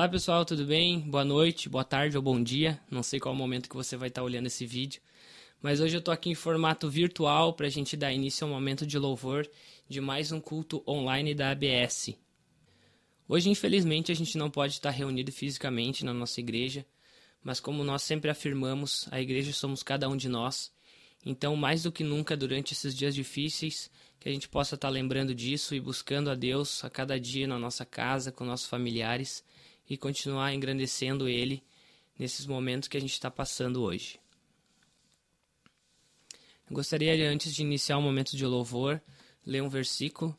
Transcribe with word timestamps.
Olá 0.00 0.08
pessoal, 0.08 0.46
tudo 0.46 0.64
bem? 0.64 0.98
Boa 0.98 1.26
noite, 1.26 1.68
boa 1.68 1.84
tarde 1.84 2.16
ou 2.16 2.22
bom 2.22 2.42
dia. 2.42 2.80
Não 2.90 3.02
sei 3.02 3.20
qual 3.20 3.34
momento 3.34 3.68
que 3.68 3.76
você 3.76 3.98
vai 3.98 4.08
estar 4.08 4.22
olhando 4.22 4.46
esse 4.46 4.64
vídeo. 4.64 4.98
Mas 5.60 5.78
hoje 5.78 5.94
eu 5.94 5.98
estou 5.98 6.10
aqui 6.10 6.30
em 6.30 6.34
formato 6.34 6.88
virtual 6.88 7.52
para 7.52 7.66
a 7.66 7.68
gente 7.68 7.98
dar 7.98 8.10
início 8.10 8.46
ao 8.46 8.50
momento 8.50 8.86
de 8.86 8.98
louvor 8.98 9.46
de 9.86 10.00
mais 10.00 10.32
um 10.32 10.40
culto 10.40 10.82
online 10.88 11.34
da 11.34 11.50
ABS. 11.50 12.14
Hoje, 13.28 13.50
infelizmente, 13.50 14.10
a 14.10 14.14
gente 14.14 14.38
não 14.38 14.48
pode 14.48 14.72
estar 14.72 14.88
reunido 14.88 15.30
fisicamente 15.30 16.02
na 16.02 16.14
nossa 16.14 16.40
igreja, 16.40 16.86
mas 17.44 17.60
como 17.60 17.84
nós 17.84 18.02
sempre 18.02 18.30
afirmamos, 18.30 19.06
a 19.10 19.20
igreja 19.20 19.52
somos 19.52 19.82
cada 19.82 20.08
um 20.08 20.16
de 20.16 20.30
nós. 20.30 20.72
Então, 21.26 21.54
mais 21.56 21.82
do 21.82 21.92
que 21.92 22.02
nunca, 22.02 22.34
durante 22.34 22.72
esses 22.72 22.96
dias 22.96 23.14
difíceis, 23.14 23.90
que 24.18 24.30
a 24.30 24.32
gente 24.32 24.48
possa 24.48 24.76
estar 24.76 24.88
lembrando 24.88 25.34
disso 25.34 25.74
e 25.74 25.80
buscando 25.80 26.30
a 26.30 26.34
Deus 26.34 26.82
a 26.82 26.88
cada 26.88 27.20
dia 27.20 27.46
na 27.46 27.58
nossa 27.58 27.84
casa, 27.84 28.32
com 28.32 28.46
nossos 28.46 28.66
familiares 28.66 29.44
e 29.90 29.96
continuar 29.96 30.54
engrandecendo 30.54 31.28
Ele 31.28 31.64
nesses 32.16 32.46
momentos 32.46 32.88
que 32.88 32.96
a 32.96 33.00
gente 33.00 33.12
está 33.12 33.28
passando 33.28 33.82
hoje. 33.82 34.20
Eu 36.70 36.74
gostaria, 36.74 37.28
antes 37.28 37.52
de 37.52 37.62
iniciar 37.62 37.98
o 37.98 38.02
momento 38.02 38.36
de 38.36 38.46
louvor, 38.46 39.02
ler 39.44 39.60
um 39.60 39.68
versículo 39.68 40.36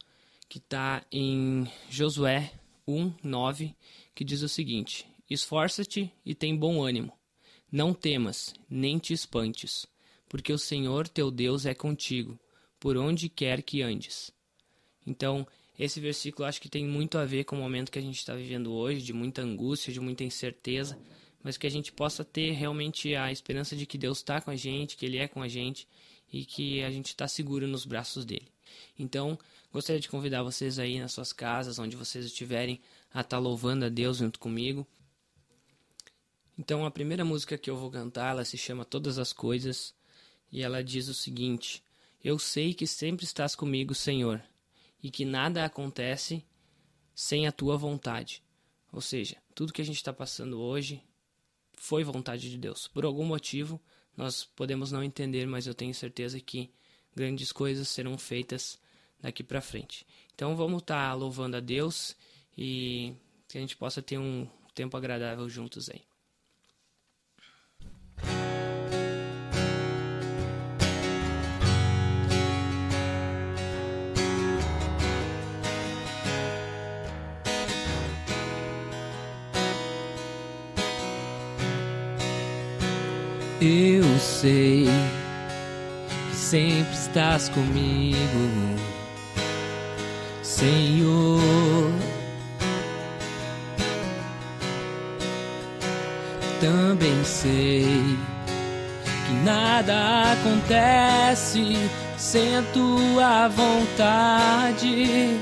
que 0.47 0.57
está 0.57 1.05
em 1.11 1.69
Josué 1.89 2.53
1, 2.88 3.13
9, 3.22 3.75
que 4.16 4.23
diz 4.23 4.41
o 4.41 4.47
seguinte: 4.47 5.05
Esforça-te 5.29 6.09
e 6.25 6.33
tem 6.33 6.55
bom 6.55 6.81
ânimo. 6.81 7.11
Não 7.69 7.94
temas, 7.94 8.53
nem 8.69 8.97
te 8.97 9.13
espantes, 9.13 9.85
porque 10.29 10.53
o 10.53 10.57
Senhor 10.57 11.09
teu 11.09 11.29
Deus 11.29 11.66
é 11.66 11.73
contigo, 11.73 12.39
por 12.79 12.95
onde 12.95 13.27
quer 13.27 13.61
que 13.61 13.81
andes. 13.81 14.31
Então, 15.05 15.45
esse 15.77 16.00
versículo 16.00 16.47
acho 16.47 16.61
que 16.61 16.69
tem 16.69 16.86
muito 16.86 17.17
a 17.17 17.25
ver 17.25 17.44
com 17.44 17.55
o 17.55 17.59
momento 17.59 17.91
que 17.91 18.00
a 18.00 18.02
gente 18.02 18.17
está 18.17 18.36
vivendo 18.36 18.72
hoje, 18.72 19.02
de 19.02 19.14
muita 19.14 19.41
angústia, 19.41 19.94
de 19.94 20.00
muita 20.00 20.23
incerteza, 20.23 20.97
mas 21.41 21.58
que 21.58 21.66
a 21.66 21.72
gente 21.72 21.91
possa 21.91 22.23
ter 22.23 22.52
realmente 22.52 23.16
a 23.16 23.31
esperança 23.31 23.75
de 23.75 23.86
que 23.86 23.97
Deus 23.97 24.19
está 24.19 24.39
com 24.41 24.52
a 24.52 24.55
gente, 24.55 24.95
que 24.95 25.05
Ele 25.05 25.17
é 25.17 25.28
com 25.28 25.41
a 25.41 25.47
gente 25.47 25.88
e 26.31 26.45
que 26.45 26.83
a 26.83 26.91
gente 26.91 27.08
está 27.08 27.28
seguro 27.28 27.67
nos 27.67 27.86
braços 27.86 28.25
dele. 28.25 28.47
Então, 28.97 29.38
gostaria 29.72 30.00
de 30.00 30.08
convidar 30.08 30.44
vocês 30.44 30.78
aí 30.78 31.00
nas 31.00 31.13
suas 31.13 31.33
casas, 31.33 31.80
onde 31.80 31.95
vocês 31.95 32.25
estiverem, 32.25 32.80
a 33.13 33.22
estar 33.22 33.38
tá 33.38 33.39
louvando 33.39 33.85
a 33.85 33.89
Deus 33.89 34.17
junto 34.17 34.39
comigo. 34.39 34.88
Então, 36.58 36.85
a 36.85 36.91
primeira 36.91 37.25
música 37.25 37.58
que 37.58 37.69
eu 37.69 37.75
vou 37.75 37.89
cantar, 37.89 38.31
ela 38.31 38.45
se 38.45 38.58
chama 38.58 38.85
Todas 38.85 39.17
as 39.17 39.33
Coisas, 39.33 39.95
e 40.52 40.61
ela 40.61 40.83
diz 40.83 41.08
o 41.08 41.13
seguinte: 41.13 41.83
Eu 42.23 42.38
sei 42.38 42.73
que 42.73 42.85
sempre 42.85 43.25
estás 43.25 43.56
comigo, 43.56 43.95
Senhor 43.95 44.41
e 45.02 45.09
que 45.09 45.25
nada 45.25 45.66
acontece 45.66 46.45
sem 47.13 47.47
a 47.47 47.51
tua 47.51 47.78
vontade. 47.78 48.44
Ou 48.91 49.01
seja, 49.01 49.38
tudo 49.56 49.73
que 49.73 49.81
a 49.81 49.85
gente 49.85 49.97
está 49.97 50.12
passando 50.12 50.59
hoje 50.59 51.03
foi 51.73 52.03
vontade 52.03 52.50
de 52.50 52.57
Deus. 52.57 52.88
Por 52.88 53.06
algum 53.06 53.25
motivo, 53.25 53.81
nós 54.16 54.44
podemos 54.44 54.91
não 54.91 55.03
entender, 55.03 55.45
mas 55.45 55.66
eu 55.66 55.73
tenho 55.73 55.94
certeza 55.94 56.39
que 56.39 56.72
grandes 57.16 57.51
coisas 57.51 57.88
serão 57.88 58.17
feitas 58.17 58.79
daqui 59.19 59.44
para 59.44 59.62
frente. 59.62 60.06
Então 60.34 60.56
vamos 60.56 60.81
estar 60.81 61.09
tá 61.09 61.13
louvando 61.13 61.57
a 61.57 61.59
Deus 61.59 62.16
e 62.57 63.16
que 63.47 63.57
a 63.57 63.62
gente 63.62 63.78
possa 63.78 64.01
ter 64.01 64.18
um 64.18 64.47
tempo 64.73 64.95
agradável 64.97 65.47
juntos 65.50 65.89
aí. 65.89 66.01
Eu 83.63 84.03
sei 84.17 84.88
que 86.31 86.35
sempre 86.35 86.95
estás 86.95 87.47
comigo, 87.49 88.75
Senhor. 90.41 91.91
Também 96.59 97.23
sei 97.23 98.17
que 99.27 99.33
nada 99.45 100.33
acontece 100.33 101.88
sem 102.17 102.57
a 102.57 102.63
tua 102.73 103.47
vontade. 103.47 105.39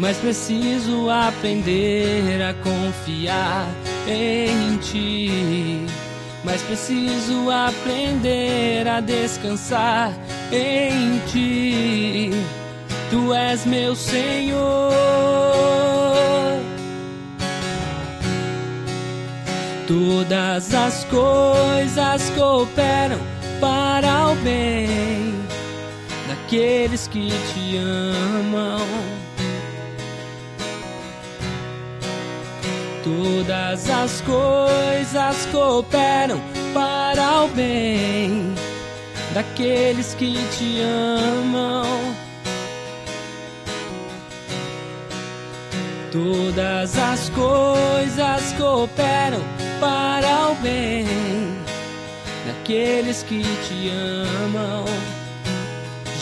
Mas 0.00 0.16
preciso 0.16 1.08
aprender 1.08 2.42
a 2.42 2.52
confiar 2.54 3.68
em 4.08 4.76
ti. 4.78 5.86
Mas 6.44 6.60
preciso 6.62 7.50
aprender 7.50 8.86
a 8.86 9.00
descansar 9.00 10.12
em 10.52 11.18
ti. 11.30 12.30
Tu 13.10 13.32
és 13.34 13.64
meu 13.64 13.94
Senhor. 13.96 14.92
Todas 19.86 20.74
as 20.74 21.04
coisas 21.04 22.30
cooperam 22.30 23.18
para 23.60 24.28
o 24.30 24.34
bem 24.36 25.34
daqueles 26.26 27.06
que 27.06 27.28
te 27.28 27.76
amam 27.76 29.13
Todas 33.04 33.90
as 33.90 34.22
coisas 34.22 35.46
cooperam 35.52 36.40
para 36.72 37.42
o 37.42 37.48
bem 37.48 38.54
daqueles 39.34 40.14
que 40.14 40.32
te 40.56 40.80
amam. 40.80 41.84
Todas 46.10 46.96
as 46.96 47.28
coisas 47.28 48.54
cooperam 48.56 49.42
para 49.78 50.48
o 50.48 50.54
bem 50.62 51.04
daqueles 52.46 53.22
que 53.24 53.42
te 53.42 53.90
amam. 54.46 54.86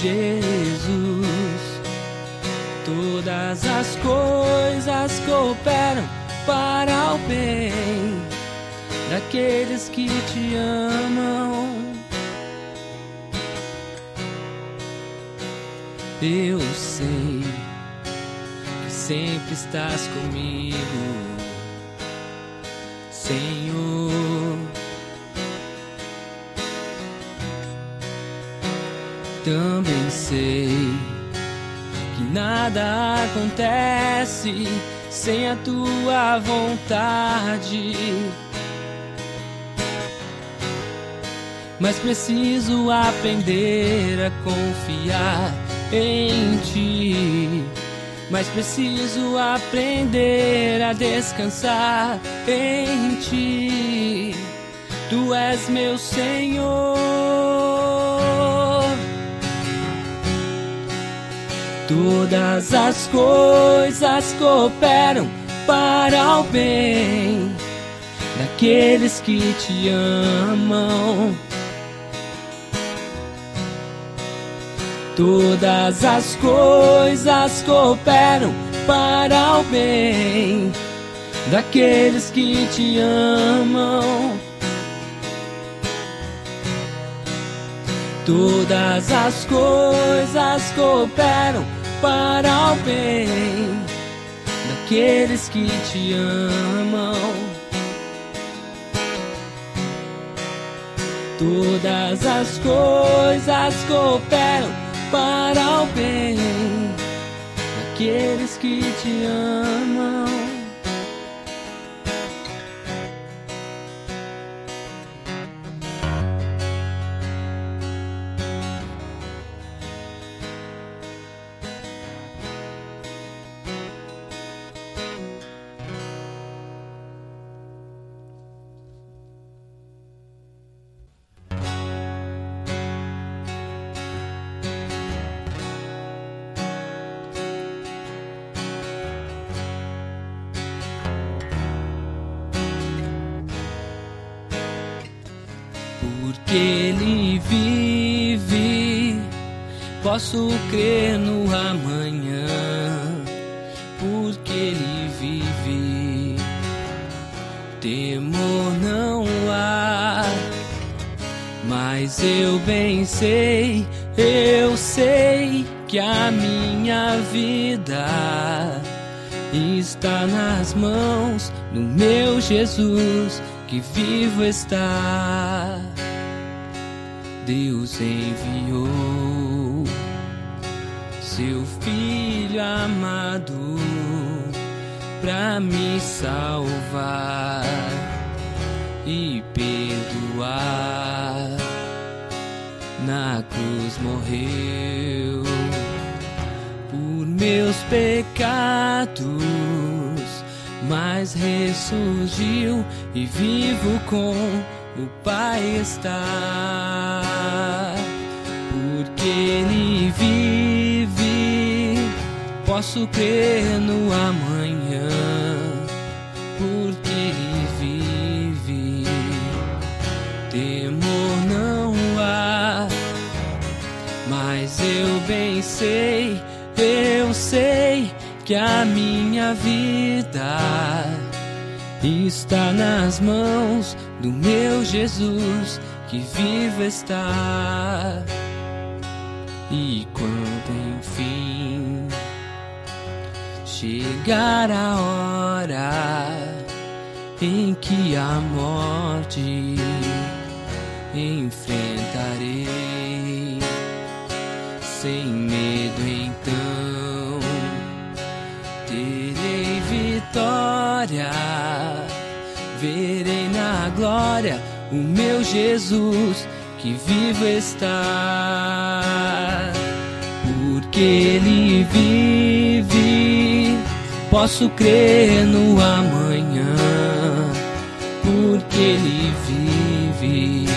Jesus, 0.00 1.80
todas 2.84 3.64
as 3.66 3.96
coisas 4.02 5.20
cooperam 5.20 6.21
para 6.46 7.14
o 7.14 7.18
bem 7.28 7.72
daqueles 9.10 9.88
que 9.88 10.06
te 10.06 10.54
amam. 10.56 11.68
Eu 16.20 16.60
sei 16.74 17.42
que 18.84 18.90
sempre 18.90 19.54
estás 19.54 20.08
comigo, 20.08 20.76
Senhor. 23.10 24.12
Também 29.44 30.10
sei 30.10 30.68
que 32.16 32.24
nada 32.32 33.16
acontece 33.24 34.68
sem 35.22 35.48
a 35.48 35.54
tua 35.54 36.40
vontade. 36.40 37.94
Mas 41.78 41.96
preciso 42.00 42.90
aprender 42.90 44.18
a 44.26 44.30
confiar 44.42 45.54
em 45.92 46.56
ti. 46.64 47.64
Mas 48.30 48.48
preciso 48.48 49.38
aprender 49.38 50.82
a 50.82 50.92
descansar 50.92 52.18
em 52.48 53.14
ti. 53.20 54.34
Tu 55.08 55.32
és 55.32 55.68
meu 55.68 55.96
Senhor. 55.98 57.71
Todas 61.94 62.72
as 62.72 63.06
coisas 63.08 64.34
cooperam 64.38 65.28
para 65.66 66.38
o 66.38 66.44
bem 66.44 67.54
daqueles 68.38 69.20
que 69.20 69.52
te 69.58 69.90
amam. 69.90 71.36
Todas 75.14 76.02
as 76.02 76.34
coisas 76.36 77.62
cooperam 77.66 78.54
para 78.86 79.58
o 79.58 79.64
bem 79.64 80.72
daqueles 81.50 82.30
que 82.30 82.66
te 82.68 83.00
amam. 83.00 84.40
Todas 88.24 89.12
as 89.12 89.44
coisas 89.44 90.72
cooperam 90.74 91.81
para 92.02 92.72
o 92.72 92.76
bem 92.84 93.28
aqueles 94.84 95.48
que 95.48 95.68
te 95.90 96.14
amam. 96.14 97.14
Todas 101.38 102.26
as 102.26 102.58
coisas 102.58 103.74
cooperam 103.88 104.70
para 105.10 105.82
o 105.82 105.86
bem 105.94 106.36
daqueles 107.92 108.58
que 108.58 108.82
te 109.00 109.24
amam. 109.24 110.31
Posso 150.12 150.48
crer 150.68 151.18
no 151.18 151.44
amanhã, 151.56 152.46
porque 153.98 154.52
ele 154.52 155.10
vive. 155.18 156.36
Temor 157.80 158.72
não 158.82 159.24
há, 159.50 160.22
mas 161.64 162.22
eu 162.22 162.58
bem 162.58 163.06
sei, 163.06 163.86
eu 164.18 164.76
sei 164.76 165.64
que 165.88 165.98
a 165.98 166.30
minha 166.30 167.16
vida 167.32 168.82
está 169.50 170.26
nas 170.26 170.74
mãos 170.74 171.50
do 171.72 171.80
meu 171.80 172.38
Jesus 172.38 173.42
que 173.66 173.80
vivo 173.94 174.44
está. 174.44 175.80
Deus 177.46 177.98
enviou 177.98 179.31
seu 181.36 181.64
filho 181.80 182.62
amado 182.62 183.78
para 185.22 185.58
me 185.58 185.98
salvar 185.98 187.64
e 189.06 189.42
perdoar. 189.54 190.76
Na 193.06 193.42
cruz 193.50 193.98
morreu 194.02 195.42
por 196.90 197.26
meus 197.26 197.76
pecados, 197.84 199.24
mas 200.86 201.32
ressurgiu 201.32 202.84
e 203.14 203.24
vivo 203.24 203.98
com 204.04 204.34
o 205.02 205.06
Pai 205.24 205.78
está, 205.80 207.22
porque 208.70 209.28
Ele 209.28 210.12
vive. 210.18 210.51
Posso 212.74 213.06
crer 213.08 213.78
no 213.78 214.10
amanhã, 214.10 215.06
porque 216.56 217.10
Ele 217.10 217.68
vive. 217.78 219.04
Temor 220.50 221.36
não 221.50 221.94
há, 222.18 222.88
mas 224.26 224.80
eu 224.80 225.20
bem 225.28 225.60
sei, 225.60 226.40
eu 226.78 227.34
sei 227.34 228.10
que 228.46 228.54
a 228.54 228.86
minha 228.86 229.52
vida 229.52 231.04
está 232.02 232.72
nas 232.72 233.20
mãos 233.20 233.94
do 234.22 234.32
meu 234.32 234.82
Jesus 234.82 235.78
que 236.08 236.20
vivo 236.20 236.82
está. 236.84 238.22
E 239.70 240.08
quando 240.14 240.41
chegar 243.82 244.70
a 244.70 244.94
hora 245.00 245.90
em 247.40 247.74
que 247.80 248.14
a 248.14 248.40
morte 248.54 249.74
enfrentarei 251.12 252.68
sem 254.80 255.26
medo, 255.26 256.00
então 256.06 257.40
terei 258.86 259.80
vitória 259.90 261.32
verei 262.80 263.48
na 263.48 263.90
glória 263.96 264.62
o 264.92 264.96
meu 264.96 265.42
Jesus 265.42 266.46
que 266.78 266.92
vivo 267.06 267.44
está. 267.46 269.02
Porque 270.44 271.00
Ele 271.00 271.84
vive, 271.84 273.11
posso 274.32 274.70
crer 274.70 275.44
no 275.44 275.78
amanhã. 275.78 276.74
Porque 278.22 278.78
Ele 278.78 279.30
vive, 279.46 280.68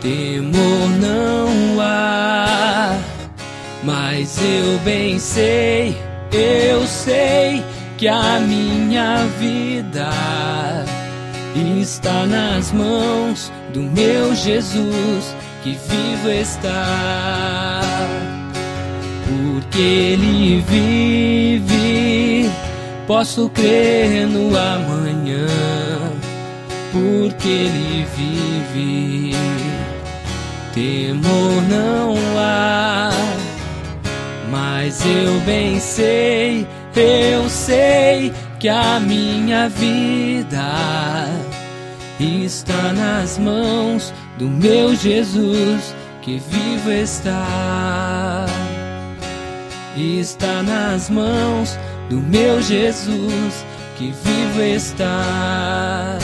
temor 0.00 0.88
não 1.00 1.80
há. 1.80 2.96
Mas 3.82 4.38
eu 4.38 4.78
bem 4.84 5.18
sei, 5.18 5.96
eu 6.32 6.86
sei 6.86 7.60
que 7.98 8.06
a 8.06 8.38
minha 8.38 9.24
vida 9.40 10.10
está 11.80 12.24
nas 12.24 12.70
mãos 12.70 13.50
do 13.74 13.80
meu 13.80 14.32
Jesus 14.36 15.34
que 15.64 15.76
vivo 15.88 16.30
está. 16.30 17.80
Porque 19.32 19.80
Ele 19.80 20.60
vive, 20.68 22.50
posso 23.06 23.48
crer 23.50 24.26
no 24.26 24.56
amanhã. 24.56 25.46
Porque 26.92 27.48
Ele 27.48 28.06
vive, 28.16 29.36
temor 30.74 31.62
não 31.68 32.14
há. 32.36 33.10
Mas 34.50 35.00
eu 35.06 35.40
bem 35.46 35.80
sei 35.80 36.66
eu 36.94 37.48
sei 37.48 38.32
que 38.58 38.68
a 38.68 39.00
minha 39.00 39.68
vida 39.68 41.26
está 42.20 42.92
nas 42.92 43.38
mãos 43.38 44.12
do 44.38 44.46
meu 44.48 44.94
Jesus 44.94 45.94
que 46.20 46.38
vivo 46.38 46.90
está. 46.92 48.46
Está 49.94 50.62
nas 50.62 51.10
mãos 51.10 51.76
do 52.08 52.18
meu 52.18 52.62
Jesus 52.62 53.62
que 53.98 54.10
vivo 54.10 54.62
está. 54.62 56.18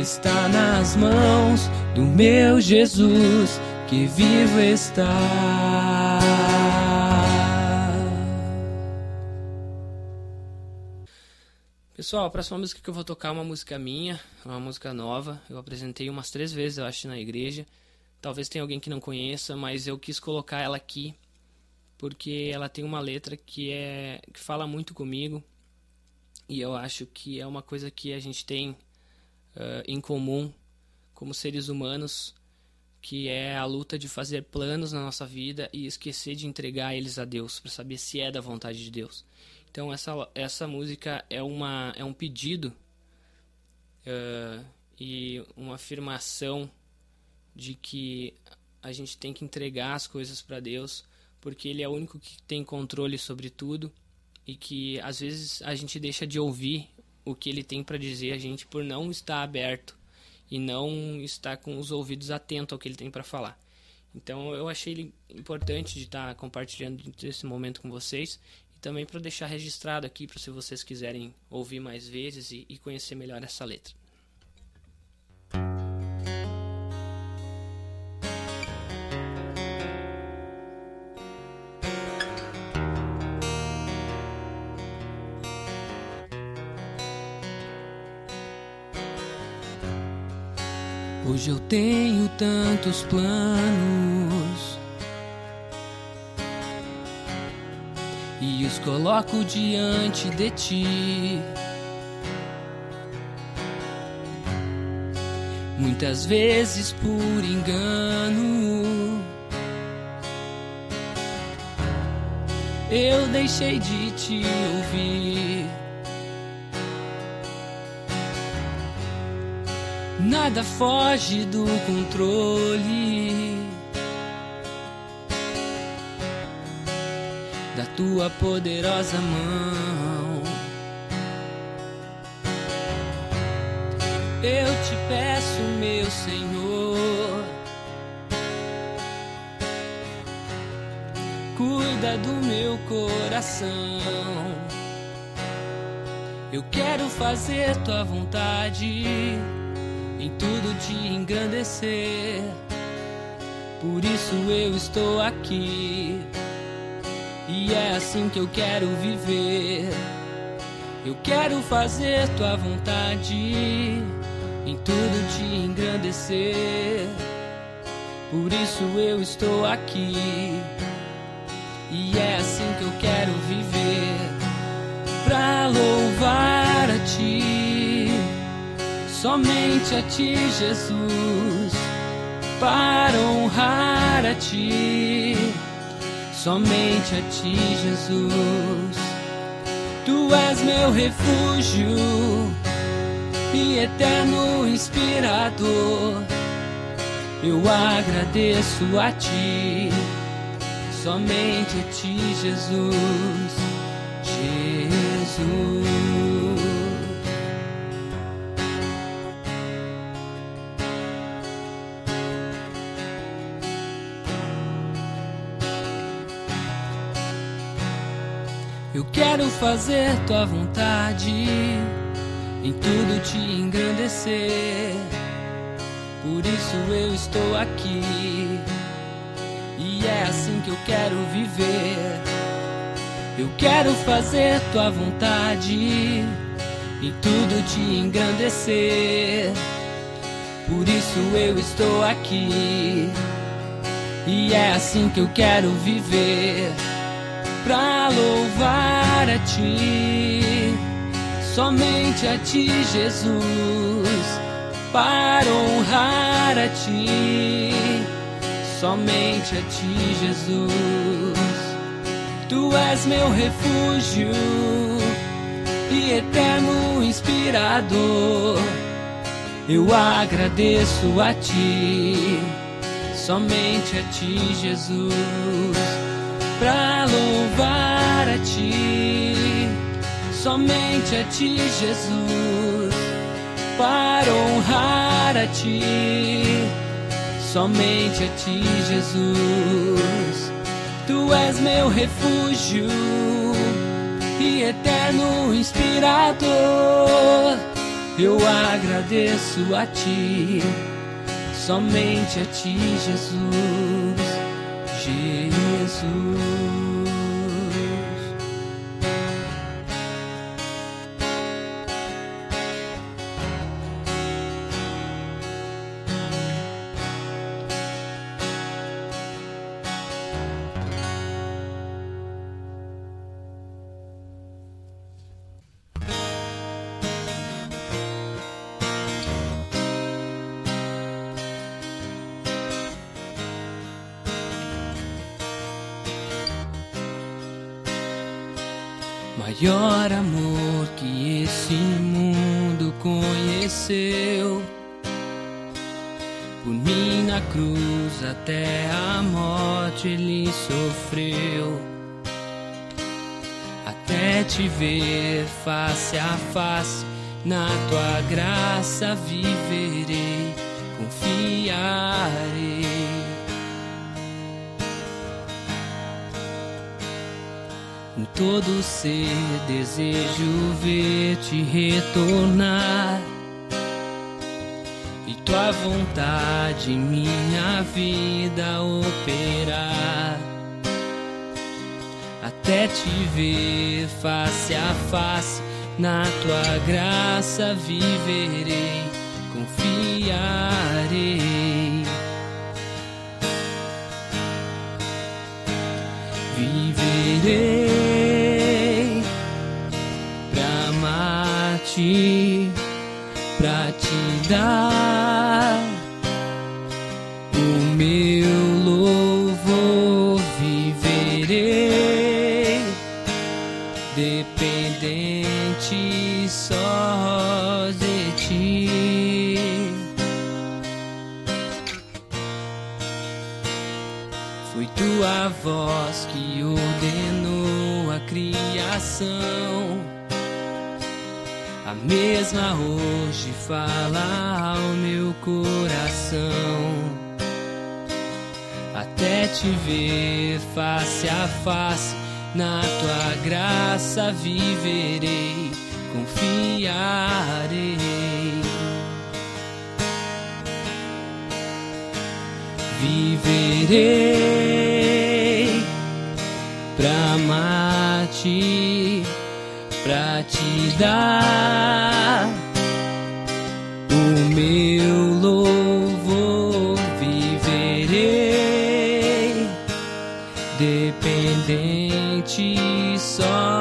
Está 0.00 0.48
nas 0.48 0.94
mãos 0.94 1.68
do 1.96 2.02
meu 2.02 2.60
Jesus 2.60 3.60
que 3.88 4.06
vivo 4.06 4.60
está. 4.60 6.20
Pessoal, 11.92 12.26
a 12.26 12.30
próxima 12.30 12.58
música 12.58 12.80
que 12.80 12.88
eu 12.88 12.94
vou 12.94 13.02
tocar 13.02 13.30
é 13.30 13.32
uma 13.32 13.42
música 13.42 13.76
minha, 13.80 14.20
uma 14.44 14.60
música 14.60 14.94
nova. 14.94 15.42
Eu 15.50 15.58
apresentei 15.58 16.08
umas 16.08 16.30
três 16.30 16.52
vezes, 16.52 16.78
eu 16.78 16.84
acho, 16.84 17.08
na 17.08 17.18
igreja. 17.18 17.66
Talvez 18.22 18.48
tenha 18.48 18.62
alguém 18.62 18.78
que 18.78 18.88
não 18.88 19.00
conheça, 19.00 19.56
mas 19.56 19.88
eu 19.88 19.98
quis 19.98 20.20
colocar 20.20 20.60
ela 20.60 20.76
aqui 20.76 21.16
porque 21.98 22.50
ela 22.52 22.68
tem 22.68 22.84
uma 22.84 23.00
letra 23.00 23.36
que 23.36 23.70
é 23.70 24.20
que 24.32 24.40
fala 24.40 24.66
muito 24.66 24.92
comigo 24.94 25.42
e 26.48 26.60
eu 26.60 26.74
acho 26.74 27.06
que 27.06 27.40
é 27.40 27.46
uma 27.46 27.62
coisa 27.62 27.90
que 27.90 28.12
a 28.12 28.20
gente 28.20 28.44
tem 28.44 28.70
uh, 28.70 29.82
em 29.86 30.00
comum 30.00 30.52
como 31.12 31.34
seres 31.34 31.68
humanos, 31.68 32.34
que 33.00 33.28
é 33.28 33.56
a 33.56 33.64
luta 33.64 33.98
de 33.98 34.08
fazer 34.08 34.42
planos 34.42 34.92
na 34.92 35.00
nossa 35.00 35.26
vida 35.26 35.68
e 35.72 35.86
esquecer 35.86 36.36
de 36.36 36.46
entregar 36.46 36.94
eles 36.94 37.18
a 37.18 37.24
Deus 37.24 37.58
para 37.58 37.70
saber 37.70 37.98
se 37.98 38.20
é 38.20 38.30
da 38.30 38.40
vontade 38.40 38.84
de 38.84 38.90
Deus. 38.90 39.24
Então 39.70 39.92
essa, 39.92 40.12
essa 40.34 40.68
música 40.68 41.24
é, 41.28 41.42
uma, 41.42 41.92
é 41.96 42.04
um 42.04 42.12
pedido 42.12 42.72
uh, 44.06 44.64
e 45.00 45.44
uma 45.56 45.74
afirmação 45.74 46.70
de 47.54 47.74
que 47.74 48.34
a 48.82 48.92
gente 48.92 49.18
tem 49.18 49.32
que 49.32 49.44
entregar 49.44 49.94
as 49.94 50.06
coisas 50.06 50.40
para 50.40 50.60
Deus, 50.60 51.04
porque 51.46 51.68
Ele 51.68 51.80
é 51.80 51.88
o 51.88 51.92
único 51.92 52.18
que 52.18 52.42
tem 52.42 52.64
controle 52.64 53.16
sobre 53.16 53.50
tudo 53.50 53.92
e 54.44 54.56
que 54.56 54.98
às 54.98 55.20
vezes 55.20 55.62
a 55.62 55.76
gente 55.76 56.00
deixa 56.00 56.26
de 56.26 56.40
ouvir 56.40 56.90
o 57.24 57.36
que 57.36 57.48
ele 57.48 57.62
tem 57.62 57.84
para 57.84 57.96
dizer 57.96 58.32
a 58.32 58.36
gente 58.36 58.66
por 58.66 58.82
não 58.82 59.12
estar 59.12 59.44
aberto 59.44 59.96
e 60.50 60.58
não 60.58 61.20
estar 61.20 61.56
com 61.58 61.78
os 61.78 61.92
ouvidos 61.92 62.32
atentos 62.32 62.72
ao 62.72 62.80
que 62.80 62.88
ele 62.88 62.96
tem 62.96 63.12
para 63.12 63.22
falar. 63.22 63.56
Então 64.12 64.56
eu 64.56 64.68
achei 64.68 65.12
importante 65.30 65.94
de 65.94 66.06
estar 66.06 66.34
compartilhando 66.34 67.00
esse 67.22 67.46
momento 67.46 67.80
com 67.80 67.88
vocês 67.88 68.40
e 68.76 68.80
também 68.80 69.06
para 69.06 69.20
deixar 69.20 69.46
registrado 69.46 70.04
aqui 70.04 70.26
para 70.26 70.40
se 70.40 70.50
vocês 70.50 70.82
quiserem 70.82 71.32
ouvir 71.48 71.78
mais 71.78 72.08
vezes 72.08 72.50
e, 72.50 72.66
e 72.68 72.76
conhecer 72.76 73.14
melhor 73.14 73.40
essa 73.44 73.64
letra. 73.64 73.94
Hoje 91.46 91.52
eu 91.52 91.60
tenho 91.60 92.28
tantos 92.30 93.04
planos 93.04 94.78
e 98.40 98.64
os 98.64 98.80
coloco 98.80 99.44
diante 99.44 100.28
de 100.30 100.50
ti. 100.50 101.40
Muitas 105.78 106.26
vezes 106.26 106.90
por 106.94 107.44
engano 107.44 109.22
eu 112.90 113.28
deixei 113.28 113.78
de 113.78 114.10
te 114.10 114.42
ouvir. 114.74 115.65
Nada 120.26 120.64
foge 120.64 121.44
do 121.44 121.64
controle 121.86 123.56
da 127.76 127.84
tua 127.96 128.28
poderosa 128.30 129.18
mão. 129.20 130.42
Eu 134.42 134.68
te 134.84 134.96
peço, 135.08 135.62
meu 135.78 136.10
Senhor, 136.10 137.44
cuida 141.56 142.18
do 142.18 142.32
meu 142.46 142.78
coração. 142.88 144.00
Eu 146.52 146.64
quero 146.70 147.08
fazer 147.10 147.76
tua 147.78 148.02
vontade 148.04 149.38
em 150.26 150.30
tudo 150.30 150.76
te 150.80 150.92
engrandecer. 150.92 152.42
Por 153.80 154.04
isso 154.04 154.34
eu 154.50 154.74
estou 154.74 155.20
aqui. 155.20 156.20
E 157.48 157.72
é 157.72 157.94
assim 157.94 158.28
que 158.28 158.40
eu 158.40 158.48
quero 158.52 158.88
viver. 158.96 159.88
Eu 161.04 161.16
quero 161.22 161.62
fazer 161.62 162.28
tua 162.30 162.56
vontade, 162.56 164.02
em 164.66 164.76
tudo 164.84 165.36
te 165.36 165.44
engrandecer. 165.44 167.06
Por 168.28 168.52
isso 168.52 168.82
eu 168.98 169.22
estou 169.22 169.64
aqui. 169.64 170.60
E 171.92 172.18
é 172.18 172.36
assim 172.40 172.74
que 172.80 172.84
eu 172.84 172.92
quero 172.98 173.32
viver, 173.48 174.16
pra 175.24 175.68
louvar 175.68 176.90
a 176.90 176.98
ti 177.04 177.75
somente 179.26 179.96
a 179.96 180.02
ti, 180.02 180.36
Jesus, 180.36 181.72
para 182.60 183.18
honrar 183.18 184.24
a 184.24 184.34
ti, 184.36 185.36
somente 186.32 187.16
a 187.16 187.22
ti, 187.28 187.56
Jesus. 187.82 188.96
Tu 190.04 190.32
és 190.32 190.62
meu 190.62 190.92
refúgio 190.92 191.88
e 193.52 193.80
eterno 193.80 194.68
inspirador. 194.68 196.22
Eu 197.42 197.60
agradeço 197.68 198.84
a 198.96 199.10
ti, 199.10 199.90
somente 201.02 201.76
a 201.80 201.82
ti, 201.92 202.16
Jesus, 202.40 203.56
Jesus. 204.22 206.15
Quero 219.16 219.48
fazer 219.48 220.14
tua 220.26 220.44
vontade, 220.44 221.48
em 222.62 222.72
tudo 222.72 223.22
te 223.22 223.38
engrandecer. 223.38 224.92
Por 226.22 226.44
isso 226.44 226.76
eu 226.90 227.14
estou 227.14 227.56
aqui, 227.56 228.60
e 229.78 230.06
é 230.06 230.22
assim 230.28 230.60
que 230.62 230.68
eu 230.68 230.76
quero 230.84 231.16
viver. 231.32 232.20
Eu 233.38 233.48
quero 233.56 233.90
fazer 234.04 234.60
tua 234.70 234.90
vontade, 234.90 236.22
em 237.02 237.14
tudo 237.22 237.66
te 237.68 237.80
engrandecer. 237.80 239.50
Por 240.68 240.86
isso 240.86 241.18
eu 241.34 241.58
estou 241.58 242.04
aqui, 242.04 243.10
e 244.26 244.52
é 244.52 244.72
assim 244.72 245.08
que 245.08 245.20
eu 245.20 245.28
quero 245.28 245.70
viver 245.70 246.70
pra 247.66 248.08
louvar 248.10 249.28
a 249.28 249.38
ti, 249.40 250.72
somente 251.42 252.24
a 252.28 252.38
ti, 252.38 252.68
Jesus, 252.92 254.40
para 254.92 255.50
honrar 255.50 256.56
a 256.56 256.68
ti, 256.68 257.72
somente 258.78 259.58
a 259.58 259.62
ti, 259.62 260.16
Jesus. 260.20 260.66
Tu 262.48 262.76
és 262.76 263.04
meu 263.06 263.28
refúgio 263.32 264.30
e 265.90 266.12
eterno 266.18 267.02
inspirador. 267.02 268.60
Eu 269.68 269.92
agradeço 269.92 271.20
a 271.20 271.34
ti, 271.34 272.40
somente 273.16 273.98
a 273.98 274.02
ti, 274.12 274.54
Jesus 274.54 276.05
pra 276.58 277.04
louvar 277.04 278.28
a 278.28 278.38
ti, 278.38 279.34
somente 280.32 281.16
a 281.16 281.24
ti, 281.24 281.56
Jesus, 281.56 282.94
para 283.76 284.32
honrar 284.32 285.36
a 285.36 285.46
ti, 285.48 285.82
somente 287.40 288.24
a 288.24 288.28
ti, 288.36 288.62
Jesus. 288.88 290.52
Tu 291.06 291.32
és 291.32 291.60
meu 291.60 291.88
refúgio 291.88 292.88
e 294.40 294.62
eterno 294.62 295.54
inspirador. 295.54 296.46
Eu 298.18 298.38
agradeço 298.46 299.74
a 299.74 299.86
ti, 299.86 300.62
somente 301.54 302.40
a 302.40 302.44
ti, 302.46 302.78
Jesus. 303.04 304.05
Jesus. 306.00 306.55
Cruz 347.52 348.24
até 348.24 348.90
a 348.90 349.22
morte 349.22 350.08
ele 350.08 350.50
sofreu. 350.52 351.80
Até 353.86 354.44
te 354.44 354.68
ver 354.68 355.46
face 355.64 356.18
a 356.18 356.36
face. 356.52 357.04
Na 357.44 357.68
tua 357.88 358.20
graça 358.28 359.14
viverei, 359.14 360.54
confiarei. 360.98 361.76
Em 368.18 368.24
todo 368.34 368.82
ser 368.82 369.28
desejo 369.68 370.74
ver-te 370.82 371.62
retornar 371.62 373.20
e 373.20 373.35
tua 375.46 375.70
vontade 375.70 376.92
em 376.92 376.98
minha 376.98 377.82
vida 377.94 378.82
operar 378.82 380.38
até 382.66 382.88
te 382.88 383.08
ver 383.34 384.08
face 384.20 384.74
a 384.74 384.94
face. 385.10 385.62
Na 385.98 386.24
tua 386.42 386.78
graça 386.86 387.74
viverei, 387.74 389.02
confiarei. 389.52 390.36
Viverei 396.56 397.92
pra 400.52 400.88
amar-te, 400.88 402.70
pra 403.58 403.92
te 403.92 404.48
dar 404.48 404.95
mesma 432.06 432.74
hoje 432.74 433.52
fala 433.66 434.76
ao 434.76 434.94
meu 434.94 435.34
coração. 435.44 436.40
Até 438.94 439.48
te 439.48 439.68
ver 439.86 440.58
face 440.74 441.28
a 441.28 441.48
face, 441.64 442.14
na 442.54 442.80
tua 442.80 443.34
graça 443.44 444.32
viverei, 444.32 445.70
confiarei. 446.12 447.96
Viverei 453.00 454.46
pra 456.96 457.34
amar-te, 457.34 458.95
pra 460.06 460.42
te 460.44 460.96
dar 460.98 462.48
o 464.08 464.14
meu 464.54 465.34
louvor. 465.40 466.96
Viverei 467.18 468.46
dependente 470.78 472.64
só 473.18 473.75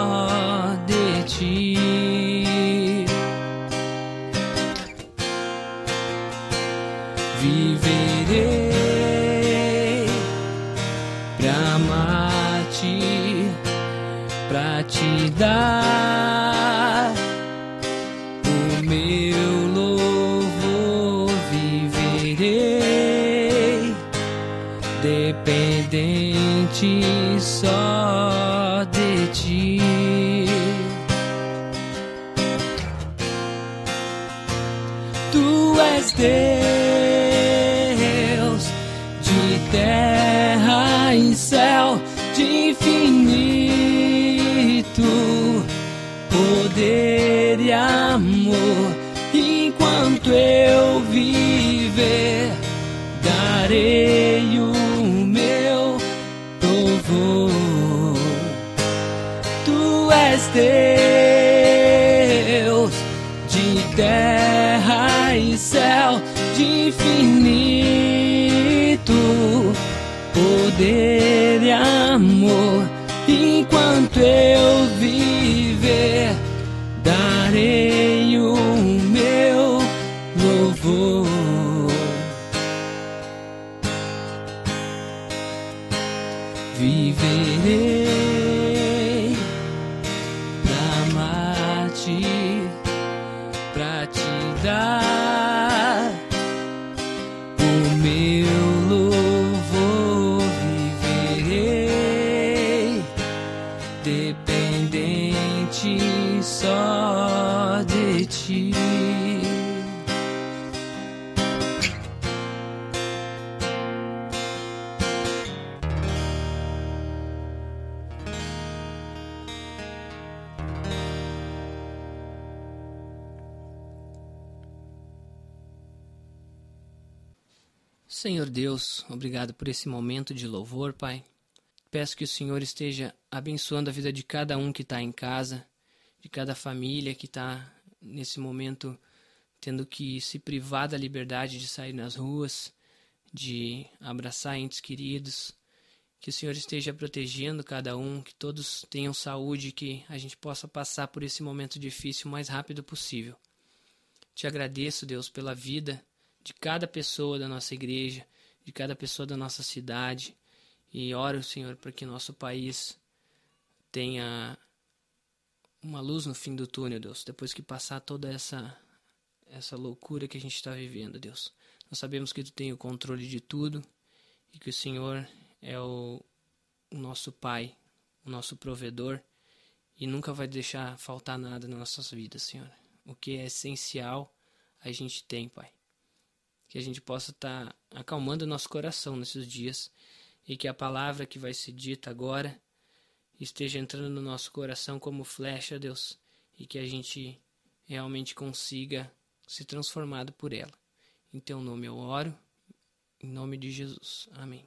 obrigado 129.25 129.55
por 129.55 129.67
esse 129.67 129.89
momento 129.89 130.35
de 130.35 130.47
louvor, 130.47 130.93
Pai. 130.93 131.25
Peço 131.89 132.15
que 132.15 132.23
o 132.23 132.27
Senhor 132.27 132.61
esteja 132.61 133.11
abençoando 133.31 133.89
a 133.89 133.93
vida 133.93 134.13
de 134.13 134.21
cada 134.21 134.55
um 134.55 134.71
que 134.71 134.83
está 134.83 135.01
em 135.01 135.11
casa, 135.11 135.65
de 136.21 136.29
cada 136.29 136.53
família 136.53 137.15
que 137.15 137.25
está 137.25 137.73
nesse 137.99 138.39
momento 138.39 138.95
tendo 139.59 139.83
que 139.83 140.21
se 140.21 140.38
privar 140.38 140.88
da 140.88 140.95
liberdade 140.95 141.57
de 141.57 141.67
sair 141.67 141.91
nas 141.91 142.13
ruas, 142.13 142.71
de 143.33 143.88
abraçar 143.99 144.59
entes 144.59 144.79
queridos. 144.79 145.51
Que 146.19 146.29
o 146.29 146.33
Senhor 146.33 146.51
esteja 146.51 146.93
protegendo 146.93 147.63
cada 147.63 147.97
um, 147.97 148.21
que 148.21 148.35
todos 148.35 148.85
tenham 148.91 149.11
saúde, 149.11 149.71
que 149.71 150.05
a 150.07 150.19
gente 150.19 150.38
possa 150.38 150.67
passar 150.67 151.07
por 151.07 151.23
esse 151.23 151.41
momento 151.41 151.79
difícil 151.79 152.27
o 152.27 152.31
mais 152.31 152.47
rápido 152.47 152.83
possível. 152.83 153.35
Te 154.35 154.45
agradeço, 154.45 155.03
Deus, 155.03 155.29
pela 155.29 155.55
vida 155.55 155.99
de 156.43 156.53
cada 156.53 156.88
pessoa 156.88 157.39
da 157.39 157.47
nossa 157.47 157.73
igreja, 157.73 158.23
de 158.65 158.71
cada 158.71 158.95
pessoa 158.95 159.25
da 159.25 159.38
nossa 159.38 159.63
cidade. 159.63 160.36
E 160.91 161.13
oro, 161.13 161.43
Senhor, 161.43 161.75
para 161.75 161.91
que 161.91 162.06
nosso 162.06 162.34
país 162.34 162.99
tenha 163.91 164.58
uma 165.82 166.01
luz 166.01 166.25
no 166.25 166.34
fim 166.34 166.56
do 166.56 166.65
túnel, 166.65 166.99
Deus, 166.99 167.23
depois 167.23 167.54
que 167.54 167.62
passar 167.62 168.01
toda 168.01 168.30
essa 168.30 168.78
essa 169.47 169.75
loucura 169.78 170.28
que 170.28 170.38
a 170.38 170.41
gente 170.41 170.56
está 170.56 170.71
vivendo, 170.71 171.19
Deus. 171.19 171.54
Nós 171.89 171.99
sabemos 171.99 172.34
que 172.34 172.43
Tu 172.43 172.51
tem 172.51 172.73
o 172.73 172.78
controle 172.78 173.28
de 173.28 173.39
tudo 173.39 173.86
e 174.51 174.58
que 174.58 174.71
o 174.71 174.73
Senhor 174.73 175.25
é 175.62 175.80
o, 175.80 176.19
o 176.91 176.97
nosso 176.97 177.32
Pai, 177.32 177.78
o 178.25 178.30
nosso 178.30 178.58
provedor 178.58 179.21
e 179.97 180.08
nunca 180.08 180.34
vai 180.34 180.47
deixar 180.47 180.97
faltar 180.97 181.38
nada 181.38 181.67
nas 181.67 181.78
nossas 181.78 182.12
vidas, 182.12 182.43
Senhor. 182.43 182.69
O 183.06 183.15
que 183.15 183.38
é 183.38 183.45
essencial 183.45 184.36
a 184.82 184.91
gente 184.91 185.23
tem, 185.23 185.47
Pai. 185.47 185.74
Que 186.67 186.78
a 186.78 186.82
gente 186.82 187.01
possa 187.01 187.32
estar 187.32 187.67
tá 187.67 187.99
acalmando 187.99 188.47
nosso 188.47 188.67
coração 188.69 189.15
nesses 189.15 189.47
dias 189.47 189.91
e 190.47 190.58
que 190.58 190.67
a 190.67 190.73
palavra 190.73 191.25
que 191.25 191.39
vai 191.39 191.54
ser 191.54 191.71
dita 191.71 192.10
agora 192.10 192.60
esteja 193.39 193.80
entrando 193.80 194.10
no 194.10 194.21
nosso 194.21 194.51
coração 194.51 194.99
como 194.99 195.23
flecha, 195.23 195.80
Deus, 195.80 196.19
e 196.58 196.65
que 196.65 196.80
a 196.80 196.86
gente 196.86 197.39
realmente 197.86 198.34
consiga 198.34 199.12
ser 199.47 199.65
transformado 199.65 200.32
por 200.34 200.54
ela. 200.54 200.73
Em 201.34 201.39
teu 201.39 201.62
nome 201.62 201.88
eu 201.88 201.97
oro, 201.97 202.36
em 203.19 203.28
nome 203.28 203.58
de 203.58 203.71
Jesus. 203.71 204.30
Amém. 204.34 204.65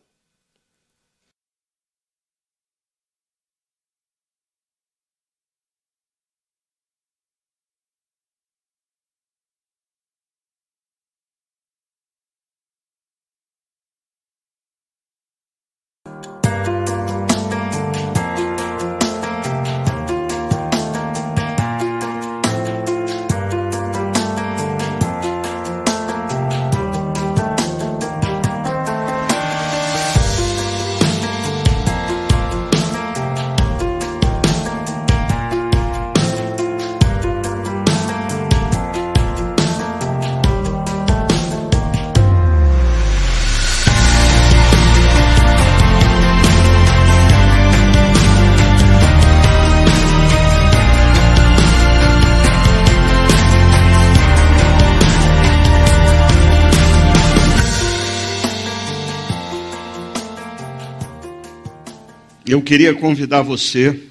Eu 62.59 62.63
queria 62.63 62.93
convidar 62.93 63.43
você 63.43 64.03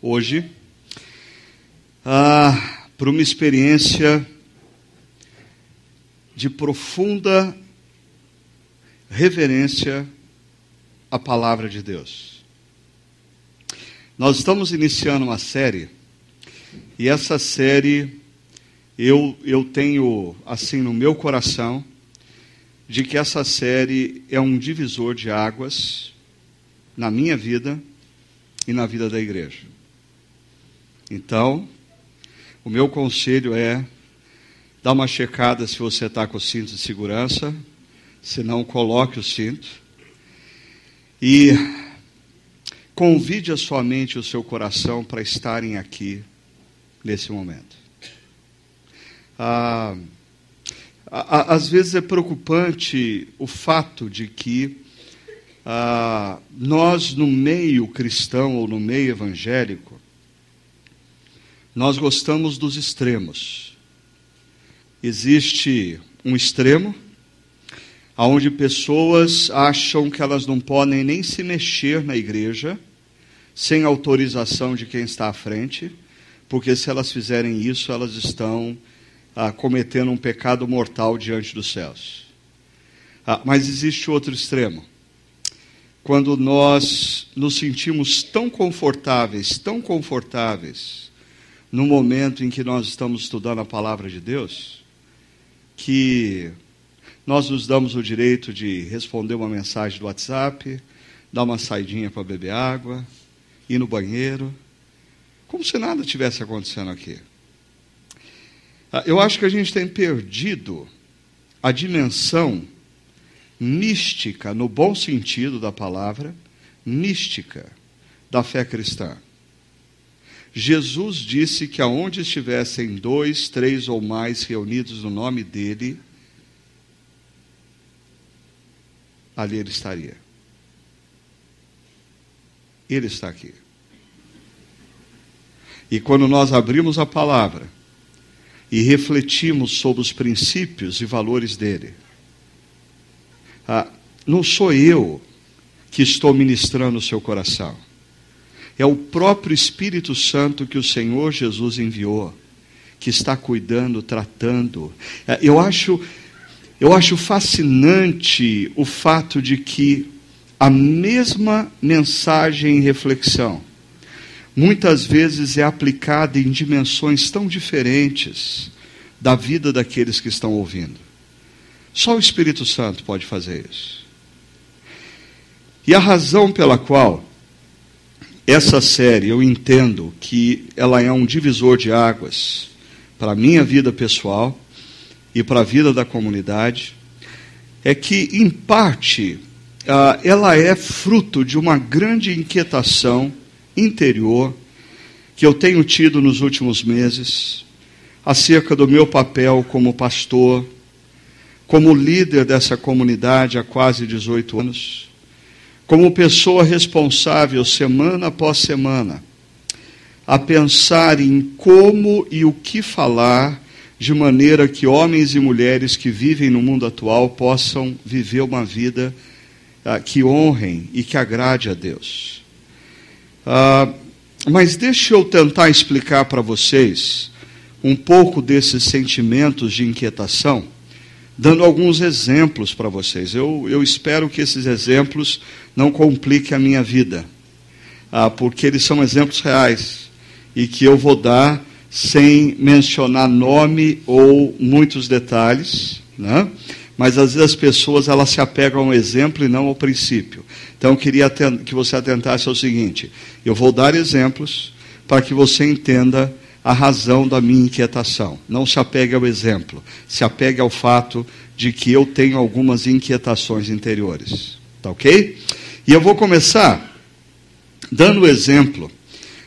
hoje 0.00 0.50
ah, 2.02 2.88
para 2.96 3.10
uma 3.10 3.20
experiência 3.20 4.26
de 6.34 6.48
profunda 6.48 7.54
reverência 9.10 10.08
à 11.10 11.18
palavra 11.18 11.68
de 11.68 11.82
Deus. 11.82 12.42
Nós 14.16 14.38
estamos 14.38 14.72
iniciando 14.72 15.26
uma 15.26 15.36
série 15.36 15.90
e 16.98 17.06
essa 17.06 17.38
série 17.38 18.18
eu, 18.96 19.36
eu 19.44 19.62
tenho 19.62 20.34
assim 20.46 20.80
no 20.80 20.94
meu 20.94 21.14
coração 21.14 21.84
de 22.88 23.04
que 23.04 23.18
essa 23.18 23.44
série 23.44 24.24
é 24.30 24.40
um 24.40 24.56
divisor 24.56 25.14
de 25.14 25.30
águas 25.30 26.14
na 26.96 27.10
minha 27.10 27.36
vida 27.36 27.78
e 28.66 28.72
na 28.72 28.86
vida 28.86 29.08
da 29.08 29.20
igreja. 29.20 29.66
Então, 31.10 31.68
o 32.64 32.70
meu 32.70 32.88
conselho 32.88 33.54
é 33.54 33.84
dar 34.82 34.92
uma 34.92 35.06
checada 35.06 35.66
se 35.66 35.78
você 35.78 36.06
está 36.06 36.26
com 36.26 36.36
o 36.36 36.40
cinto 36.40 36.72
de 36.72 36.78
segurança, 36.78 37.54
se 38.22 38.42
não, 38.42 38.62
coloque 38.62 39.18
o 39.18 39.22
cinto. 39.22 39.68
E 41.20 41.50
convide 42.94 43.50
a 43.50 43.56
sua 43.56 43.82
mente 43.82 44.12
e 44.12 44.18
o 44.18 44.22
seu 44.22 44.42
coração 44.42 45.02
para 45.02 45.20
estarem 45.20 45.76
aqui 45.76 46.22
nesse 47.02 47.32
momento. 47.32 47.76
Ah, 49.38 49.96
às 51.10 51.68
vezes 51.68 51.94
é 51.94 52.00
preocupante 52.00 53.28
o 53.38 53.46
fato 53.46 54.08
de 54.08 54.28
que 54.28 54.79
ah, 55.64 56.38
nós 56.50 57.14
no 57.14 57.26
meio 57.26 57.86
cristão 57.88 58.56
ou 58.56 58.66
no 58.66 58.80
meio 58.80 59.10
evangélico, 59.10 60.00
nós 61.74 61.98
gostamos 61.98 62.58
dos 62.58 62.76
extremos. 62.76 63.76
Existe 65.02 66.00
um 66.24 66.34
extremo 66.34 66.94
onde 68.16 68.50
pessoas 68.50 69.50
acham 69.50 70.10
que 70.10 70.20
elas 70.20 70.46
não 70.46 70.60
podem 70.60 71.02
nem 71.02 71.22
se 71.22 71.42
mexer 71.42 72.04
na 72.04 72.16
igreja 72.16 72.78
sem 73.54 73.84
autorização 73.84 74.74
de 74.74 74.84
quem 74.84 75.02
está 75.02 75.28
à 75.28 75.32
frente, 75.32 75.90
porque 76.48 76.74
se 76.76 76.90
elas 76.90 77.10
fizerem 77.12 77.60
isso, 77.60 77.92
elas 77.92 78.14
estão 78.14 78.76
ah, 79.34 79.52
cometendo 79.52 80.10
um 80.10 80.16
pecado 80.16 80.66
mortal 80.66 81.16
diante 81.16 81.54
dos 81.54 81.70
céus. 81.72 82.26
Ah, 83.26 83.40
mas 83.44 83.68
existe 83.68 84.10
outro 84.10 84.34
extremo 84.34 84.84
quando 86.10 86.36
nós 86.36 87.28
nos 87.36 87.54
sentimos 87.54 88.24
tão 88.24 88.50
confortáveis, 88.50 89.58
tão 89.58 89.80
confortáveis, 89.80 91.08
no 91.70 91.86
momento 91.86 92.42
em 92.42 92.50
que 92.50 92.64
nós 92.64 92.88
estamos 92.88 93.22
estudando 93.22 93.60
a 93.60 93.64
palavra 93.64 94.10
de 94.10 94.18
Deus, 94.18 94.84
que 95.76 96.50
nós 97.24 97.48
nos 97.48 97.64
damos 97.64 97.94
o 97.94 98.02
direito 98.02 98.52
de 98.52 98.80
responder 98.88 99.36
uma 99.36 99.48
mensagem 99.48 100.00
do 100.00 100.06
WhatsApp, 100.06 100.82
dar 101.32 101.44
uma 101.44 101.58
saidinha 101.58 102.10
para 102.10 102.24
beber 102.24 102.50
água, 102.50 103.06
ir 103.68 103.78
no 103.78 103.86
banheiro, 103.86 104.52
como 105.46 105.62
se 105.62 105.78
nada 105.78 106.02
tivesse 106.02 106.42
acontecendo 106.42 106.90
aqui. 106.90 107.20
Ah, 108.92 109.04
eu 109.06 109.20
acho 109.20 109.38
que 109.38 109.44
a 109.44 109.48
gente 109.48 109.72
tem 109.72 109.86
perdido 109.86 110.88
a 111.62 111.70
dimensão 111.70 112.64
mística, 113.60 114.54
no 114.54 114.66
bom 114.66 114.94
sentido 114.94 115.60
da 115.60 115.70
palavra, 115.70 116.34
mística 116.84 117.70
da 118.30 118.42
fé 118.42 118.64
cristã. 118.64 119.18
Jesus 120.52 121.18
disse 121.18 121.68
que 121.68 121.82
aonde 121.82 122.22
estivessem 122.22 122.96
dois, 122.96 123.50
três 123.50 123.86
ou 123.86 124.00
mais 124.00 124.42
reunidos 124.44 125.04
no 125.04 125.10
nome 125.10 125.44
dele, 125.44 126.00
ali 129.36 129.58
ele 129.58 129.70
estaria. 129.70 130.16
Ele 132.88 133.06
está 133.06 133.28
aqui. 133.28 133.54
E 135.90 136.00
quando 136.00 136.26
nós 136.26 136.52
abrimos 136.52 136.98
a 136.98 137.06
palavra 137.06 137.68
e 138.72 138.82
refletimos 138.82 139.78
sobre 139.78 140.00
os 140.00 140.12
princípios 140.12 141.00
e 141.00 141.04
valores 141.04 141.56
dele, 141.56 141.94
ah, 143.66 143.86
não 144.26 144.42
sou 144.42 144.72
eu 144.72 145.20
que 145.90 146.02
estou 146.02 146.32
ministrando 146.32 146.98
o 146.98 147.02
seu 147.02 147.20
coração. 147.20 147.76
É 148.78 148.84
o 148.84 148.96
próprio 148.96 149.52
Espírito 149.52 150.14
Santo 150.14 150.66
que 150.66 150.78
o 150.78 150.82
Senhor 150.82 151.32
Jesus 151.32 151.78
enviou, 151.78 152.34
que 152.98 153.10
está 153.10 153.36
cuidando, 153.36 154.02
tratando. 154.02 154.92
Ah, 155.26 155.38
eu 155.42 155.58
acho, 155.58 156.00
eu 156.80 156.92
acho 156.92 157.16
fascinante 157.16 158.72
o 158.76 158.84
fato 158.84 159.42
de 159.42 159.56
que 159.56 160.10
a 160.58 160.68
mesma 160.68 161.70
mensagem 161.80 162.78
e 162.78 162.80
reflexão 162.80 163.62
muitas 164.54 165.06
vezes 165.06 165.56
é 165.56 165.62
aplicada 165.62 166.38
em 166.38 166.50
dimensões 166.50 167.30
tão 167.30 167.46
diferentes 167.46 168.70
da 169.20 169.34
vida 169.34 169.72
daqueles 169.72 170.20
que 170.20 170.28
estão 170.28 170.52
ouvindo. 170.52 171.09
Só 171.92 172.16
o 172.16 172.20
Espírito 172.20 172.64
Santo 172.64 173.02
pode 173.04 173.26
fazer 173.26 173.66
isso. 173.70 174.04
E 175.86 175.94
a 175.94 175.98
razão 175.98 176.52
pela 176.52 176.78
qual 176.78 177.24
essa 178.46 178.80
série 178.80 179.28
eu 179.28 179.42
entendo 179.42 180.12
que 180.20 180.68
ela 180.76 181.00
é 181.00 181.10
um 181.10 181.24
divisor 181.24 181.76
de 181.76 181.92
águas 181.92 182.68
para 183.18 183.32
a 183.32 183.36
minha 183.36 183.62
vida 183.62 183.92
pessoal 183.92 184.58
e 185.34 185.42
para 185.42 185.60
a 185.60 185.64
vida 185.64 185.92
da 185.92 186.04
comunidade 186.04 186.94
é 187.84 187.94
que, 187.94 188.28
em 188.32 188.50
parte, 188.50 189.38
ela 190.22 190.56
é 190.56 190.74
fruto 190.74 191.44
de 191.44 191.58
uma 191.58 191.78
grande 191.78 192.38
inquietação 192.38 193.32
interior 193.76 194.54
que 195.36 195.46
eu 195.46 195.54
tenho 195.54 195.82
tido 195.82 196.20
nos 196.20 196.40
últimos 196.40 196.84
meses 196.84 197.64
acerca 198.24 198.76
do 198.76 198.86
meu 198.86 199.06
papel 199.06 199.64
como 199.68 199.94
pastor 199.94 200.66
como 201.70 201.94
líder 201.94 202.44
dessa 202.44 202.76
comunidade 202.76 203.56
há 203.56 203.62
quase 203.62 204.04
18 204.04 204.58
anos, 204.58 205.08
como 205.86 206.10
pessoa 206.10 206.64
responsável 206.64 207.64
semana 207.64 208.26
após 208.26 208.58
semana 208.58 209.22
a 210.26 210.36
pensar 210.36 211.20
em 211.20 211.40
como 211.56 212.26
e 212.28 212.44
o 212.44 212.52
que 212.52 212.82
falar, 212.82 213.62
de 214.00 214.12
maneira 214.12 214.66
que 214.66 214.84
homens 214.84 215.36
e 215.36 215.38
mulheres 215.38 215.94
que 215.94 216.10
vivem 216.10 216.50
no 216.50 216.60
mundo 216.60 216.86
atual 216.86 217.30
possam 217.30 217.96
viver 218.04 218.40
uma 218.40 218.64
vida 218.64 219.14
ah, 219.84 220.00
que 220.00 220.24
honrem 220.24 220.90
e 220.92 221.04
que 221.04 221.16
agrade 221.16 221.68
a 221.68 221.74
Deus. 221.74 222.42
Ah, 223.46 223.88
mas 224.50 224.74
deixe 224.74 225.14
eu 225.14 225.24
tentar 225.24 225.70
explicar 225.70 226.24
para 226.24 226.40
vocês 226.40 227.30
um 227.82 227.94
pouco 227.94 228.42
desses 228.42 228.82
sentimentos 228.82 229.72
de 229.72 229.84
inquietação, 229.84 230.64
dando 231.40 231.64
alguns 231.64 232.02
exemplos 232.02 232.74
para 232.74 232.90
vocês. 232.90 233.34
Eu, 233.34 233.66
eu 233.66 233.82
espero 233.82 234.28
que 234.28 234.42
esses 234.42 234.66
exemplos 234.66 235.40
não 235.74 235.90
compliquem 235.90 236.54
a 236.54 236.58
minha 236.58 236.82
vida, 236.82 237.24
ah, 238.12 238.28
porque 238.28 238.66
eles 238.66 238.84
são 238.84 239.02
exemplos 239.02 239.40
reais 239.40 240.10
e 240.54 240.66
que 240.66 240.84
eu 240.84 240.98
vou 240.98 241.16
dar 241.16 241.64
sem 241.88 242.54
mencionar 242.58 243.26
nome 243.26 244.02
ou 244.06 244.54
muitos 244.60 245.08
detalhes, 245.08 246.02
né? 246.18 246.46
mas 246.98 247.16
às 247.16 247.32
vezes 247.32 247.52
as 247.52 247.56
pessoas 247.56 248.06
elas 248.06 248.28
se 248.28 248.42
apegam 248.42 248.88
ao 248.88 248.94
exemplo 248.94 249.42
e 249.42 249.48
não 249.48 249.66
ao 249.66 249.74
princípio. 249.74 250.44
Então 250.76 250.90
eu 250.90 250.96
queria 250.98 251.30
que 251.64 251.74
você 251.74 251.96
atentasse 251.96 252.50
ao 252.50 252.54
seguinte: 252.54 253.10
eu 253.46 253.54
vou 253.54 253.72
dar 253.72 253.94
exemplos 253.94 254.74
para 255.08 255.22
que 255.22 255.32
você 255.32 255.64
entenda 255.64 256.30
a 256.62 256.72
razão 256.72 257.26
da 257.26 257.40
minha 257.40 257.64
inquietação. 257.64 258.38
Não 258.48 258.66
se 258.66 258.78
apegue 258.78 259.14
ao 259.14 259.26
exemplo, 259.26 259.82
se 260.06 260.24
apegue 260.24 260.60
ao 260.60 260.70
fato 260.70 261.26
de 261.56 261.72
que 261.72 261.92
eu 261.92 262.06
tenho 262.06 262.38
algumas 262.38 262.86
inquietações 262.86 263.68
interiores. 263.68 264.58
Tá 264.82 264.90
ok? 264.90 265.38
E 265.86 265.92
eu 265.92 266.00
vou 266.00 266.14
começar 266.14 266.96
dando 267.90 268.20
o 268.20 268.26
exemplo 268.26 268.90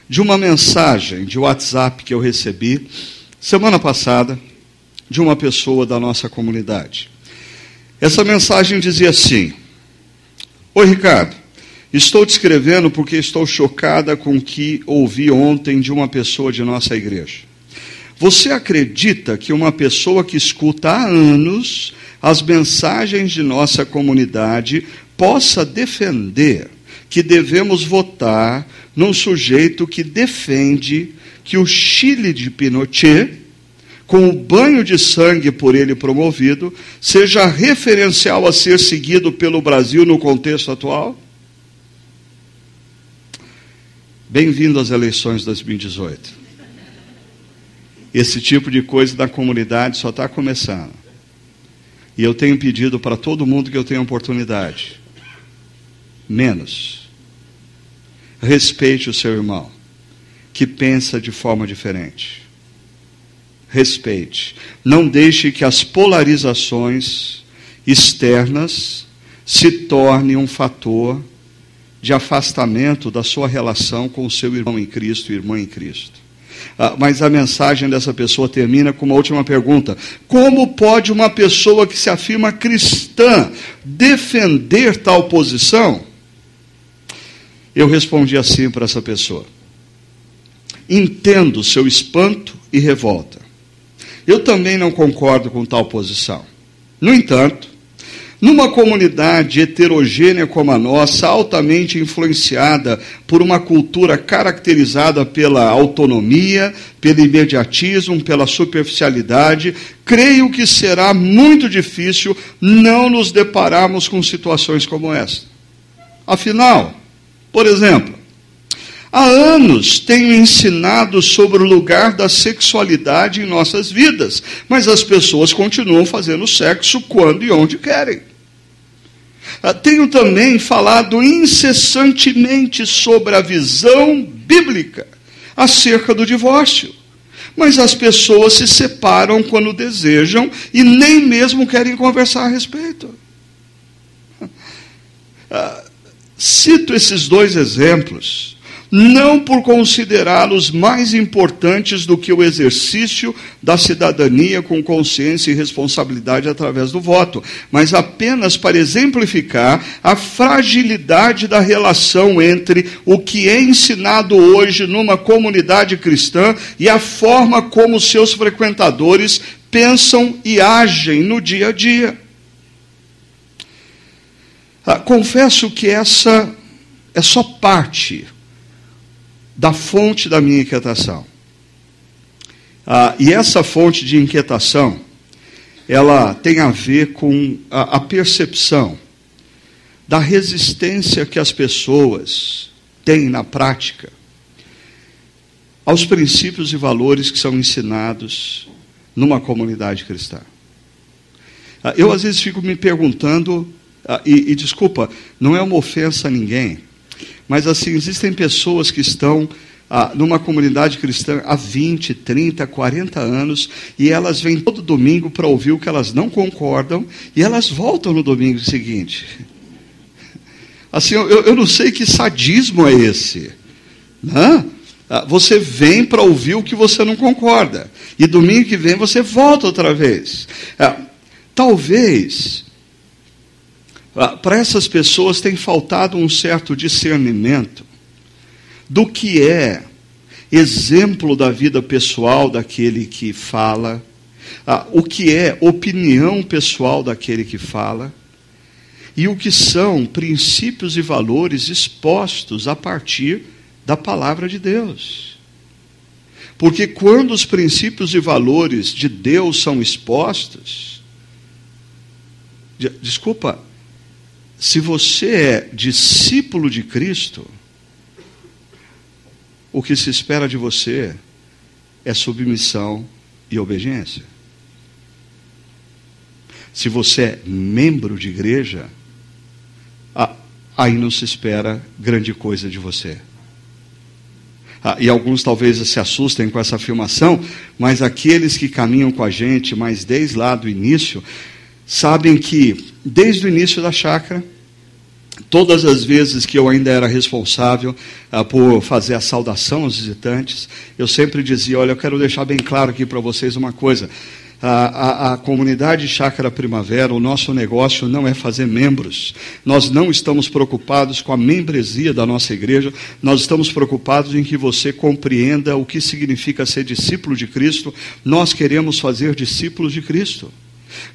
de 0.09 0.21
uma 0.21 0.37
mensagem 0.37 1.25
de 1.25 1.39
WhatsApp 1.39 2.03
que 2.03 2.13
eu 2.13 2.19
recebi 2.19 2.87
semana 3.39 3.79
passada 3.79 4.39
de 5.09 5.21
uma 5.21 5.35
pessoa 5.35 5.85
da 5.85 5.99
nossa 5.99 6.29
comunidade. 6.29 7.09
Essa 8.01 8.23
mensagem 8.23 8.79
dizia 8.79 9.09
assim: 9.09 9.53
Oi, 10.75 10.85
Ricardo. 10.85 11.42
Estou 11.93 12.25
te 12.25 12.31
escrevendo 12.31 12.89
porque 12.89 13.17
estou 13.17 13.45
chocada 13.45 14.17
com 14.17 14.35
o 14.35 14.41
que 14.41 14.81
ouvi 14.87 15.29
ontem 15.29 15.79
de 15.79 15.91
uma 15.91 16.07
pessoa 16.07 16.51
de 16.51 16.63
nossa 16.63 16.95
igreja. 16.95 17.41
Você 18.17 18.51
acredita 18.51 19.37
que 19.37 19.53
uma 19.53 19.71
pessoa 19.71 20.23
que 20.23 20.35
escuta 20.35 20.89
há 20.89 21.05
anos 21.05 21.93
as 22.19 22.41
mensagens 22.41 23.31
de 23.31 23.43
nossa 23.43 23.85
comunidade 23.85 24.87
possa 25.15 25.63
defender 25.63 26.69
que 27.09 27.21
devemos 27.21 27.83
votar 27.83 28.67
num 28.95 29.13
sujeito 29.13 29.85
que 29.85 30.03
defende 30.03 31.11
que 31.43 31.57
o 31.57 31.65
Chile 31.65 32.33
de 32.33 32.49
Pinochet, 32.49 33.33
com 34.07 34.29
o 34.29 34.33
banho 34.33 34.83
de 34.83 34.97
sangue 34.97 35.51
por 35.51 35.75
ele 35.75 35.93
promovido, 35.93 36.73
seja 36.99 37.45
referencial 37.45 38.47
a 38.47 38.53
ser 38.53 38.79
seguido 38.79 39.31
pelo 39.31 39.61
Brasil 39.61 40.07
no 40.07 40.17
contexto 40.17 40.71
atual? 40.71 41.22
Bem-vindo 44.33 44.79
às 44.79 44.89
eleições 44.89 45.41
de 45.41 45.45
2018. 45.45 46.33
Esse 48.11 48.41
tipo 48.41 48.71
de 48.71 48.81
coisa 48.81 49.15
da 49.15 49.27
comunidade 49.27 49.99
só 49.99 50.09
está 50.09 50.27
começando. 50.27 50.91
E 52.17 52.23
eu 52.23 52.33
tenho 52.33 52.57
pedido 52.57 52.99
para 52.99 53.15
todo 53.15 53.45
mundo 53.45 53.69
que 53.69 53.77
eu 53.77 53.83
tenha 53.83 54.01
oportunidade. 54.01 54.99
Menos. 56.27 57.07
Respeite 58.41 59.07
o 59.07 59.13
seu 59.13 59.33
irmão, 59.33 59.69
que 60.51 60.65
pensa 60.65 61.21
de 61.21 61.31
forma 61.31 61.67
diferente. 61.67 62.41
Respeite. 63.69 64.55
Não 64.83 65.07
deixe 65.07 65.51
que 65.51 65.63
as 65.63 65.83
polarizações 65.83 67.43
externas 67.85 69.05
se 69.45 69.69
tornem 69.71 70.35
um 70.35 70.47
fator 70.47 71.23
de 72.03 72.11
afastamento 72.11 73.09
da 73.09 73.23
sua 73.23 73.47
relação 73.47 74.09
com 74.09 74.25
o 74.25 74.29
seu 74.29 74.53
irmão 74.53 74.77
em 74.77 74.85
Cristo 74.85 75.31
e 75.31 75.35
irmã 75.35 75.57
em 75.57 75.65
Cristo. 75.65 76.19
Ah, 76.77 76.95
mas 76.99 77.21
a 77.21 77.29
mensagem 77.29 77.89
dessa 77.89 78.13
pessoa 78.13 78.49
termina 78.49 78.91
com 78.91 79.05
uma 79.05 79.15
última 79.15 79.41
pergunta: 79.41 79.95
Como 80.27 80.73
pode 80.73 81.13
uma 81.13 81.29
pessoa 81.29 81.87
que 81.87 81.97
se 81.97 82.09
afirma 82.09 82.51
cristã 82.51 83.49
defender 83.85 84.97
tal 84.97 85.29
posição? 85.29 86.03
Eu 87.73 87.87
respondi 87.87 88.35
assim 88.37 88.69
para 88.69 88.83
essa 88.83 89.01
pessoa: 89.01 89.45
Entendo 90.89 91.63
seu 91.63 91.87
espanto 91.87 92.53
e 92.73 92.79
revolta. 92.79 93.39
Eu 94.27 94.43
também 94.43 94.77
não 94.77 94.91
concordo 94.91 95.49
com 95.49 95.63
tal 95.63 95.85
posição. 95.85 96.43
No 96.99 97.13
entanto, 97.13 97.69
numa 98.43 98.69
comunidade 98.69 99.61
heterogênea 99.61 100.45
como 100.45 100.69
a 100.69 100.77
nossa, 100.77 101.27
altamente 101.27 101.97
influenciada 101.97 102.99
por 103.25 103.41
uma 103.41 103.57
cultura 103.57 104.17
caracterizada 104.17 105.25
pela 105.25 105.63
autonomia, 105.63 106.73
pelo 106.99 107.21
imediatismo, 107.21 108.21
pela 108.21 108.45
superficialidade, 108.45 109.73
creio 110.03 110.51
que 110.51 110.67
será 110.67 111.13
muito 111.13 111.69
difícil 111.69 112.35
não 112.59 113.09
nos 113.09 113.31
depararmos 113.31 114.09
com 114.09 114.21
situações 114.21 114.85
como 114.85 115.13
esta. 115.13 115.45
Afinal, 116.27 116.99
por 117.49 117.65
exemplo, 117.65 118.13
há 119.09 119.23
anos 119.23 119.99
tenho 119.99 120.33
ensinado 120.33 121.21
sobre 121.21 121.63
o 121.63 121.65
lugar 121.65 122.11
da 122.11 122.27
sexualidade 122.27 123.39
em 123.41 123.45
nossas 123.45 123.89
vidas, 123.89 124.43
mas 124.67 124.89
as 124.89 125.01
pessoas 125.01 125.53
continuam 125.53 126.05
fazendo 126.05 126.45
sexo 126.45 126.99
quando 127.03 127.41
e 127.45 127.49
onde 127.49 127.77
querem. 127.77 128.32
Ah, 129.65 129.73
tenho 129.73 130.09
também 130.09 130.59
falado 130.59 131.23
incessantemente 131.23 132.85
sobre 132.85 133.33
a 133.33 133.39
visão 133.39 134.21
bíblica 134.21 135.07
acerca 135.55 136.13
do 136.13 136.25
divórcio. 136.25 136.93
Mas 137.55 137.79
as 137.79 137.95
pessoas 137.95 138.53
se 138.53 138.67
separam 138.67 139.41
quando 139.41 139.71
desejam 139.71 140.51
e 140.73 140.83
nem 140.83 141.21
mesmo 141.21 141.65
querem 141.65 141.95
conversar 141.95 142.43
a 142.43 142.49
respeito. 142.49 143.17
Ah, 145.49 145.83
cito 146.37 146.93
esses 146.93 147.29
dois 147.29 147.55
exemplos 147.55 148.52
não 148.95 149.39
por 149.39 149.63
considerá-los 149.63 150.69
mais 150.69 151.15
importantes 151.15 152.05
do 152.05 152.15
que 152.15 152.31
o 152.31 152.43
exercício 152.43 153.33
da 153.59 153.75
cidadania 153.75 154.61
com 154.61 154.83
consciência 154.83 155.49
e 155.49 155.55
responsabilidade 155.55 156.47
através 156.47 156.91
do 156.91 157.01
voto, 157.01 157.43
mas 157.71 157.91
apenas 157.91 158.55
para 158.55 158.77
exemplificar 158.77 159.83
a 160.03 160.15
fragilidade 160.15 161.47
da 161.47 161.59
relação 161.59 162.39
entre 162.39 162.87
o 163.03 163.17
que 163.17 163.49
é 163.49 163.59
ensinado 163.59 164.35
hoje 164.35 164.85
numa 164.85 165.17
comunidade 165.17 165.97
cristã 165.97 166.55
e 166.79 166.87
a 166.87 166.99
forma 166.99 167.63
como 167.63 167.99
seus 167.99 168.33
frequentadores 168.33 169.41
pensam 169.71 170.37
e 170.45 170.61
agem 170.61 171.23
no 171.23 171.41
dia 171.41 171.69
a 171.69 171.71
dia. 171.71 172.15
Ah, 174.85 174.99
confesso 174.99 175.71
que 175.71 175.87
essa 175.87 176.47
é 177.15 177.23
só 177.23 177.41
parte 177.41 178.27
da 179.55 179.73
fonte 179.73 180.27
da 180.27 180.41
minha 180.41 180.61
inquietação. 180.61 181.25
Ah, 182.85 183.15
e 183.19 183.31
essa 183.31 183.63
fonte 183.63 184.05
de 184.05 184.17
inquietação, 184.17 184.99
ela 185.87 186.33
tem 186.33 186.59
a 186.59 186.71
ver 186.71 187.13
com 187.13 187.57
a, 187.69 187.97
a 187.97 187.99
percepção 187.99 188.97
da 190.07 190.19
resistência 190.19 191.25
que 191.25 191.39
as 191.39 191.51
pessoas 191.51 192.71
têm 193.05 193.29
na 193.29 193.43
prática 193.43 194.11
aos 195.85 196.05
princípios 196.05 196.71
e 196.71 196.77
valores 196.77 197.29
que 197.29 197.37
são 197.37 197.53
ensinados 197.57 198.69
numa 199.15 199.39
comunidade 199.39 200.05
cristã. 200.05 200.41
Ah, 201.83 201.93
eu, 201.97 202.11
às 202.11 202.23
vezes, 202.23 202.41
fico 202.41 202.61
me 202.61 202.75
perguntando, 202.75 203.71
ah, 204.05 204.21
e, 204.25 204.51
e 204.51 204.55
desculpa, 204.55 205.09
não 205.39 205.55
é 205.55 205.61
uma 205.61 205.75
ofensa 205.75 206.27
a 206.27 206.31
ninguém, 206.31 206.79
mas 207.47 207.67
assim, 207.67 207.91
existem 207.91 208.33
pessoas 208.33 208.91
que 208.91 209.01
estão 209.01 209.47
ah, 209.89 210.11
numa 210.15 210.39
comunidade 210.39 210.97
cristã 210.97 211.41
há 211.45 211.55
20, 211.55 212.13
30, 212.13 212.65
40 212.65 213.19
anos 213.19 213.69
e 213.99 214.09
elas 214.09 214.41
vêm 214.41 214.59
todo 214.59 214.81
domingo 214.81 215.29
para 215.29 215.47
ouvir 215.47 215.71
o 215.71 215.79
que 215.79 215.89
elas 215.89 216.13
não 216.13 216.29
concordam 216.29 217.05
e 217.35 217.43
elas 217.43 217.69
voltam 217.69 218.13
no 218.13 218.23
domingo 218.23 218.59
seguinte. 218.59 219.25
Assim, 220.91 221.15
eu, 221.15 221.27
eu 221.27 221.55
não 221.55 221.65
sei 221.65 221.91
que 221.91 222.05
sadismo 222.05 222.87
é 222.87 222.93
esse. 222.93 223.51
Né? 224.21 224.65
Você 225.27 225.59
vem 225.59 226.05
para 226.05 226.21
ouvir 226.21 226.55
o 226.55 226.63
que 226.63 226.75
você 226.75 227.03
não 227.03 227.15
concorda. 227.15 227.91
E 228.17 228.25
domingo 228.25 228.69
que 228.69 228.77
vem 228.77 228.95
você 228.95 229.21
volta 229.21 229.67
outra 229.67 229.93
vez. 229.93 230.47
Ah, 230.79 230.97
talvez 231.53 232.62
ah, 232.62 232.62
para 234.13 234.57
essas 234.57 234.87
pessoas 234.87 235.41
tem 235.41 235.55
faltado 235.55 236.17
um 236.17 236.29
certo 236.29 236.75
discernimento 236.75 237.83
do 238.87 239.07
que 239.07 239.41
é 239.41 239.83
exemplo 240.51 241.35
da 241.35 241.49
vida 241.49 241.81
pessoal 241.81 242.47
daquele 242.47 243.07
que 243.07 243.33
fala, 243.33 244.03
ah, 244.67 244.85
o 244.91 245.01
que 245.01 245.33
é 245.33 245.57
opinião 245.61 246.43
pessoal 246.43 247.03
daquele 247.03 247.43
que 247.43 247.57
fala, 247.57 248.13
e 249.17 249.27
o 249.27 249.35
que 249.35 249.51
são 249.51 250.05
princípios 250.05 250.95
e 250.95 251.01
valores 251.01 251.69
expostos 251.69 252.67
a 252.67 252.75
partir 252.75 253.43
da 253.83 253.97
palavra 253.97 254.47
de 254.47 254.59
Deus. 254.59 255.39
Porque 256.57 256.85
quando 256.87 257.31
os 257.31 257.45
princípios 257.45 258.13
e 258.13 258.19
valores 258.19 258.87
de 258.87 259.09
Deus 259.09 259.61
são 259.61 259.81
expostos, 259.81 261.01
desculpa, 263.01 263.59
se 264.63 264.79
você 264.79 265.25
é 265.25 265.69
discípulo 265.73 266.69
de 266.69 266.83
Cristo, 266.83 267.45
o 269.73 269.83
que 269.83 269.93
se 269.93 270.09
espera 270.09 270.47
de 270.47 270.55
você 270.55 271.13
é 272.05 272.13
submissão 272.13 273.05
e 273.51 273.59
obediência. 273.59 274.23
Se 276.73 276.87
você 276.87 277.21
é 277.23 277.39
membro 277.45 278.17
de 278.17 278.29
igreja, 278.29 278.89
aí 280.77 280.93
não 280.93 281.11
se 281.11 281.25
espera 281.25 281.85
grande 281.99 282.33
coisa 282.33 282.69
de 282.69 282.79
você. 282.79 283.19
E 284.97 285.09
alguns 285.09 285.43
talvez 285.43 285.85
se 285.89 285.99
assustem 285.99 286.49
com 286.49 286.57
essa 286.57 286.77
afirmação, 286.77 287.43
mas 287.77 288.01
aqueles 288.01 288.55
que 288.55 288.69
caminham 288.69 289.11
com 289.11 289.25
a 289.25 289.29
gente, 289.29 289.75
mas 289.75 290.05
desde 290.05 290.37
lá 290.37 290.55
do 290.55 290.69
início, 290.69 291.21
sabem 291.85 292.37
que 292.37 292.93
desde 293.03 293.45
o 293.45 293.49
início 293.49 293.81
da 293.81 293.91
chácara, 293.91 294.52
Todas 295.49 295.83
as 295.83 296.03
vezes 296.03 296.45
que 296.45 296.59
eu 296.59 296.69
ainda 296.69 296.91
era 296.91 297.07
responsável 297.07 297.95
ah, 298.31 298.43
por 298.43 298.81
fazer 298.81 299.15
a 299.15 299.21
saudação 299.21 299.83
aos 299.83 299.97
visitantes, 299.97 300.69
eu 300.97 301.07
sempre 301.07 301.41
dizia: 301.41 301.79
Olha, 301.79 301.91
eu 301.91 301.97
quero 301.97 302.19
deixar 302.19 302.45
bem 302.45 302.57
claro 302.57 302.91
aqui 302.91 303.05
para 303.05 303.19
vocês 303.19 303.55
uma 303.55 303.73
coisa. 303.73 304.09
A, 304.61 304.69
a, 304.69 305.33
a, 305.33 305.37
comunidade 305.37 306.07
Chácara 306.07 306.49
Primavera, 306.49 307.13
o 307.13 307.19
nosso 307.19 307.53
negócio 307.53 308.07
não 308.07 308.25
é 308.25 308.33
fazer 308.33 308.65
membros. 308.65 309.35
Nós 309.65 309.89
não 309.89 310.09
estamos 310.09 310.47
preocupados 310.47 311.21
com 311.21 311.33
a 311.33 311.37
membresia 311.37 312.13
da 312.13 312.25
nossa 312.25 312.53
igreja, 312.53 312.93
nós 313.21 313.41
estamos 313.41 313.73
preocupados 313.73 314.33
em 314.33 314.43
que 314.43 314.55
você 314.55 314.93
compreenda 314.93 315.75
o 315.75 315.85
que 315.85 315.99
significa 315.99 316.65
ser 316.65 316.85
discípulo 316.85 317.35
de 317.35 317.45
Cristo. 317.45 317.93
Nós 318.23 318.53
queremos 318.53 318.99
fazer 318.99 319.35
discípulos 319.35 319.91
de 319.91 320.01
Cristo. 320.01 320.49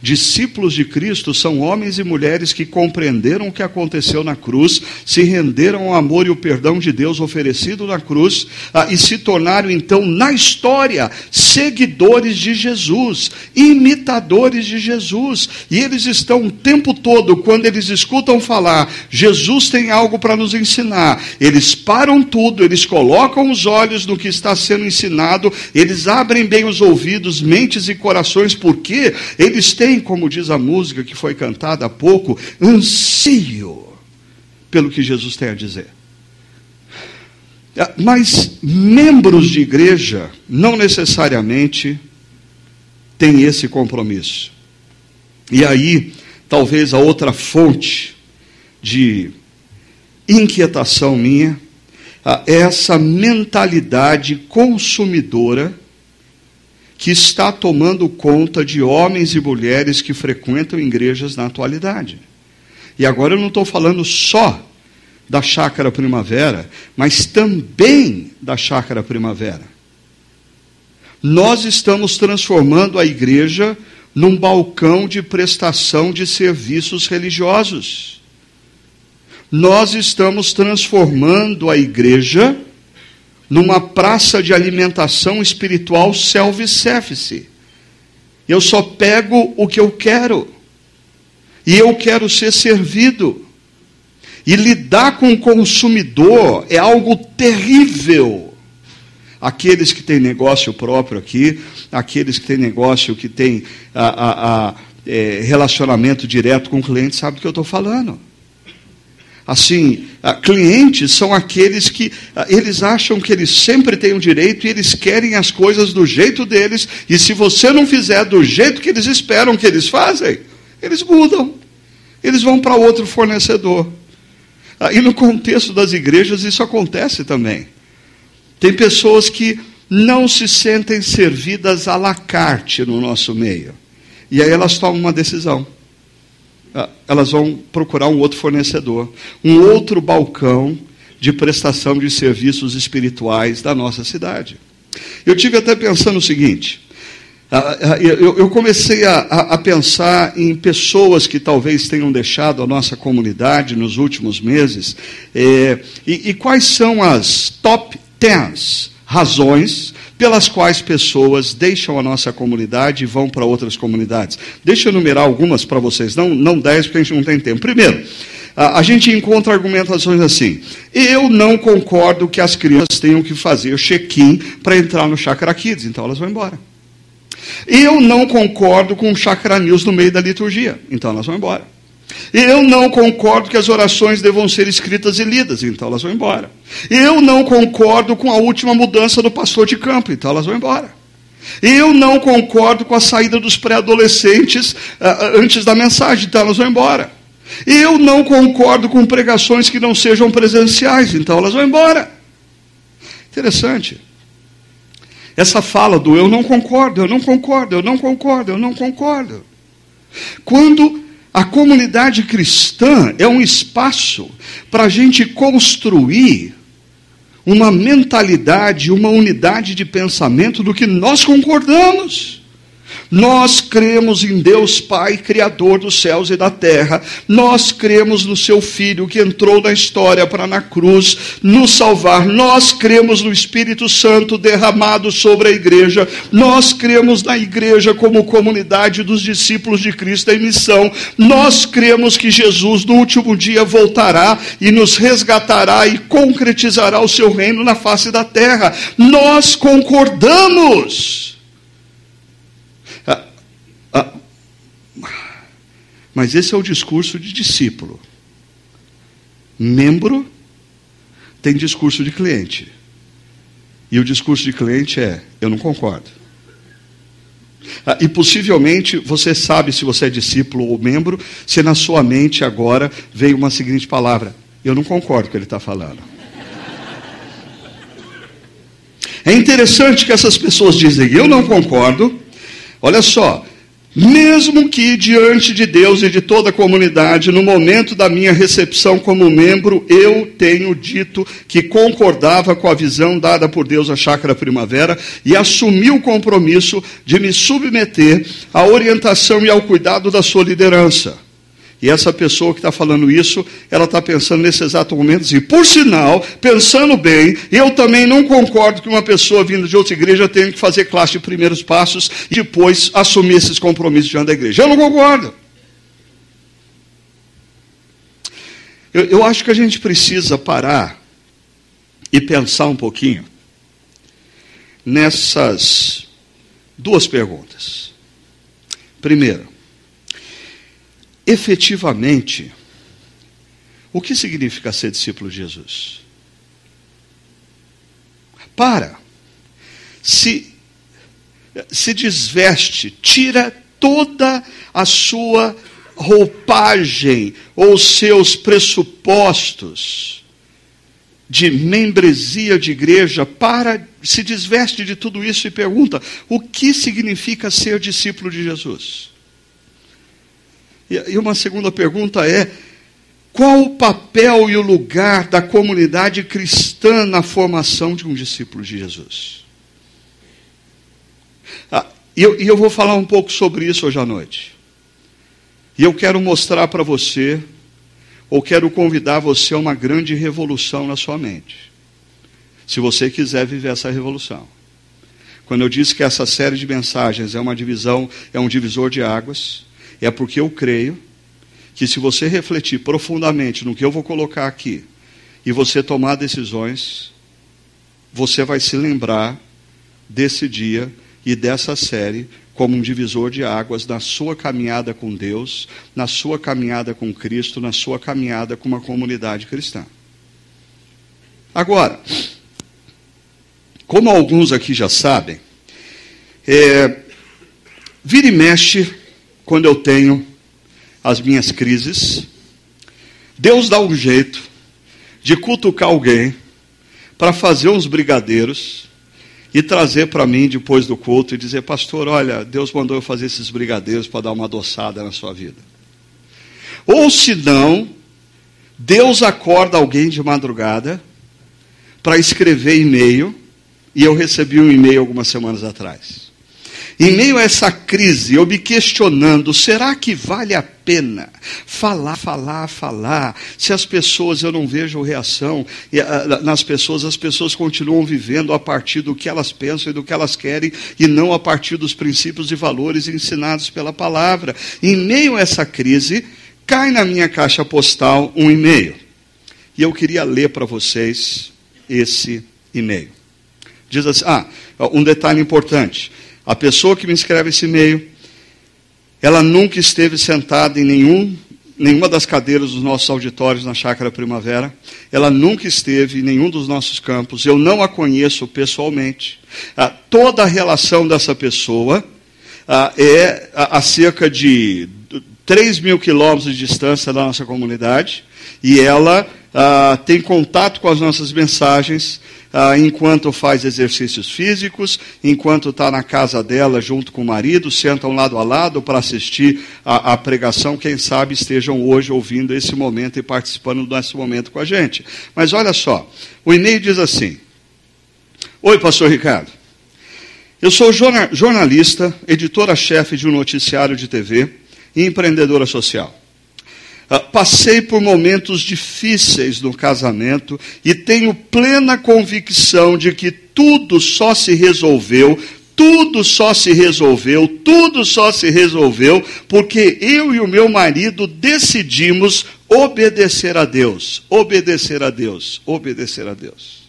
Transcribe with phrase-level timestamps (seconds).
[0.01, 5.23] Discípulos de Cristo são homens e mulheres que compreenderam o que aconteceu na cruz, se
[5.23, 9.71] renderam ao amor e o perdão de Deus oferecido na cruz ah, e se tornaram
[9.71, 15.49] então, na história, seguidores de Jesus, imitadores de Jesus.
[15.71, 20.55] E eles estão o tempo todo, quando eles escutam falar, Jesus tem algo para nos
[20.55, 26.47] ensinar, eles param tudo, eles colocam os olhos no que está sendo ensinado, eles abrem
[26.47, 31.15] bem os ouvidos, mentes e corações, porque eles eles têm, como diz a música que
[31.15, 33.87] foi cantada há pouco, ansio
[34.71, 35.89] pelo que Jesus tem a dizer.
[37.77, 41.99] Ah, mas membros de igreja não necessariamente
[43.17, 44.53] têm esse compromisso.
[45.51, 46.13] E aí,
[46.49, 48.17] talvez a outra fonte
[48.83, 49.31] de
[50.29, 51.59] inquietação minha
[52.25, 55.75] ah, é essa mentalidade consumidora
[56.99, 62.19] que está tomando conta de homens e mulheres que frequentam igrejas na atualidade.
[62.99, 64.61] E agora eu não estou falando só
[65.29, 69.63] da chácara primavera, mas também da chácara primavera.
[71.23, 73.79] Nós estamos transformando a igreja
[74.13, 78.21] num balcão de prestação de serviços religiosos.
[79.51, 82.57] Nós estamos transformando a igreja
[83.49, 87.49] numa praça de alimentação espiritual self-service.
[88.47, 90.49] Eu só pego o que eu quero.
[91.67, 93.47] E eu quero ser servido.
[94.47, 98.55] E lidar com o consumidor é algo terrível.
[99.41, 101.61] Aqueles que têm negócio próprio aqui,
[101.93, 103.63] aqueles que têm negócio que têm
[103.95, 104.75] a, a, a,
[105.07, 108.19] é, relacionamento direto com o cliente, sabem do que eu estou falando
[109.49, 114.67] assim, ah, clientes são aqueles que ah, eles acham que eles sempre têm o direito
[114.67, 118.83] e eles querem as coisas do jeito deles, e se você não fizer do jeito
[118.83, 120.41] que eles esperam que eles fazem,
[120.83, 121.55] eles mudam.
[122.23, 123.91] Eles vão para outro fornecedor.
[124.79, 127.69] Ah, e no contexto das igrejas isso acontece também.
[128.61, 129.59] Tem pessoas que
[129.89, 133.73] não se sentem servidas à la carte no nosso meio.
[134.31, 135.67] E aí elas tomam uma decisão.
[136.75, 139.13] Ah, elas vão procurar um outro fornecedor,
[139.45, 140.79] um outro balcão
[141.21, 144.57] de prestação de serviços espirituais da nossa cidade.
[145.25, 146.81] Eu tive até pensando o seguinte:
[147.51, 153.75] ah, ah, eu comecei a, pensar em pessoas que talvez tenham deixado a nossa comunidade
[153.75, 154.95] nos últimos meses,
[155.35, 163.05] eh, e, quais são as top 10 razões pelas quais pessoas deixam a nossa comunidade
[163.05, 164.39] e vão para outras comunidades.
[164.63, 167.59] Deixa eu enumerar algumas para vocês, não, não dez, porque a gente não tem tempo.
[167.59, 168.05] Primeiro,
[168.55, 170.61] a, gente encontra argumentações assim:
[170.93, 175.87] eu não concordo que as crianças tenham que fazer check-in para entrar no Chakra Kids,
[175.87, 176.61] então elas vão embora.
[177.67, 181.65] Eu não concordo com o Chakra News no meio da liturgia, então elas vão embora.
[182.33, 186.51] Eu não concordo que as orações devam ser escritas e lidas, então elas vão embora.
[186.89, 190.93] Eu não concordo com a última mudança do pastor de campo, então elas vão embora.
[191.63, 196.67] Eu não concordo com a saída dos pré-adolescentes uh, antes da mensagem, então elas vão
[196.67, 197.11] embora.
[197.67, 202.11] Eu não concordo com pregações que não sejam presenciais, então elas vão embora.
[203.31, 204.01] Interessante.
[205.37, 209.45] Essa fala do eu não concordo, eu não concordo, eu não concordo, eu não concordo.
[210.45, 211.08] Quando
[211.39, 214.29] a comunidade cristã é um espaço
[214.73, 216.53] para a gente construir
[217.47, 222.38] uma mentalidade, uma unidade de pensamento do que nós concordamos.
[223.11, 227.03] Nós cremos em Deus Pai, Criador dos céus e da terra.
[227.27, 232.27] Nós cremos no Seu Filho que entrou na história para na cruz nos salvar.
[232.27, 236.07] Nós cremos no Espírito Santo derramado sobre a igreja.
[236.31, 240.91] Nós cremos na igreja como comunidade dos discípulos de Cristo em missão.
[241.17, 247.33] Nós cremos que Jesus no último dia voltará e nos resgatará e concretizará o seu
[247.33, 248.75] reino na face da terra.
[248.99, 251.38] Nós concordamos.
[256.19, 258.01] Mas esse é o discurso de discípulo.
[259.57, 260.27] Membro
[261.41, 262.73] tem discurso de cliente.
[263.89, 266.11] E o discurso de cliente é: eu não concordo.
[267.87, 272.43] Ah, e possivelmente você sabe se você é discípulo ou membro, se na sua mente
[272.43, 276.01] agora veio uma seguinte palavra: eu não concordo com o que ele está falando.
[279.25, 282.21] É interessante que essas pessoas dizem: eu não concordo.
[282.83, 283.47] Olha só,
[283.99, 288.97] mesmo que diante de Deus e de toda a comunidade, no momento da minha recepção
[288.97, 294.37] como membro, eu tenho dito que concordava com a visão dada por Deus à Chácara
[294.37, 298.25] Primavera e assumi o compromisso de me submeter
[298.55, 301.28] à orientação e ao cuidado da sua liderança.
[301.81, 305.65] E essa pessoa que está falando isso, ela está pensando nesse exato momento assim, por
[305.65, 310.51] sinal, pensando bem, eu também não concordo que uma pessoa vindo de outra igreja tenha
[310.51, 314.63] que fazer classe de primeiros passos e depois assumir esses compromissos diante da igreja.
[314.63, 315.33] Eu não concordo.
[318.93, 321.01] Eu, eu acho que a gente precisa parar
[322.13, 323.25] e pensar um pouquinho
[324.85, 326.09] nessas
[326.77, 327.93] duas perguntas.
[329.01, 329.47] Primeiro,
[331.29, 332.51] efetivamente,
[333.93, 336.01] o que significa ser discípulo de Jesus?
[338.57, 338.99] Para,
[340.03, 340.55] se,
[341.71, 345.55] se desveste, tira toda a sua
[345.95, 350.25] roupagem ou seus pressupostos
[351.29, 357.51] de membresia de igreja, para, se desveste de tudo isso e pergunta: o que significa
[357.51, 359.18] ser discípulo de Jesus?
[360.91, 362.51] E uma segunda pergunta é:
[363.33, 368.79] qual o papel e o lugar da comunidade cristã na formação de um discípulo de
[368.79, 369.45] Jesus?
[371.71, 371.87] Ah,
[372.17, 374.57] e eu, eu vou falar um pouco sobre isso hoje à noite.
[375.79, 377.41] E eu quero mostrar para você,
[378.29, 381.71] ou quero convidar você a uma grande revolução na sua mente.
[382.67, 384.49] Se você quiser viver essa revolução.
[385.47, 389.03] Quando eu disse que essa série de mensagens é uma divisão, é um divisor de
[389.03, 389.65] águas,
[390.01, 390.99] é porque eu creio
[391.75, 394.85] que se você refletir profundamente no que eu vou colocar aqui
[395.47, 397.13] e você tomar decisões,
[398.13, 399.41] você vai se lembrar
[400.09, 400.93] desse dia
[401.25, 406.39] e dessa série como um divisor de águas na sua caminhada com Deus, na sua
[406.41, 409.87] caminhada com Cristo, na sua caminhada com uma comunidade cristã.
[411.55, 412.01] Agora,
[413.87, 415.41] como alguns aqui já sabem,
[416.47, 417.03] é,
[418.05, 418.98] vira e mexe
[419.49, 420.27] quando eu tenho
[421.03, 422.27] as minhas crises,
[423.39, 424.43] Deus dá um jeito
[425.23, 426.35] de cutucar alguém
[427.17, 428.87] para fazer uns brigadeiros
[429.55, 433.25] e trazer para mim depois do culto e dizer: Pastor, olha, Deus mandou eu fazer
[433.25, 435.63] esses brigadeiros para dar uma adoçada na sua vida.
[436.87, 437.89] Ou se não,
[438.77, 441.03] Deus acorda alguém de madrugada
[442.03, 443.35] para escrever e-mail,
[443.95, 446.28] e eu recebi um e-mail algumas semanas atrás.
[447.01, 451.29] Em meio a essa crise, eu me questionando, será que vale a pena
[451.65, 453.41] falar, falar, falar?
[453.57, 458.59] Se as pessoas, eu não vejo reação ah, nas pessoas, as pessoas continuam vivendo a
[458.59, 461.95] partir do que elas pensam e do que elas querem, e não a partir dos
[461.95, 464.57] princípios e valores ensinados pela palavra.
[464.83, 466.25] Em meio a essa crise,
[466.67, 468.97] cai na minha caixa postal um e-mail.
[469.77, 471.53] E eu queria ler para vocês
[471.89, 472.43] esse
[472.75, 473.11] e-mail.
[473.89, 474.47] Diz assim: ah,
[474.93, 476.11] um detalhe importante.
[476.49, 478.09] A pessoa que me escreve esse e-mail,
[479.21, 481.37] ela nunca esteve sentada em nenhum,
[481.79, 484.75] nenhuma das cadeiras dos nossos auditórios na Chácara Primavera.
[485.13, 487.45] Ela nunca esteve em nenhum dos nossos campos.
[487.45, 489.39] Eu não a conheço pessoalmente.
[489.77, 492.03] Ah, toda a relação dessa pessoa
[492.67, 494.89] ah, é a, a cerca de
[495.45, 498.25] 3 mil quilômetros de distância da nossa comunidade.
[498.63, 502.21] E ela ah, tem contato com as nossas mensagens
[502.53, 508.15] ah, enquanto faz exercícios físicos, enquanto está na casa dela junto com o marido, sentam
[508.15, 510.77] lado a lado para assistir a, a, pregação.
[510.77, 515.05] Quem sabe estejam hoje ouvindo esse momento e participando desse momento com a gente.
[515.35, 516.11] Mas olha só,
[516.45, 517.39] o e-mail diz assim:
[518.63, 519.53] Oi, Pastor Ricardo.
[520.61, 524.49] Eu sou jornalista, editora-chefe de um noticiário de TV
[524.97, 526.13] e empreendedora social.
[527.11, 534.35] Uh, passei por momentos difíceis no casamento e tenho plena convicção de que tudo só
[534.35, 535.43] se resolveu,
[535.75, 542.45] tudo só se resolveu, tudo só se resolveu porque eu e o meu marido decidimos
[542.69, 546.83] obedecer a Deus, obedecer a Deus, obedecer a Deus.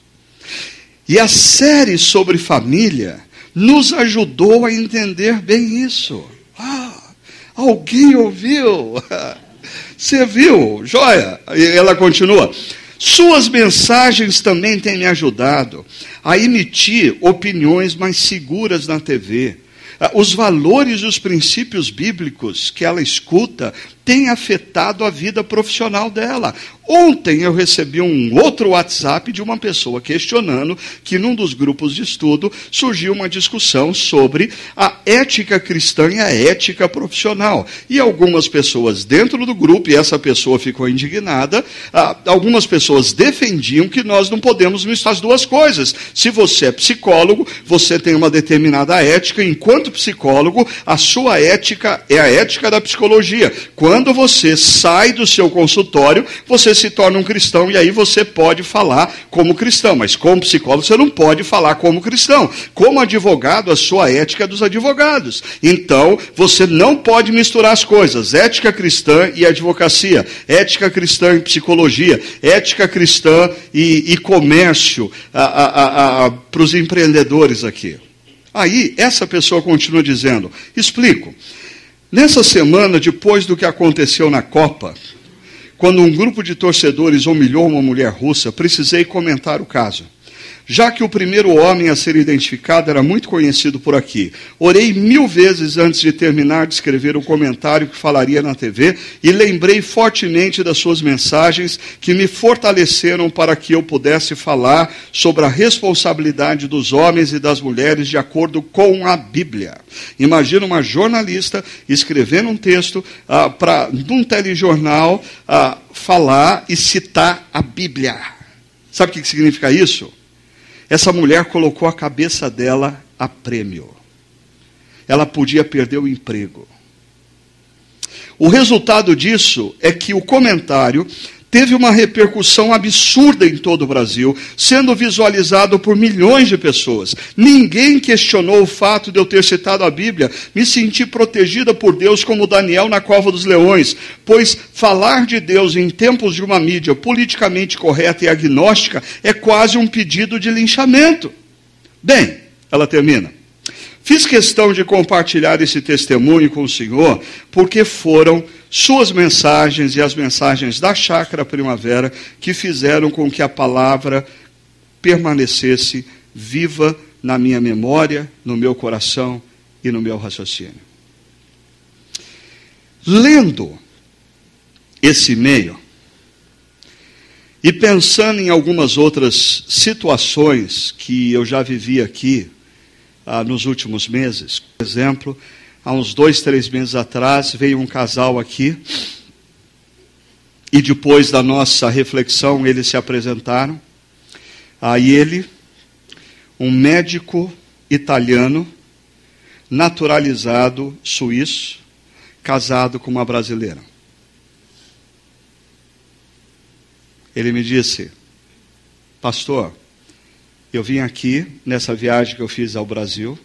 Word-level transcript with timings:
E 1.07 1.17
a 1.17 1.27
série 1.27 1.97
sobre 1.97 2.37
família 2.37 3.21
nos 3.55 3.93
ajudou 3.93 4.65
a 4.65 4.73
entender 4.73 5.41
bem 5.41 5.83
isso. 5.83 6.23
Ah, 6.57 7.13
alguém 7.55 8.15
ouviu? 8.15 8.95
Você 9.99 10.25
viu? 10.25 10.81
Joia. 10.85 11.41
E 11.53 11.61
ela 11.61 11.93
continua. 11.93 12.49
Suas 12.97 13.49
mensagens 13.49 14.39
também 14.39 14.79
têm 14.79 14.97
me 14.97 15.05
ajudado 15.05 15.85
a 16.23 16.37
emitir 16.37 17.17
opiniões 17.19 17.95
mais 17.95 18.15
seguras 18.15 18.87
na 18.87 19.01
TV. 19.01 19.57
Ah, 19.99 20.11
os 20.13 20.33
valores 20.33 21.01
e 21.01 21.05
os 21.05 21.19
princípios 21.19 21.89
bíblicos 21.89 22.71
que 22.71 22.85
ela 22.85 23.01
escuta 23.01 23.73
têm 24.05 24.29
afetado 24.29 25.03
a 25.03 25.09
vida 25.09 25.43
profissional 25.43 26.09
dela. 26.09 26.55
Ontem 26.91 27.43
eu 27.43 27.53
recebi 27.53 28.01
um 28.01 28.35
outro 28.41 28.69
WhatsApp 28.69 29.31
de 29.31 29.43
uma 29.43 29.59
pessoa 29.59 30.01
questionando 30.01 30.75
que 31.03 31.19
num 31.19 31.35
dos 31.35 31.53
grupos 31.53 31.93
de 31.93 32.01
estudo 32.01 32.51
surgiu 32.71 33.13
uma 33.13 33.29
discussão 33.29 33.93
sobre 33.93 34.49
a 34.75 34.95
ética 35.05 35.59
cristã 35.59 36.09
e 36.09 36.19
a 36.19 36.33
ética 36.33 36.89
profissional. 36.89 37.67
E 37.87 37.99
algumas 37.99 38.47
pessoas 38.47 39.05
dentro 39.05 39.45
do 39.45 39.53
grupo, 39.53 39.91
e 39.91 39.95
essa 39.95 40.17
pessoa 40.17 40.57
ficou 40.57 40.89
indignada, 40.89 41.63
ah, 41.93 42.17
algumas 42.25 42.65
pessoas 42.65 43.13
defendiam 43.13 43.87
que 43.87 44.03
nós 44.03 44.31
não 44.31 44.39
podemos 44.39 44.83
misturar 44.83 45.13
as 45.13 45.21
duas 45.21 45.45
coisas. 45.45 45.93
Se 46.15 46.31
você 46.31 46.65
é 46.65 46.71
psicólogo, 46.71 47.45
você 47.67 47.99
tem 47.99 48.15
uma 48.15 48.31
determinada 48.31 48.99
ética, 48.99 49.43
enquanto 49.43 49.91
psicólogo, 49.91 50.67
a 50.87 50.97
sua 50.97 51.39
ética 51.39 52.03
é 52.09 52.19
a 52.19 52.27
ética 52.27 52.71
da 52.71 52.81
psicologia. 52.81 53.53
Quando 53.75 54.11
você 54.11 54.57
sai 54.57 55.13
do 55.13 55.27
seu 55.27 55.51
consultório, 55.51 56.25
você 56.47 56.78
se 56.79 56.89
torna 56.89 57.19
um 57.19 57.23
cristão 57.23 57.69
e 57.69 57.77
aí 57.77 57.91
você 57.91 58.23
pode 58.23 58.63
falar 58.63 59.13
como 59.29 59.55
cristão, 59.55 59.95
mas 59.95 60.15
como 60.15 60.41
psicólogo 60.41 60.85
você 60.85 60.97
não 60.97 61.09
pode 61.09 61.43
falar 61.43 61.75
como 61.75 62.01
cristão. 62.01 62.49
Como 62.73 62.99
advogado, 62.99 63.71
a 63.71 63.75
sua 63.75 64.11
ética 64.11 64.43
é 64.43 64.47
dos 64.47 64.63
advogados. 64.63 65.43
Então, 65.61 66.17
você 66.35 66.65
não 66.65 66.95
pode 66.95 67.31
misturar 67.31 67.73
as 67.73 67.83
coisas, 67.83 68.33
ética 68.33 68.71
cristã 68.71 69.31
e 69.35 69.45
advocacia, 69.45 70.25
ética 70.47 70.89
cristã 70.89 71.35
e 71.35 71.39
psicologia, 71.39 72.21
ética 72.41 72.87
cristã 72.87 73.49
e, 73.73 74.13
e 74.13 74.17
comércio 74.17 75.11
para 75.31 76.61
os 76.61 76.73
empreendedores 76.73 77.63
aqui. 77.63 77.97
Aí, 78.53 78.93
essa 78.97 79.27
pessoa 79.27 79.61
continua 79.61 80.01
dizendo: 80.01 80.51
explico. 80.75 81.33
Nessa 82.11 82.43
semana, 82.43 82.99
depois 82.99 83.45
do 83.45 83.55
que 83.55 83.65
aconteceu 83.65 84.31
na 84.31 84.41
Copa, 84.41 84.95
quando 85.79 86.01
um 86.01 86.11
grupo 86.11 86.43
de 86.43 86.55
torcedores 86.55 87.25
humilhou 87.25 87.65
uma 87.65 87.81
mulher 87.81 88.11
russa, 88.11 88.51
precisei 88.51 89.05
comentar 89.05 89.61
o 89.61 89.65
caso. 89.65 90.03
Já 90.71 90.91
que 90.91 91.03
o 91.03 91.09
primeiro 91.09 91.55
homem 91.55 91.89
a 91.89 91.95
ser 91.95 92.15
identificado 92.15 92.91
era 92.91 93.01
muito 93.01 93.27
conhecido 93.27 93.79
por 93.79 93.95
aqui, 93.95 94.31
orei 94.59 94.93
mil 94.93 95.27
vezes 95.27 95.77
antes 95.77 95.99
de 95.99 96.13
terminar 96.13 96.67
de 96.67 96.75
escrever 96.75 97.17
o 97.17 97.23
comentário 97.23 97.87
que 97.87 97.95
falaria 97.97 98.43
na 98.43 98.53
TV 98.53 98.95
e 99.23 99.31
lembrei 99.31 99.81
fortemente 99.81 100.63
das 100.63 100.77
suas 100.77 101.01
mensagens 101.01 101.79
que 101.99 102.13
me 102.13 102.27
fortaleceram 102.27 103.31
para 103.31 103.55
que 103.55 103.73
eu 103.73 103.81
pudesse 103.81 104.35
falar 104.35 104.95
sobre 105.11 105.43
a 105.43 105.47
responsabilidade 105.47 106.67
dos 106.67 106.93
homens 106.93 107.33
e 107.33 107.39
das 107.39 107.59
mulheres 107.59 108.07
de 108.07 108.19
acordo 108.19 108.61
com 108.61 109.07
a 109.07 109.17
Bíblia. 109.17 109.75
Imagina 110.19 110.67
uma 110.67 110.83
jornalista 110.83 111.65
escrevendo 111.87 112.47
um 112.47 112.55
texto 112.55 113.03
ah, 113.27 113.49
para 113.49 113.89
num 113.91 114.23
telejornal 114.23 115.19
ah, 115.47 115.79
falar 115.91 116.63
e 116.69 116.75
citar 116.75 117.49
a 117.51 117.63
Bíblia. 117.63 118.21
Sabe 118.91 119.09
o 119.09 119.13
que 119.13 119.27
significa 119.27 119.71
isso? 119.71 120.18
Essa 120.89 121.13
mulher 121.13 121.45
colocou 121.45 121.87
a 121.87 121.93
cabeça 121.93 122.49
dela 122.49 123.03
a 123.17 123.27
prêmio. 123.27 123.93
Ela 125.07 125.25
podia 125.25 125.63
perder 125.63 125.97
o 125.97 126.07
emprego. 126.07 126.67
O 128.37 128.47
resultado 128.47 129.15
disso 129.15 129.75
é 129.79 129.91
que 129.91 130.13
o 130.13 130.21
comentário 130.21 131.05
teve 131.51 131.73
uma 131.73 131.91
repercussão 131.91 132.73
absurda 132.73 133.45
em 133.45 133.57
todo 133.57 133.83
o 133.83 133.87
Brasil, 133.87 134.37
sendo 134.55 134.95
visualizado 134.95 135.79
por 135.79 135.95
milhões 135.95 136.47
de 136.47 136.57
pessoas. 136.57 137.15
Ninguém 137.35 137.99
questionou 137.99 138.61
o 138.61 138.67
fato 138.67 139.11
de 139.11 139.19
eu 139.19 139.25
ter 139.25 139.43
citado 139.43 139.83
a 139.83 139.91
Bíblia. 139.91 140.29
Me 140.53 140.65
senti 140.65 141.05
protegida 141.05 141.73
por 141.73 141.95
Deus 141.95 142.23
como 142.23 142.47
Daniel 142.47 142.87
na 142.87 143.01
cova 143.01 143.31
dos 143.31 143.45
leões, 143.45 143.95
pois 144.23 144.57
falar 144.73 145.25
de 145.25 145.39
Deus 145.39 145.75
em 145.75 145.89
tempos 145.89 146.35
de 146.35 146.43
uma 146.43 146.59
mídia 146.59 146.93
politicamente 146.93 147.77
correta 147.77 148.25
e 148.25 148.27
agnóstica 148.27 149.01
é 149.23 149.33
quase 149.33 149.77
um 149.77 149.87
pedido 149.87 150.39
de 150.39 150.49
linchamento. 150.51 151.31
Bem, 152.01 152.37
ela 152.71 152.85
termina. 152.85 153.38
Fiz 154.09 154.25
questão 154.25 154.73
de 154.73 154.83
compartilhar 154.83 155.61
esse 155.61 155.83
testemunho 155.83 156.49
com 156.49 156.63
o 156.63 156.67
Senhor, 156.67 157.21
porque 157.51 157.85
foram 157.85 158.43
suas 158.67 159.11
mensagens 159.11 159.95
e 159.95 160.01
as 160.01 160.15
mensagens 160.15 160.79
da 160.79 160.95
Chácara 160.95 161.45
Primavera 161.45 162.11
que 162.41 162.51
fizeram 162.51 163.11
com 163.11 163.29
que 163.29 163.43
a 163.43 163.47
palavra 163.47 164.25
permanecesse 164.99 166.03
viva 166.33 166.99
na 167.21 167.37
minha 167.37 167.61
memória, 167.61 168.27
no 168.43 168.57
meu 168.57 168.73
coração 168.73 169.39
e 169.83 169.91
no 169.91 170.01
meu 170.01 170.17
raciocínio. 170.17 170.81
Lendo 173.05 173.77
esse 175.03 175.33
e-mail 175.33 175.79
e 177.63 177.71
pensando 177.71 178.41
em 178.41 178.49
algumas 178.49 178.97
outras 178.97 179.65
situações 179.69 180.91
que 180.97 181.31
eu 181.31 181.45
já 181.45 181.61
vivi 181.61 182.01
aqui 182.01 182.49
ah, 183.31 183.43
nos 183.43 183.67
últimos 183.67 184.07
meses, 184.07 184.57
por 184.57 184.83
exemplo, 184.83 185.37
há 185.85 185.93
uns 185.93 186.15
dois, 186.15 186.41
três 186.41 186.67
meses 186.67 186.95
atrás, 186.95 187.53
veio 187.53 187.79
um 187.79 187.85
casal 187.85 188.39
aqui. 188.39 188.75
E 190.71 190.81
depois 190.81 191.29
da 191.29 191.43
nossa 191.43 191.91
reflexão, 191.91 192.65
eles 192.65 192.87
se 192.87 192.97
apresentaram. 192.97 193.79
Aí 194.81 195.11
ele, 195.11 195.47
um 196.59 196.71
médico 196.71 197.53
italiano, 197.87 198.67
naturalizado 199.69 200.97
suíço, 201.03 201.81
casado 202.41 202.99
com 202.99 203.11
uma 203.11 203.23
brasileira. 203.23 203.83
Ele 207.35 207.51
me 207.51 207.63
disse, 207.63 208.09
pastor, 209.21 209.71
eu 210.71 210.83
vim 210.83 210.99
aqui 210.99 211.47
nessa 211.65 211.95
viagem 211.95 212.35
que 212.35 212.41
eu 212.41 212.47
fiz 212.47 212.75
ao 212.75 212.85
Brasil 212.85 213.37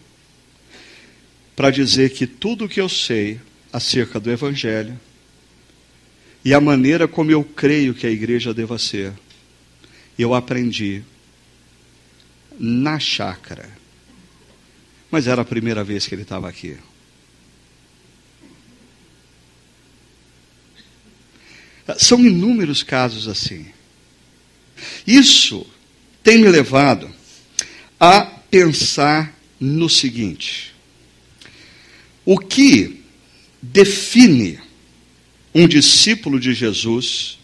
para 1.55 1.71
dizer 1.71 2.11
que 2.11 2.27
tudo 2.27 2.65
o 2.65 2.69
que 2.69 2.79
eu 2.79 2.89
sei 2.89 3.39
acerca 3.73 4.19
do 4.19 4.31
Evangelho 4.31 4.99
e 6.43 6.53
a 6.53 6.61
maneira 6.61 7.07
como 7.07 7.31
eu 7.31 7.43
creio 7.43 7.95
que 7.95 8.05
a 8.05 8.11
igreja 8.11 8.53
deva 8.53 8.77
ser, 8.77 9.13
eu 10.19 10.35
aprendi 10.35 11.01
na 12.59 12.99
chácara. 12.99 13.67
Mas 15.09 15.25
era 15.25 15.41
a 15.41 15.45
primeira 15.45 15.83
vez 15.83 16.05
que 16.05 16.13
ele 16.13 16.21
estava 16.21 16.47
aqui. 16.47 16.77
São 21.97 22.19
inúmeros 22.19 22.83
casos 22.83 23.27
assim. 23.27 23.65
Isso 25.07 25.65
tem 26.23 26.39
me 26.39 26.49
levado 26.49 27.14
a 27.99 28.21
pensar 28.49 29.33
no 29.59 29.89
seguinte: 29.89 30.73
o 32.25 32.37
que 32.37 33.01
define 33.61 34.59
um 35.53 35.67
discípulo 35.67 36.39
de 36.39 36.53
Jesus 36.53 37.39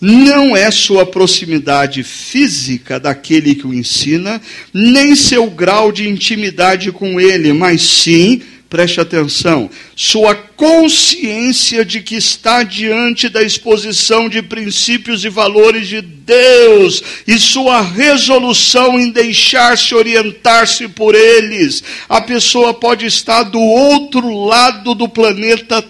não 0.00 0.56
é 0.56 0.70
sua 0.70 1.04
proximidade 1.04 2.02
física 2.04 3.00
daquele 3.00 3.54
que 3.54 3.66
o 3.66 3.74
ensina, 3.74 4.40
nem 4.72 5.16
seu 5.16 5.50
grau 5.50 5.90
de 5.90 6.08
intimidade 6.08 6.92
com 6.92 7.20
ele, 7.20 7.52
mas 7.52 7.82
sim 7.82 8.40
preste 8.68 9.00
atenção, 9.00 9.70
sua 9.96 10.34
consciência 10.34 11.84
de 11.84 12.00
que 12.00 12.16
está 12.16 12.62
diante 12.62 13.28
da 13.28 13.42
exposição 13.42 14.28
de 14.28 14.42
princípios 14.42 15.24
e 15.24 15.28
valores 15.28 15.88
de 15.88 16.02
Deus 16.02 17.02
e 17.26 17.38
sua 17.38 17.80
resolução 17.80 19.00
em 19.00 19.10
deixar-se 19.10 19.94
orientar-se 19.94 20.86
por 20.88 21.14
eles. 21.14 21.82
A 22.08 22.20
pessoa 22.20 22.74
pode 22.74 23.06
estar 23.06 23.44
do 23.44 23.60
outro 23.60 24.44
lado 24.44 24.94
do 24.94 25.08
planeta 25.08 25.82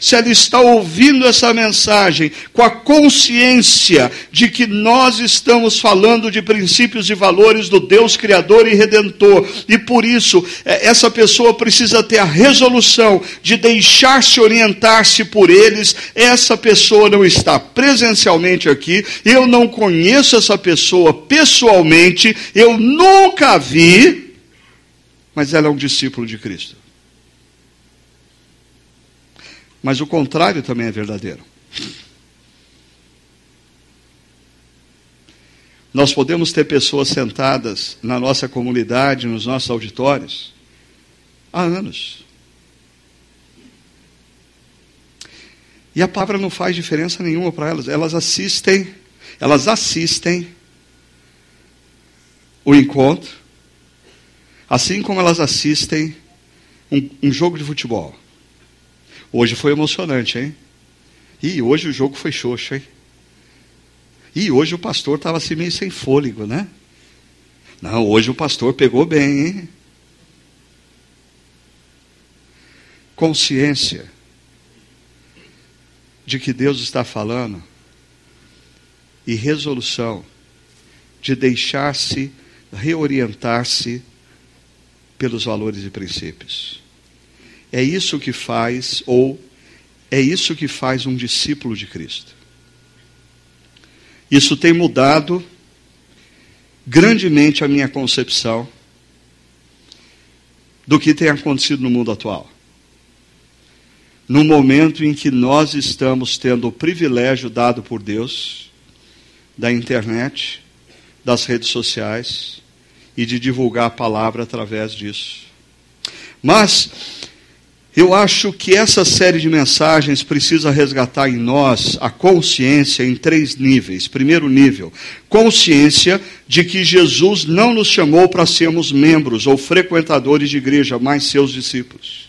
se 0.00 0.16
ela 0.16 0.28
está 0.28 0.60
ouvindo 0.60 1.24
essa 1.24 1.54
mensagem 1.54 2.32
com 2.52 2.62
a 2.62 2.70
consciência 2.70 4.10
de 4.32 4.48
que 4.48 4.66
nós 4.66 5.20
estamos 5.20 5.78
falando 5.78 6.30
de 6.30 6.42
princípios 6.42 7.08
e 7.08 7.14
valores 7.14 7.68
do 7.68 7.78
Deus 7.78 8.16
Criador 8.16 8.66
e 8.66 8.74
Redentor, 8.74 9.46
e 9.68 9.78
por 9.78 10.04
isso 10.04 10.44
é, 10.64 10.88
essa 10.88 11.10
pessoa 11.10 11.54
precisa 11.54 12.02
ter 12.02 12.18
a 12.18 12.24
resolução 12.24 13.22
de 13.42 13.56
deixar-se 13.56 14.40
orientar-se 14.40 15.24
por 15.24 15.50
eles. 15.50 15.94
Essa 16.14 16.56
pessoa 16.56 17.08
não 17.08 17.24
está 17.24 17.60
presencialmente 17.60 18.68
aqui, 18.68 19.04
eu 19.24 19.46
não 19.46 19.68
conheço 19.68 20.36
essa 20.36 20.58
pessoa 20.58 21.14
pessoalmente, 21.14 22.36
eu 22.54 22.76
nunca 22.76 23.52
a 23.52 23.58
vi, 23.58 24.34
mas 25.34 25.54
ela 25.54 25.66
é 25.66 25.70
um 25.70 25.76
discípulo 25.76 26.26
de 26.26 26.38
Cristo. 26.38 26.81
Mas 29.82 30.00
o 30.00 30.06
contrário 30.06 30.62
também 30.62 30.86
é 30.86 30.92
verdadeiro. 30.92 31.44
Nós 35.92 36.14
podemos 36.14 36.52
ter 36.52 36.64
pessoas 36.64 37.08
sentadas 37.08 37.98
na 38.02 38.18
nossa 38.18 38.48
comunidade, 38.48 39.26
nos 39.26 39.44
nossos 39.44 39.70
auditórios, 39.70 40.54
há 41.52 41.62
anos. 41.62 42.24
E 45.94 46.00
a 46.00 46.08
palavra 46.08 46.38
não 46.38 46.48
faz 46.48 46.74
diferença 46.74 47.22
nenhuma 47.22 47.52
para 47.52 47.68
elas. 47.68 47.88
Elas 47.88 48.14
assistem, 48.14 48.94
elas 49.38 49.68
assistem 49.68 50.48
o 52.64 52.74
encontro, 52.74 53.30
assim 54.70 55.02
como 55.02 55.20
elas 55.20 55.40
assistem 55.40 56.16
um, 56.90 57.10
um 57.24 57.32
jogo 57.32 57.58
de 57.58 57.64
futebol. 57.64 58.21
Hoje 59.32 59.54
foi 59.54 59.72
emocionante, 59.72 60.38
hein? 60.38 60.54
E 61.42 61.62
hoje 61.62 61.88
o 61.88 61.92
jogo 61.92 62.14
foi 62.14 62.30
xoxo, 62.30 62.74
hein? 62.74 62.82
E 64.34 64.50
hoje 64.50 64.74
o 64.74 64.78
pastor 64.78 65.16
estava 65.16 65.38
assim 65.38 65.54
meio 65.54 65.72
sem 65.72 65.88
fôlego, 65.88 66.46
né? 66.46 66.68
Não, 67.80 68.06
hoje 68.06 68.30
o 68.30 68.34
pastor 68.34 68.74
pegou 68.74 69.06
bem, 69.06 69.46
hein? 69.46 69.68
Consciência 73.16 74.10
de 76.26 76.38
que 76.38 76.52
Deus 76.52 76.80
está 76.80 77.02
falando 77.02 77.62
e 79.26 79.34
resolução 79.34 80.24
de 81.22 81.34
deixar-se 81.34 82.30
reorientar-se 82.72 84.02
pelos 85.16 85.44
valores 85.44 85.84
e 85.84 85.90
princípios. 85.90 86.81
É 87.72 87.82
isso 87.82 88.18
que 88.18 88.32
faz, 88.32 89.02
ou 89.06 89.40
é 90.10 90.20
isso 90.20 90.54
que 90.54 90.68
faz 90.68 91.06
um 91.06 91.16
discípulo 91.16 91.74
de 91.74 91.86
Cristo. 91.86 92.34
Isso 94.30 94.56
tem 94.56 94.72
mudado 94.72 95.42
grandemente 96.86 97.64
a 97.64 97.68
minha 97.68 97.88
concepção 97.88 98.68
do 100.86 101.00
que 101.00 101.14
tem 101.14 101.28
acontecido 101.28 101.82
no 101.82 101.90
mundo 101.90 102.10
atual. 102.10 102.50
No 104.28 104.44
momento 104.44 105.04
em 105.04 105.14
que 105.14 105.30
nós 105.30 105.74
estamos 105.74 106.36
tendo 106.36 106.68
o 106.68 106.72
privilégio 106.72 107.48
dado 107.48 107.82
por 107.82 108.02
Deus 108.02 108.70
da 109.56 109.72
internet, 109.72 110.62
das 111.24 111.44
redes 111.44 111.68
sociais 111.68 112.60
e 113.16 113.24
de 113.24 113.38
divulgar 113.38 113.86
a 113.86 113.90
palavra 113.90 114.42
através 114.42 114.92
disso. 114.92 115.42
Mas 116.42 116.90
eu 117.94 118.14
acho 118.14 118.52
que 118.52 118.74
essa 118.74 119.04
série 119.04 119.38
de 119.38 119.50
mensagens 119.50 120.22
precisa 120.22 120.70
resgatar 120.70 121.28
em 121.28 121.36
nós 121.36 121.98
a 122.00 122.08
consciência 122.08 123.04
em 123.04 123.14
três 123.14 123.56
níveis. 123.56 124.08
Primeiro 124.08 124.48
nível, 124.48 124.90
consciência 125.28 126.20
de 126.48 126.64
que 126.64 126.82
Jesus 126.84 127.44
não 127.44 127.74
nos 127.74 127.88
chamou 127.88 128.28
para 128.28 128.46
sermos 128.46 128.90
membros 128.90 129.46
ou 129.46 129.58
frequentadores 129.58 130.48
de 130.48 130.56
igreja, 130.56 130.98
mas 130.98 131.24
seus 131.24 131.52
discípulos. 131.52 132.21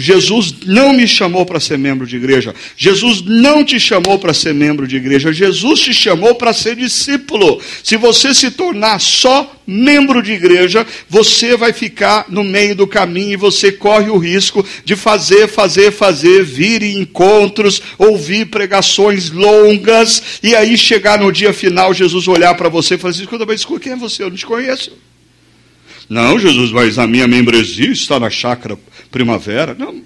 Jesus 0.00 0.54
não 0.64 0.92
me 0.92 1.08
chamou 1.08 1.44
para 1.44 1.58
ser 1.58 1.76
membro 1.76 2.06
de 2.06 2.14
igreja. 2.14 2.54
Jesus 2.76 3.20
não 3.20 3.64
te 3.64 3.80
chamou 3.80 4.16
para 4.16 4.32
ser 4.32 4.54
membro 4.54 4.86
de 4.86 4.94
igreja. 4.94 5.32
Jesus 5.32 5.80
te 5.80 5.92
chamou 5.92 6.36
para 6.36 6.52
ser 6.52 6.76
discípulo. 6.76 7.60
Se 7.82 7.96
você 7.96 8.32
se 8.32 8.52
tornar 8.52 9.00
só 9.00 9.60
membro 9.66 10.22
de 10.22 10.32
igreja, 10.32 10.86
você 11.08 11.56
vai 11.56 11.72
ficar 11.72 12.26
no 12.28 12.44
meio 12.44 12.76
do 12.76 12.86
caminho 12.86 13.32
e 13.32 13.36
você 13.36 13.72
corre 13.72 14.08
o 14.08 14.18
risco 14.18 14.64
de 14.84 14.94
fazer, 14.94 15.48
fazer, 15.48 15.90
fazer, 15.90 16.44
vir 16.44 16.80
em 16.84 17.00
encontros, 17.00 17.82
ouvir 17.98 18.46
pregações 18.46 19.30
longas 19.32 20.38
e 20.44 20.54
aí 20.54 20.78
chegar 20.78 21.18
no 21.18 21.32
dia 21.32 21.52
final, 21.52 21.92
Jesus 21.92 22.28
olhar 22.28 22.54
para 22.54 22.68
você 22.68 22.94
e 22.94 22.98
falar 22.98 23.10
assim: 23.10 23.22
escuta, 23.22 23.44
mas 23.44 23.64
quem 23.64 23.92
é 23.92 23.96
você? 23.96 24.22
Eu 24.22 24.30
não 24.30 24.36
te 24.36 24.46
conheço. 24.46 25.07
Não, 26.08 26.38
Jesus, 26.38 26.70
mas 26.70 26.98
a 26.98 27.06
minha 27.06 27.28
membresia 27.28 27.90
está 27.90 28.18
na 28.18 28.30
chácara 28.30 28.78
primavera. 29.10 29.74
Não, 29.78 30.02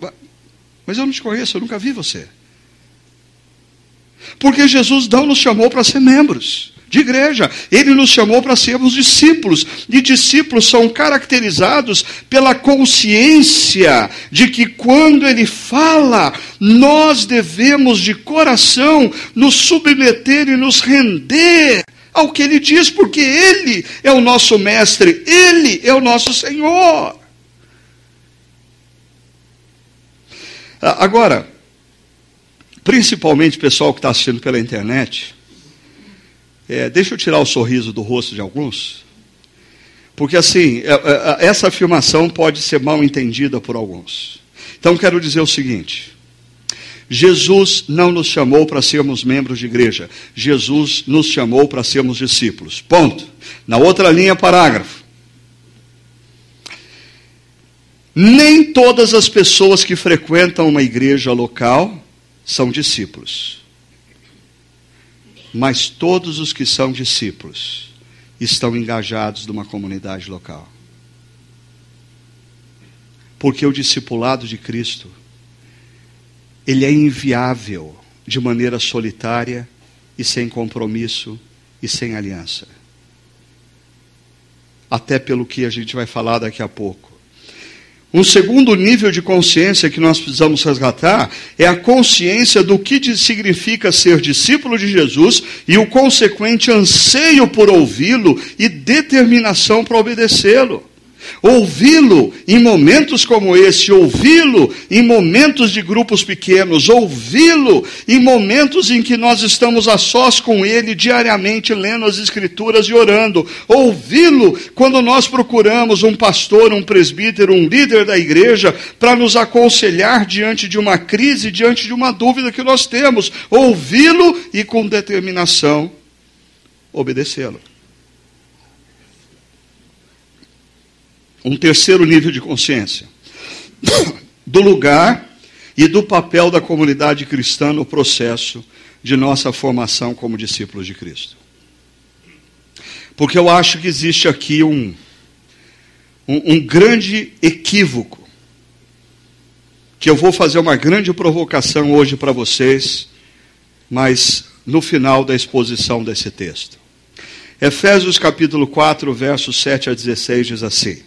mas 0.87 0.99
eu 0.99 1.07
não 1.07 1.13
te 1.13 1.23
conheço, 1.23 1.57
eu 1.57 1.61
nunca 1.61 1.79
vi 1.79 1.93
você. 1.93 2.27
Porque 4.39 4.67
Jesus 4.67 5.09
não 5.09 5.27
nos 5.27 5.39
chamou 5.39 5.71
para 5.71 5.85
ser 5.85 6.01
membros 6.01 6.73
de 6.89 6.99
igreja, 6.99 7.51
ele 7.71 7.95
nos 7.95 8.11
chamou 8.11 8.43
para 8.43 8.55
sermos 8.55 8.93
discípulos. 8.93 9.67
E 9.89 10.03
discípulos 10.03 10.69
são 10.69 10.89
caracterizados 10.91 12.05
pela 12.29 12.55
consciência 12.55 14.11
de 14.31 14.49
que 14.49 14.67
quando 14.67 15.27
ele 15.27 15.47
fala, 15.47 16.35
nós 16.61 17.25
devemos 17.25 17.99
de 17.99 18.15
coração 18.15 19.11
nos 19.35 19.55
submeter 19.55 20.49
e 20.49 20.57
nos 20.57 20.81
render 20.81 21.83
ao 22.13 22.33
que 22.33 22.43
ele 22.43 22.61
diz, 22.61 22.91
porque 22.91 23.21
ele 23.21 23.85
é 24.03 24.13
o 24.13 24.21
nosso 24.21 24.59
mestre, 24.59 25.23
ele 25.27 25.81
é 25.83 25.95
o 25.95 26.01
nosso 26.01 26.33
Senhor. 26.33 27.19
Ah, 30.81 31.05
agora, 31.05 31.49
principalmente 32.85 33.57
o 33.57 33.61
pessoal 33.61 33.95
que 33.95 33.99
está 33.99 34.11
assistindo 34.11 34.41
pela 34.41 34.59
internet, 34.59 35.35
é, 36.69 36.91
deixa 36.91 37.15
eu 37.15 37.19
tirar 37.19 37.39
o 37.39 37.47
sorriso 37.47 37.93
do 37.93 38.03
rosto 38.03 38.35
de 38.35 38.41
alguns, 38.41 39.05
porque 40.15 40.37
assim, 40.37 40.81
é, 40.81 40.93
é, 40.93 41.47
essa 41.47 41.69
afirmação 41.69 42.29
pode 42.29 42.61
ser 42.61 42.81
mal 42.81 43.03
entendida 43.03 43.61
por 43.61 43.77
alguns. 43.77 44.41
Então 44.79 44.97
quero 44.97 45.21
dizer 45.21 45.41
o 45.41 45.47
seguinte: 45.47 46.13
Jesus 47.13 47.85
não 47.89 48.11
nos 48.11 48.27
chamou 48.27 48.65
para 48.65 48.81
sermos 48.81 49.23
membros 49.23 49.59
de 49.59 49.67
igreja, 49.67 50.09
Jesus 50.35 51.05
nos 51.07 51.27
chamou 51.27 51.69
para 51.69 51.85
sermos 51.85 52.17
discípulos. 52.17 52.81
Ponto. 52.81 53.29
Na 53.67 53.77
outra 53.77 54.11
linha, 54.11 54.35
parágrafo. 54.35 55.05
Nem 58.15 58.73
todas 58.73 59.13
as 59.13 59.29
pessoas 59.29 59.85
que 59.85 59.95
frequentam 59.95 60.67
uma 60.67 60.83
igreja 60.83 61.35
local 61.35 62.03
são 62.47 62.71
discípulos. 62.71 63.61
Mas 65.53 65.91
todos 65.91 66.39
os 66.39 66.55
que 66.55 66.65
são 66.65 66.91
discípulos 66.91 67.91
estão 68.41 68.75
engajados 68.75 69.45
numa 69.45 69.67
comunidade 69.67 70.31
local. 70.31 70.67
Porque 73.39 73.67
o 73.67 73.73
discipulado 73.73 74.49
de 74.49 74.57
Cristo 74.57 75.11
ele 76.67 76.85
é 76.85 76.91
inviável 76.91 77.97
de 78.27 78.41
maneira 78.41 78.79
solitária 78.79 79.69
e 80.17 80.25
sem 80.25 80.49
compromisso 80.49 81.39
e 81.83 81.89
sem 81.89 82.15
aliança. 82.15 82.67
Até 84.91 85.19
pelo 85.19 85.47
que 85.47 85.65
a 85.65 85.71
gente 85.71 85.97
vai 85.97 86.07
falar 86.07 86.39
daqui 86.39 86.63
a 86.63 86.69
pouco. 86.69 87.11
Um 88.15 88.23
segundo 88.23 88.75
nível 88.75 89.11
de 89.11 89.23
consciência 89.23 89.89
que 89.89 89.99
nós 89.99 90.21
precisamos 90.21 90.63
resgatar 90.63 91.31
é 91.59 91.67
a 91.67 91.75
consciência 91.75 92.63
do 92.63 92.79
que 92.79 93.17
significa 93.17 93.91
ser 93.91 94.21
discípulo 94.21 94.79
de 94.79 94.87
Jesus 94.87 95.43
e 95.67 95.79
o 95.79 95.87
consequente 95.87 96.71
anseio 96.71 97.49
por 97.49 97.71
ouvi-lo 97.71 98.39
e 98.59 98.69
determinação 98.69 99.83
para 99.83 99.97
obedecê-lo. 99.97 100.92
Ouvi-lo 101.43 102.33
em 102.47 102.61
momentos 102.61 103.25
como 103.25 103.57
esse, 103.57 103.91
ouvi-lo 103.91 104.73
em 104.89 105.03
momentos 105.03 105.73
de 105.73 105.83
grupos 105.83 106.23
pequenos, 106.23 106.89
ouvi-lo 106.89 107.85
em 108.07 108.21
momentos 108.21 108.91
em 108.91 109.03
que 109.03 109.17
nós 109.17 109.43
estamos 109.43 109.89
a 109.89 109.99
sós 109.99 110.39
com 110.39 110.65
ele 110.65 110.95
diariamente 110.95 111.75
lendo 111.75 112.05
as 112.05 112.19
escrituras 112.19 112.87
e 112.87 112.95
orando, 112.95 113.47
ouvi-lo 113.67 114.57
quando 114.75 115.03
nós 115.03 115.27
procuramos 115.27 116.05
um 116.05 116.15
pastor, 116.15 116.73
um 116.73 116.83
presbítero, 116.83 117.53
um 117.53 117.67
líder 117.67 118.05
da 118.05 118.17
igreja 118.17 118.75
para 118.99 119.17
nos 119.17 119.35
aconselhar 119.35 120.25
diante 120.25 120.69
de 120.69 120.79
uma 120.79 120.97
crise, 120.97 121.51
diante 121.51 121.87
de 121.87 121.93
uma 121.93 122.13
dúvida 122.13 122.53
que 122.53 122.63
nós 122.63 122.87
temos, 122.87 123.33
ouvi-lo 123.51 124.39
e 124.55 124.63
com 124.63 124.87
determinação 124.87 125.91
obedecê-lo. 126.93 127.72
Um 131.45 131.57
terceiro 131.57 132.05
nível 132.05 132.31
de 132.31 132.41
consciência 132.41 133.07
do 134.47 134.61
lugar 134.61 135.29
e 135.77 135.89
do 135.89 136.03
papel 136.03 136.51
da 136.51 136.61
comunidade 136.61 137.27
cristã 137.27 137.73
no 137.73 137.85
processo 137.85 138.65
de 139.03 139.17
nossa 139.17 139.53
formação 139.53 140.15
como 140.15 140.37
discípulos 140.37 140.87
de 140.87 140.95
Cristo. 140.95 141.37
Porque 143.17 143.39
eu 143.39 143.49
acho 143.49 143.79
que 143.79 143.87
existe 143.87 144.29
aqui 144.29 144.63
um, 144.63 144.95
um, 146.27 146.55
um 146.55 146.61
grande 146.61 147.33
equívoco, 147.43 148.21
que 149.99 150.11
eu 150.11 150.17
vou 150.17 150.33
fazer 150.33 150.59
uma 150.59 150.77
grande 150.77 151.13
provocação 151.13 151.93
hoje 151.93 152.17
para 152.17 152.33
vocês, 152.33 153.09
mas 153.91 154.45
no 154.67 154.81
final 154.81 155.25
da 155.25 155.35
exposição 155.35 156.03
desse 156.03 156.31
texto. 156.31 156.79
Efésios 157.61 158.19
capítulo 158.19 158.67
4, 158.67 159.13
versos 159.15 159.61
7 159.61 159.91
a 159.91 159.95
16 159.95 160.47
diz 160.49 160.63
assim: 160.63 161.03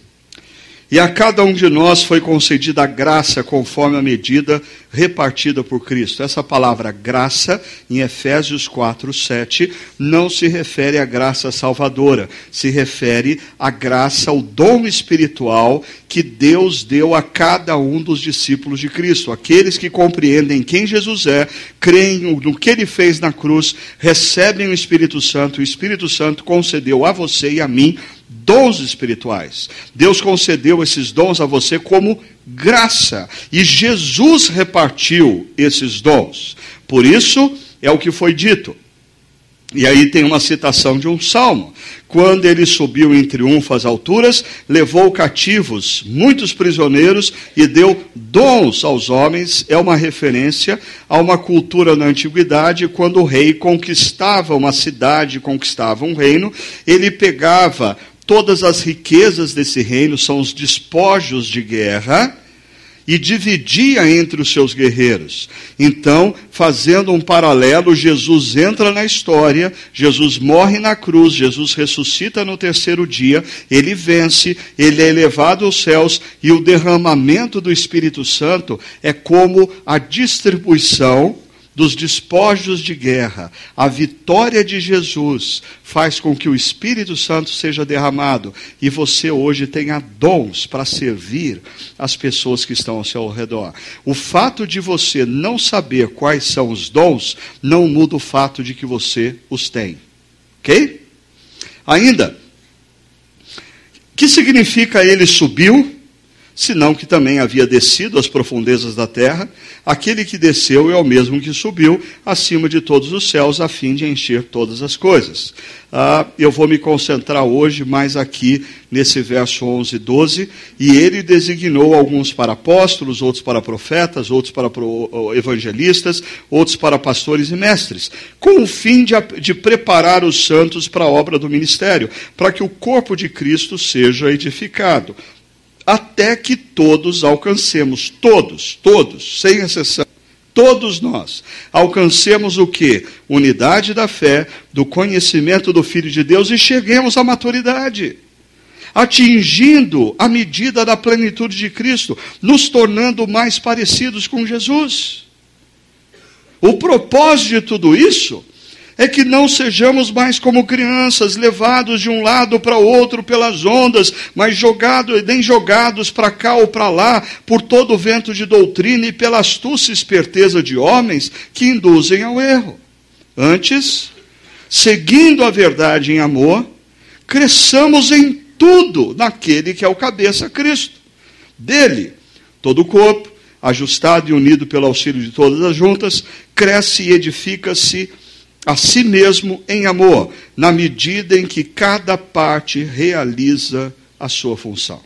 e 0.88 1.00
a 1.00 1.08
cada 1.08 1.42
um 1.42 1.52
de 1.52 1.68
nós 1.68 2.04
foi 2.04 2.20
concedida 2.20 2.84
a 2.84 2.86
graça 2.86 3.42
conforme 3.42 3.96
a 3.96 4.02
medida 4.02 4.62
repartida 4.92 5.64
por 5.64 5.84
Cristo. 5.84 6.22
Essa 6.22 6.44
palavra 6.44 6.92
graça, 6.92 7.60
em 7.90 8.00
Efésios 8.00 8.68
4, 8.68 9.12
7, 9.12 9.72
não 9.98 10.30
se 10.30 10.46
refere 10.46 10.98
à 10.98 11.04
graça 11.04 11.50
salvadora, 11.50 12.28
se 12.52 12.70
refere 12.70 13.40
à 13.58 13.68
graça, 13.68 14.30
ao 14.30 14.40
dom 14.40 14.86
espiritual 14.86 15.82
que 16.08 16.22
Deus 16.22 16.84
deu 16.84 17.16
a 17.16 17.20
cada 17.22 17.76
um 17.76 18.00
dos 18.00 18.20
discípulos 18.20 18.78
de 18.78 18.88
Cristo. 18.88 19.32
Aqueles 19.32 19.76
que 19.76 19.90
compreendem 19.90 20.62
quem 20.62 20.86
Jesus 20.86 21.26
é, 21.26 21.48
creem 21.80 22.20
no 22.20 22.56
que 22.56 22.70
ele 22.70 22.86
fez 22.86 23.18
na 23.18 23.32
cruz, 23.32 23.74
recebem 23.98 24.68
o 24.68 24.72
Espírito 24.72 25.20
Santo. 25.20 25.58
O 25.58 25.64
Espírito 25.64 26.08
Santo 26.08 26.44
concedeu 26.44 27.04
a 27.04 27.10
você 27.10 27.54
e 27.54 27.60
a 27.60 27.66
mim 27.66 27.98
dons 28.46 28.78
espirituais. 28.78 29.68
Deus 29.92 30.20
concedeu 30.20 30.82
esses 30.82 31.10
dons 31.10 31.40
a 31.40 31.46
você 31.46 31.78
como 31.78 32.22
graça. 32.46 33.28
E 33.50 33.64
Jesus 33.64 34.46
repartiu 34.46 35.50
esses 35.58 36.00
dons. 36.00 36.56
Por 36.86 37.04
isso, 37.04 37.52
é 37.82 37.90
o 37.90 37.98
que 37.98 38.12
foi 38.12 38.32
dito. 38.32 38.76
E 39.74 39.84
aí 39.84 40.06
tem 40.06 40.22
uma 40.22 40.38
citação 40.38 40.96
de 40.96 41.08
um 41.08 41.20
salmo. 41.20 41.74
Quando 42.06 42.44
ele 42.44 42.64
subiu 42.64 43.12
em 43.12 43.24
triunfo 43.24 43.74
às 43.74 43.84
alturas, 43.84 44.44
levou 44.68 45.10
cativos 45.10 46.04
muitos 46.06 46.52
prisioneiros 46.52 47.32
e 47.56 47.66
deu 47.66 48.00
dons 48.14 48.84
aos 48.84 49.10
homens. 49.10 49.66
É 49.68 49.76
uma 49.76 49.96
referência 49.96 50.78
a 51.08 51.18
uma 51.18 51.36
cultura 51.36 51.96
na 51.96 52.06
antiguidade, 52.06 52.86
quando 52.86 53.20
o 53.20 53.24
rei 53.24 53.52
conquistava 53.52 54.54
uma 54.54 54.72
cidade, 54.72 55.40
conquistava 55.40 56.04
um 56.04 56.14
reino, 56.14 56.52
ele 56.86 57.10
pegava 57.10 57.98
todas 58.26 58.62
as 58.62 58.82
riquezas 58.82 59.54
desse 59.54 59.82
reino, 59.82 60.18
são 60.18 60.40
os 60.40 60.52
despojos 60.52 61.46
de 61.46 61.62
guerra, 61.62 62.36
e 63.06 63.18
dividia 63.18 64.08
entre 64.10 64.42
os 64.42 64.52
seus 64.52 64.74
guerreiros. 64.74 65.48
Então, 65.78 66.34
fazendo 66.50 67.12
um 67.12 67.20
paralelo, 67.20 67.94
Jesus 67.94 68.56
entra 68.56 68.90
na 68.90 69.04
história, 69.04 69.72
Jesus 69.92 70.38
morre 70.38 70.78
na 70.78 70.96
cruz, 70.96 71.32
Jesus 71.32 71.74
ressuscita 71.74 72.44
no 72.44 72.56
terceiro 72.56 73.06
dia, 73.06 73.44
ele 73.70 73.94
vence, 73.94 74.56
ele 74.76 75.00
é 75.02 75.08
elevado 75.08 75.64
aos 75.64 75.80
céus 75.80 76.20
e 76.42 76.50
o 76.50 76.60
derramamento 76.60 77.60
do 77.60 77.70
Espírito 77.70 78.24
Santo 78.24 78.78
é 79.02 79.12
como 79.12 79.70
a 79.84 79.98
distribuição 79.98 81.38
dos 81.76 81.94
despojos 81.94 82.80
de 82.80 82.94
guerra, 82.94 83.52
a 83.76 83.86
vitória 83.86 84.64
de 84.64 84.80
Jesus 84.80 85.62
faz 85.82 86.18
com 86.18 86.34
que 86.34 86.48
o 86.48 86.54
Espírito 86.54 87.14
Santo 87.14 87.50
seja 87.50 87.84
derramado 87.84 88.54
e 88.80 88.88
você 88.88 89.30
hoje 89.30 89.66
tenha 89.66 90.00
dons 90.00 90.66
para 90.66 90.86
servir 90.86 91.60
as 91.98 92.16
pessoas 92.16 92.64
que 92.64 92.72
estão 92.72 92.96
ao 92.96 93.04
seu 93.04 93.28
redor. 93.28 93.74
O 94.06 94.14
fato 94.14 94.66
de 94.66 94.80
você 94.80 95.26
não 95.26 95.58
saber 95.58 96.08
quais 96.08 96.44
são 96.44 96.70
os 96.70 96.88
dons 96.88 97.36
não 97.62 97.86
muda 97.86 98.16
o 98.16 98.20
fato 98.20 98.64
de 98.64 98.72
que 98.72 98.86
você 98.86 99.36
os 99.50 99.68
tem. 99.68 99.98
Ok? 100.60 101.02
Ainda, 101.86 102.38
que 104.16 104.26
significa 104.26 105.04
ele 105.04 105.26
subiu? 105.26 105.95
Senão 106.56 106.94
que 106.94 107.04
também 107.04 107.38
havia 107.38 107.66
descido 107.66 108.18
às 108.18 108.26
profundezas 108.26 108.94
da 108.94 109.06
terra. 109.06 109.46
Aquele 109.84 110.24
que 110.24 110.38
desceu 110.38 110.90
é 110.90 110.96
o 110.96 111.04
mesmo 111.04 111.38
que 111.38 111.52
subiu 111.52 112.02
acima 112.24 112.66
de 112.66 112.80
todos 112.80 113.12
os 113.12 113.28
céus, 113.28 113.60
a 113.60 113.68
fim 113.68 113.94
de 113.94 114.06
encher 114.06 114.44
todas 114.44 114.80
as 114.80 114.96
coisas. 114.96 115.52
Ah, 115.92 116.26
eu 116.38 116.50
vou 116.50 116.66
me 116.66 116.78
concentrar 116.78 117.44
hoje 117.44 117.84
mais 117.84 118.16
aqui 118.16 118.64
nesse 118.90 119.20
verso 119.20 119.66
11 119.66 119.96
e 119.96 119.98
12. 119.98 120.48
E 120.80 120.96
ele 120.96 121.22
designou 121.22 121.94
alguns 121.94 122.32
para 122.32 122.52
apóstolos, 122.52 123.20
outros 123.20 123.42
para 123.42 123.60
profetas, 123.60 124.30
outros 124.30 124.50
para 124.50 124.70
evangelistas, 125.36 126.22
outros 126.50 126.74
para 126.74 126.98
pastores 126.98 127.50
e 127.50 127.56
mestres, 127.56 128.10
com 128.40 128.62
o 128.62 128.66
fim 128.66 129.04
de, 129.04 129.14
de 129.40 129.52
preparar 129.54 130.24
os 130.24 130.46
santos 130.46 130.88
para 130.88 131.04
a 131.04 131.08
obra 131.08 131.38
do 131.38 131.50
ministério, 131.50 132.08
para 132.34 132.50
que 132.50 132.62
o 132.62 132.68
corpo 132.68 133.14
de 133.14 133.28
Cristo 133.28 133.76
seja 133.76 134.32
edificado 134.32 135.14
até 135.86 136.34
que 136.34 136.56
todos 136.56 137.22
alcancemos, 137.22 138.10
todos, 138.10 138.74
todos, 138.82 139.40
sem 139.40 139.58
exceção, 139.58 140.04
todos 140.52 141.00
nós, 141.00 141.44
alcancemos 141.72 142.58
o 142.58 142.66
que? 142.66 143.06
Unidade 143.28 143.94
da 143.94 144.08
fé, 144.08 144.48
do 144.72 144.84
conhecimento 144.84 145.72
do 145.72 145.84
Filho 145.84 146.10
de 146.10 146.24
Deus 146.24 146.50
e 146.50 146.58
cheguemos 146.58 147.16
à 147.16 147.22
maturidade. 147.22 148.18
Atingindo 148.92 150.16
a 150.18 150.28
medida 150.28 150.84
da 150.84 150.96
plenitude 150.96 151.56
de 151.56 151.70
Cristo, 151.70 152.18
nos 152.42 152.68
tornando 152.68 153.28
mais 153.28 153.58
parecidos 153.58 154.26
com 154.26 154.44
Jesus. 154.46 155.26
O 156.60 156.74
propósito 156.78 157.48
de 157.48 157.60
tudo 157.60 157.94
isso 157.94 158.42
é 158.98 159.06
que 159.06 159.24
não 159.24 159.46
sejamos 159.46 160.10
mais 160.10 160.38
como 160.38 160.66
crianças, 160.66 161.36
levados 161.36 162.00
de 162.00 162.08
um 162.08 162.22
lado 162.22 162.58
para 162.58 162.78
o 162.78 162.86
outro 162.86 163.22
pelas 163.22 163.64
ondas, 163.64 164.12
mas 164.34 164.56
jogados, 164.56 165.22
nem 165.22 165.42
jogados 165.42 166.10
para 166.10 166.30
cá 166.30 166.54
ou 166.54 166.66
para 166.66 166.88
lá 166.88 167.22
por 167.44 167.60
todo 167.60 167.92
o 167.92 167.98
vento 167.98 168.32
de 168.32 168.46
doutrina 168.46 169.06
e 169.06 169.12
pela 169.12 169.38
astúcia 169.38 169.92
e 169.92 169.94
esperteza 169.94 170.62
de 170.62 170.78
homens 170.78 171.30
que 171.52 171.66
induzem 171.66 172.22
ao 172.22 172.40
erro. 172.40 172.80
Antes, 173.36 174.10
seguindo 174.70 175.44
a 175.44 175.50
verdade 175.50 176.12
em 176.12 176.18
amor, 176.18 176.66
cresçamos 177.26 178.10
em 178.10 178.32
tudo 178.56 179.14
naquele 179.14 179.74
que 179.74 179.84
é 179.84 179.88
o 179.88 179.94
cabeça 179.94 180.48
Cristo. 180.48 180.94
Dele, 181.58 182.14
todo 182.62 182.80
o 182.80 182.84
corpo, 182.86 183.30
ajustado 183.60 184.30
e 184.30 184.32
unido 184.32 184.66
pelo 184.66 184.86
auxílio 184.86 185.20
de 185.20 185.32
todas 185.32 185.60
as 185.60 185.76
juntas, 185.76 186.24
cresce 186.54 187.02
e 187.02 187.12
edifica-se 187.12 188.10
a 188.66 188.74
si 188.74 189.04
mesmo 189.04 189.62
em 189.68 189.86
amor, 189.86 190.32
na 190.56 190.72
medida 190.72 191.38
em 191.38 191.46
que 191.46 191.62
cada 191.62 192.18
parte 192.18 192.82
realiza 192.82 193.94
a 194.18 194.28
sua 194.28 194.56
função. 194.56 195.00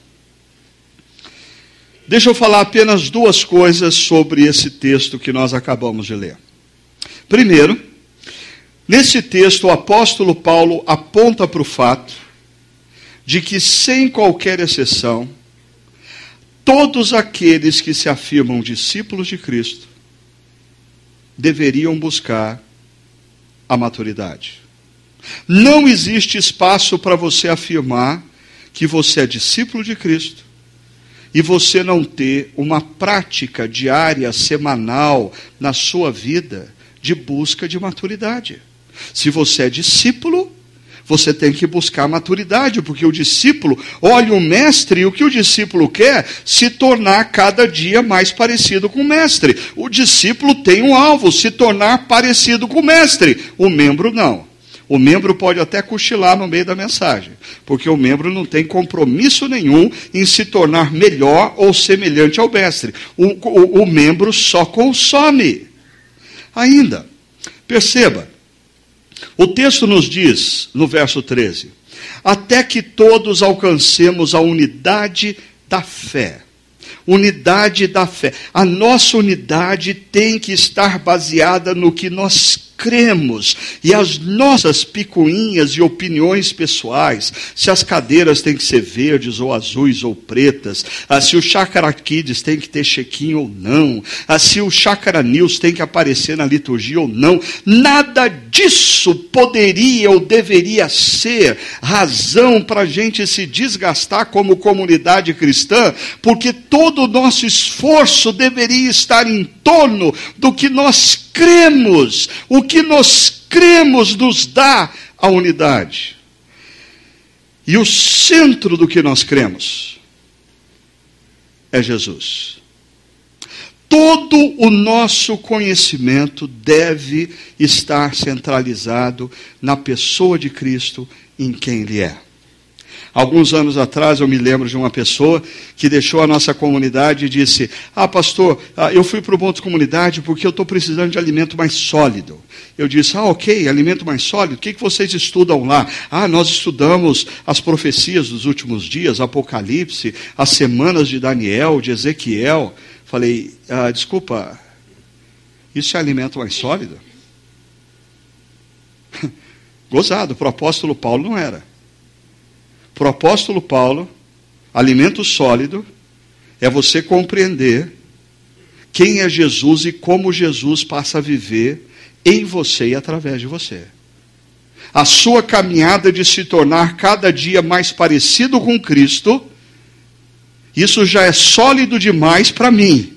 Deixa 2.08 2.30
eu 2.30 2.34
falar 2.34 2.62
apenas 2.62 3.10
duas 3.10 3.44
coisas 3.44 3.94
sobre 3.94 4.46
esse 4.46 4.70
texto 4.70 5.18
que 5.18 5.30
nós 5.30 5.52
acabamos 5.52 6.06
de 6.06 6.14
ler. 6.14 6.38
Primeiro, 7.28 7.78
nesse 8.88 9.20
texto 9.20 9.66
o 9.66 9.70
apóstolo 9.70 10.34
Paulo 10.34 10.82
aponta 10.86 11.46
para 11.46 11.60
o 11.60 11.64
fato 11.64 12.14
de 13.26 13.42
que, 13.42 13.60
sem 13.60 14.08
qualquer 14.08 14.58
exceção, 14.58 15.28
todos 16.64 17.12
aqueles 17.12 17.82
que 17.82 17.92
se 17.92 18.08
afirmam 18.08 18.60
discípulos 18.60 19.28
de 19.28 19.36
Cristo 19.36 19.86
deveriam 21.36 21.96
buscar 21.98 22.60
a 23.70 23.76
maturidade. 23.76 24.60
Não 25.46 25.86
existe 25.86 26.36
espaço 26.36 26.98
para 26.98 27.14
você 27.14 27.46
afirmar 27.46 28.20
que 28.72 28.84
você 28.84 29.20
é 29.20 29.26
discípulo 29.28 29.84
de 29.84 29.94
Cristo 29.94 30.44
e 31.32 31.40
você 31.40 31.84
não 31.84 32.02
ter 32.02 32.52
uma 32.56 32.80
prática 32.80 33.68
diária, 33.68 34.32
semanal 34.32 35.32
na 35.60 35.72
sua 35.72 36.10
vida 36.10 36.74
de 37.00 37.14
busca 37.14 37.68
de 37.68 37.78
maturidade. 37.78 38.60
Se 39.14 39.30
você 39.30 39.62
é 39.62 39.70
discípulo, 39.70 40.50
Você 41.10 41.34
tem 41.34 41.52
que 41.52 41.66
buscar 41.66 42.06
maturidade, 42.06 42.80
porque 42.80 43.04
o 43.04 43.10
discípulo 43.10 43.76
olha 44.00 44.32
o 44.32 44.40
mestre 44.40 45.00
e 45.00 45.06
o 45.06 45.10
que 45.10 45.24
o 45.24 45.28
discípulo 45.28 45.88
quer? 45.88 46.24
Se 46.44 46.70
tornar 46.70 47.32
cada 47.32 47.66
dia 47.66 48.00
mais 48.00 48.30
parecido 48.30 48.88
com 48.88 49.00
o 49.00 49.04
mestre. 49.04 49.56
O 49.74 49.88
discípulo 49.88 50.54
tem 50.62 50.82
um 50.82 50.94
alvo, 50.94 51.32
se 51.32 51.50
tornar 51.50 52.06
parecido 52.06 52.68
com 52.68 52.78
o 52.78 52.84
mestre. 52.84 53.36
O 53.58 53.68
membro 53.68 54.12
não. 54.12 54.46
O 54.88 55.00
membro 55.00 55.34
pode 55.34 55.58
até 55.58 55.82
cochilar 55.82 56.38
no 56.38 56.46
meio 56.46 56.64
da 56.64 56.76
mensagem, 56.76 57.32
porque 57.66 57.90
o 57.90 57.96
membro 57.96 58.32
não 58.32 58.44
tem 58.44 58.64
compromisso 58.64 59.48
nenhum 59.48 59.90
em 60.14 60.24
se 60.24 60.44
tornar 60.44 60.92
melhor 60.92 61.54
ou 61.56 61.74
semelhante 61.74 62.38
ao 62.38 62.48
mestre. 62.48 62.94
O, 63.16 63.26
o, 63.48 63.82
o 63.82 63.86
membro 63.86 64.32
só 64.32 64.64
consome. 64.64 65.66
Ainda, 66.54 67.04
perceba, 67.66 68.29
o 69.36 69.46
texto 69.46 69.86
nos 69.86 70.06
diz, 70.06 70.68
no 70.74 70.86
verso 70.86 71.22
13: 71.22 71.70
até 72.22 72.62
que 72.62 72.82
todos 72.82 73.42
alcancemos 73.42 74.34
a 74.34 74.40
unidade 74.40 75.36
da 75.68 75.82
fé. 75.82 76.42
Unidade 77.06 77.86
da 77.86 78.06
fé. 78.06 78.32
A 78.52 78.64
nossa 78.64 79.16
unidade 79.16 79.94
tem 79.94 80.38
que 80.38 80.52
estar 80.52 80.98
baseada 80.98 81.74
no 81.74 81.92
que 81.92 82.10
nós 82.10 82.69
cremos 82.80 83.54
e 83.84 83.92
as 83.92 84.18
nossas 84.18 84.82
picuinhas 84.82 85.72
e 85.72 85.82
opiniões 85.82 86.50
pessoais, 86.50 87.30
se 87.54 87.70
as 87.70 87.82
cadeiras 87.82 88.40
têm 88.40 88.56
que 88.56 88.64
ser 88.64 88.80
verdes 88.80 89.38
ou 89.38 89.52
azuis 89.52 90.02
ou 90.02 90.14
pretas, 90.14 90.82
ah, 91.06 91.20
se 91.20 91.36
o 91.36 91.42
Chácara 91.42 91.92
Kids 91.92 92.40
tem 92.40 92.58
que 92.58 92.68
ter 92.68 92.82
chequinho 92.82 93.40
ou 93.40 93.52
não, 93.54 94.02
ah, 94.26 94.38
se 94.38 94.62
o 94.62 94.70
Chácara 94.70 95.22
News 95.22 95.58
tem 95.58 95.74
que 95.74 95.82
aparecer 95.82 96.38
na 96.38 96.46
liturgia 96.46 97.00
ou 97.00 97.06
não, 97.06 97.38
nada 97.66 98.28
disso 98.28 99.14
poderia 99.14 100.10
ou 100.10 100.18
deveria 100.18 100.88
ser 100.88 101.58
razão 101.82 102.62
para 102.62 102.82
a 102.82 102.86
gente 102.86 103.26
se 103.26 103.44
desgastar 103.44 104.26
como 104.26 104.56
comunidade 104.56 105.34
cristã, 105.34 105.92
porque 106.22 106.50
todo 106.52 107.02
o 107.02 107.08
nosso 107.08 107.44
esforço 107.44 108.32
deveria 108.32 108.88
estar 108.88 109.26
em 109.26 109.44
torno 109.70 110.12
do 110.36 110.52
que 110.52 110.68
nós 110.68 111.28
cremos. 111.32 112.28
O 112.48 112.60
que 112.62 112.82
nós 112.82 113.44
cremos 113.48 114.16
nos 114.16 114.44
dá 114.44 114.92
a 115.16 115.28
unidade. 115.28 116.16
E 117.64 117.76
o 117.78 117.86
centro 117.86 118.76
do 118.76 118.88
que 118.88 119.00
nós 119.00 119.22
cremos 119.22 120.00
é 121.70 121.80
Jesus. 121.80 122.58
Todo 123.88 124.36
o 124.58 124.70
nosso 124.70 125.36
conhecimento 125.38 126.48
deve 126.48 127.30
estar 127.58 128.14
centralizado 128.14 129.30
na 129.62 129.76
pessoa 129.76 130.36
de 130.36 130.50
Cristo, 130.50 131.08
em 131.38 131.52
quem 131.52 131.82
Ele 131.82 132.00
é. 132.00 132.16
Alguns 133.12 133.52
anos 133.52 133.76
atrás 133.76 134.20
eu 134.20 134.28
me 134.28 134.38
lembro 134.38 134.68
de 134.68 134.76
uma 134.76 134.88
pessoa 134.88 135.42
que 135.76 135.88
deixou 135.88 136.22
a 136.22 136.26
nossa 136.26 136.54
comunidade 136.54 137.26
e 137.26 137.28
disse: 137.28 137.68
Ah, 137.94 138.06
pastor, 138.06 138.62
ah, 138.76 138.92
eu 138.92 139.02
fui 139.02 139.20
para 139.20 139.34
o 139.34 139.38
ponto 139.38 139.62
comunidade 139.62 140.22
porque 140.22 140.46
eu 140.46 140.50
estou 140.50 140.64
precisando 140.64 141.10
de 141.10 141.18
alimento 141.18 141.56
mais 141.56 141.72
sólido. 141.72 142.40
Eu 142.78 142.86
disse: 142.86 143.16
Ah, 143.16 143.24
ok, 143.24 143.66
alimento 143.66 144.06
mais 144.06 144.22
sólido, 144.22 144.54
o 144.54 144.58
que, 144.58 144.72
que 144.72 144.80
vocês 144.80 145.12
estudam 145.12 145.64
lá? 145.64 145.88
Ah, 146.08 146.28
nós 146.28 146.48
estudamos 146.48 147.26
as 147.44 147.60
profecias 147.60 148.28
dos 148.28 148.44
últimos 148.44 148.84
dias, 148.84 149.20
Apocalipse, 149.20 150.14
as 150.36 150.50
semanas 150.50 151.08
de 151.08 151.18
Daniel, 151.18 151.80
de 151.80 151.90
Ezequiel. 151.90 152.72
Falei: 153.04 153.52
ah, 153.68 153.90
Desculpa, 153.90 154.56
isso 155.74 155.96
é 155.96 156.00
alimento 156.00 156.38
mais 156.38 156.54
sólido? 156.54 156.96
Gozado, 159.90 160.36
o 160.38 160.46
apóstolo 160.46 160.94
Paulo 160.94 161.24
não 161.24 161.36
era. 161.36 161.69
Para 163.00 163.06
o 163.06 163.10
apóstolo 163.12 163.62
Paulo, 163.62 164.06
alimento 164.74 165.24
sólido 165.24 165.86
é 166.60 166.68
você 166.68 167.00
compreender 167.00 167.96
quem 168.92 169.20
é 169.20 169.28
Jesus 169.28 169.86
e 169.86 169.92
como 169.92 170.30
Jesus 170.30 170.84
passa 170.84 171.16
a 171.16 171.20
viver 171.22 171.88
em 172.22 172.44
você 172.44 172.88
e 172.88 172.94
através 172.94 173.40
de 173.40 173.46
você. 173.46 173.84
A 174.92 175.06
sua 175.06 175.42
caminhada 175.42 176.12
de 176.12 176.22
se 176.26 176.44
tornar 176.44 176.98
cada 176.98 177.32
dia 177.32 177.62
mais 177.62 177.90
parecido 177.90 178.60
com 178.60 178.78
Cristo, 178.78 179.46
isso 180.76 181.06
já 181.06 181.22
é 181.22 181.32
sólido 181.32 181.98
demais 181.98 182.50
para 182.50 182.70
mim. 182.70 183.14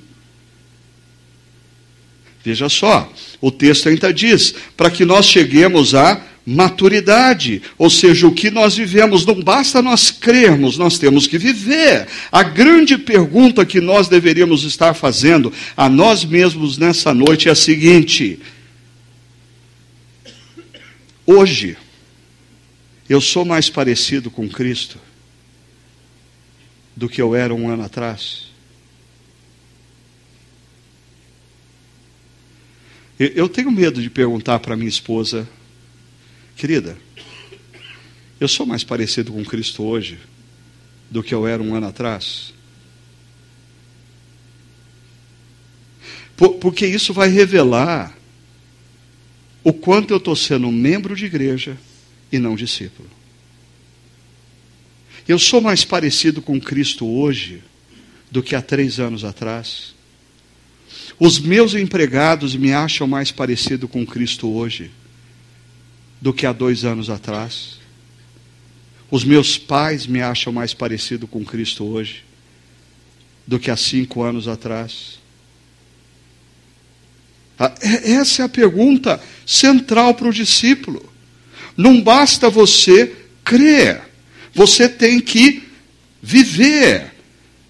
Veja 2.42 2.70
só, 2.70 3.12
o 3.42 3.52
texto 3.52 3.90
ainda 3.90 4.14
diz: 4.14 4.56
para 4.78 4.90
que 4.90 5.04
nós 5.04 5.26
cheguemos 5.26 5.94
a 5.94 6.26
maturidade, 6.46 7.62
ou 7.78 7.90
seja, 7.90 8.28
o 8.28 8.34
que 8.34 8.52
nós 8.52 8.76
vivemos, 8.76 9.26
não 9.26 9.42
basta 9.42 9.82
nós 9.82 10.12
crermos, 10.12 10.78
nós 10.78 11.00
temos 11.00 11.26
que 11.26 11.38
viver. 11.38 12.08
A 12.32 12.44
grande 12.44 12.98
pergunta 12.98 13.66
que 13.66 13.80
nós 13.80 14.08
deveríamos 14.10 14.64
estar 14.64 14.94
fazendo 14.94 15.54
a 15.76 15.88
nós 15.88 16.26
mesmos 16.26 16.78
nessa 16.78 17.14
noite 17.14 17.48
é 17.48 17.52
a 17.52 17.56
seguinte: 17.56 18.40
hoje, 21.26 21.78
eu 23.10 23.22
sou 23.22 23.46
mais 23.46 23.70
parecido 23.70 24.30
com 24.30 24.50
Cristo 24.50 25.00
do 26.96 27.08
que 27.08 27.22
eu 27.22 27.34
era 27.34 27.54
um 27.54 27.70
ano 27.70 27.84
atrás? 27.84 28.52
Eu 33.18 33.48
tenho 33.48 33.72
medo 33.72 34.02
de 34.02 34.10
perguntar 34.10 34.60
para 34.60 34.76
minha 34.76 34.90
esposa 34.90 35.48
Querida, 36.56 36.98
eu 38.40 38.48
sou 38.48 38.66
mais 38.66 38.84
parecido 38.84 39.32
com 39.32 39.44
Cristo 39.44 39.84
hoje 39.84 40.20
do 41.10 41.24
que 41.24 41.34
eu 41.34 41.48
era 41.48 41.62
um 41.62 41.76
ano 41.76 41.88
atrás. 41.88 42.54
Porque 46.36 46.86
isso 46.86 47.14
vai 47.14 47.30
revelar 47.30 48.18
o 49.64 49.72
quanto 49.72 50.12
eu 50.12 50.18
estou 50.18 50.36
sendo 50.36 50.72
membro 50.72 51.16
de 51.16 51.26
igreja 51.26 51.78
e 52.32 52.40
não 52.40 52.56
discípulo. 52.56 53.10
Eu 55.28 55.40
sou 55.40 55.62
mais 55.62 55.86
parecido 55.86 56.42
com 56.42 56.60
Cristo 56.60 57.08
hoje 57.08 57.64
do 58.30 58.44
que 58.44 58.56
há 58.56 58.62
três 58.62 59.00
anos 59.00 59.24
atrás. 59.24 59.94
Os 61.18 61.40
meus 61.40 61.76
empregados 61.76 62.56
me 62.56 62.74
acham 62.74 63.08
mais 63.08 63.32
parecido 63.32 63.88
com 63.88 64.06
Cristo 64.06 64.50
hoje 64.50 64.92
do 66.24 66.32
que 66.32 66.46
há 66.46 66.54
dois 66.54 66.86
anos 66.86 67.10
atrás. 67.10 67.80
Os 69.12 69.26
meus 69.26 69.58
pais 69.58 70.08
me 70.08 70.22
acham 70.22 70.54
mais 70.54 70.74
parecido 70.74 71.28
com 71.28 71.44
Cristo 71.44 71.84
hoje 71.84 72.24
do 73.46 73.60
que 73.60 73.70
há 73.70 73.76
cinco 73.76 74.24
anos 74.24 74.48
atrás. 74.48 75.20
Ah, 77.60 77.76
é, 77.82 78.14
essa 78.14 78.42
é 78.42 78.46
a 78.46 78.50
pergunta 78.50 79.22
central 79.46 80.14
para 80.14 80.30
o 80.30 80.34
discípulo. 80.34 81.12
Não 81.76 82.02
basta 82.02 82.50
você 82.50 83.14
crer, 83.44 84.02
você 84.54 84.88
tem 84.88 85.20
que 85.20 85.62
viver. 86.22 87.12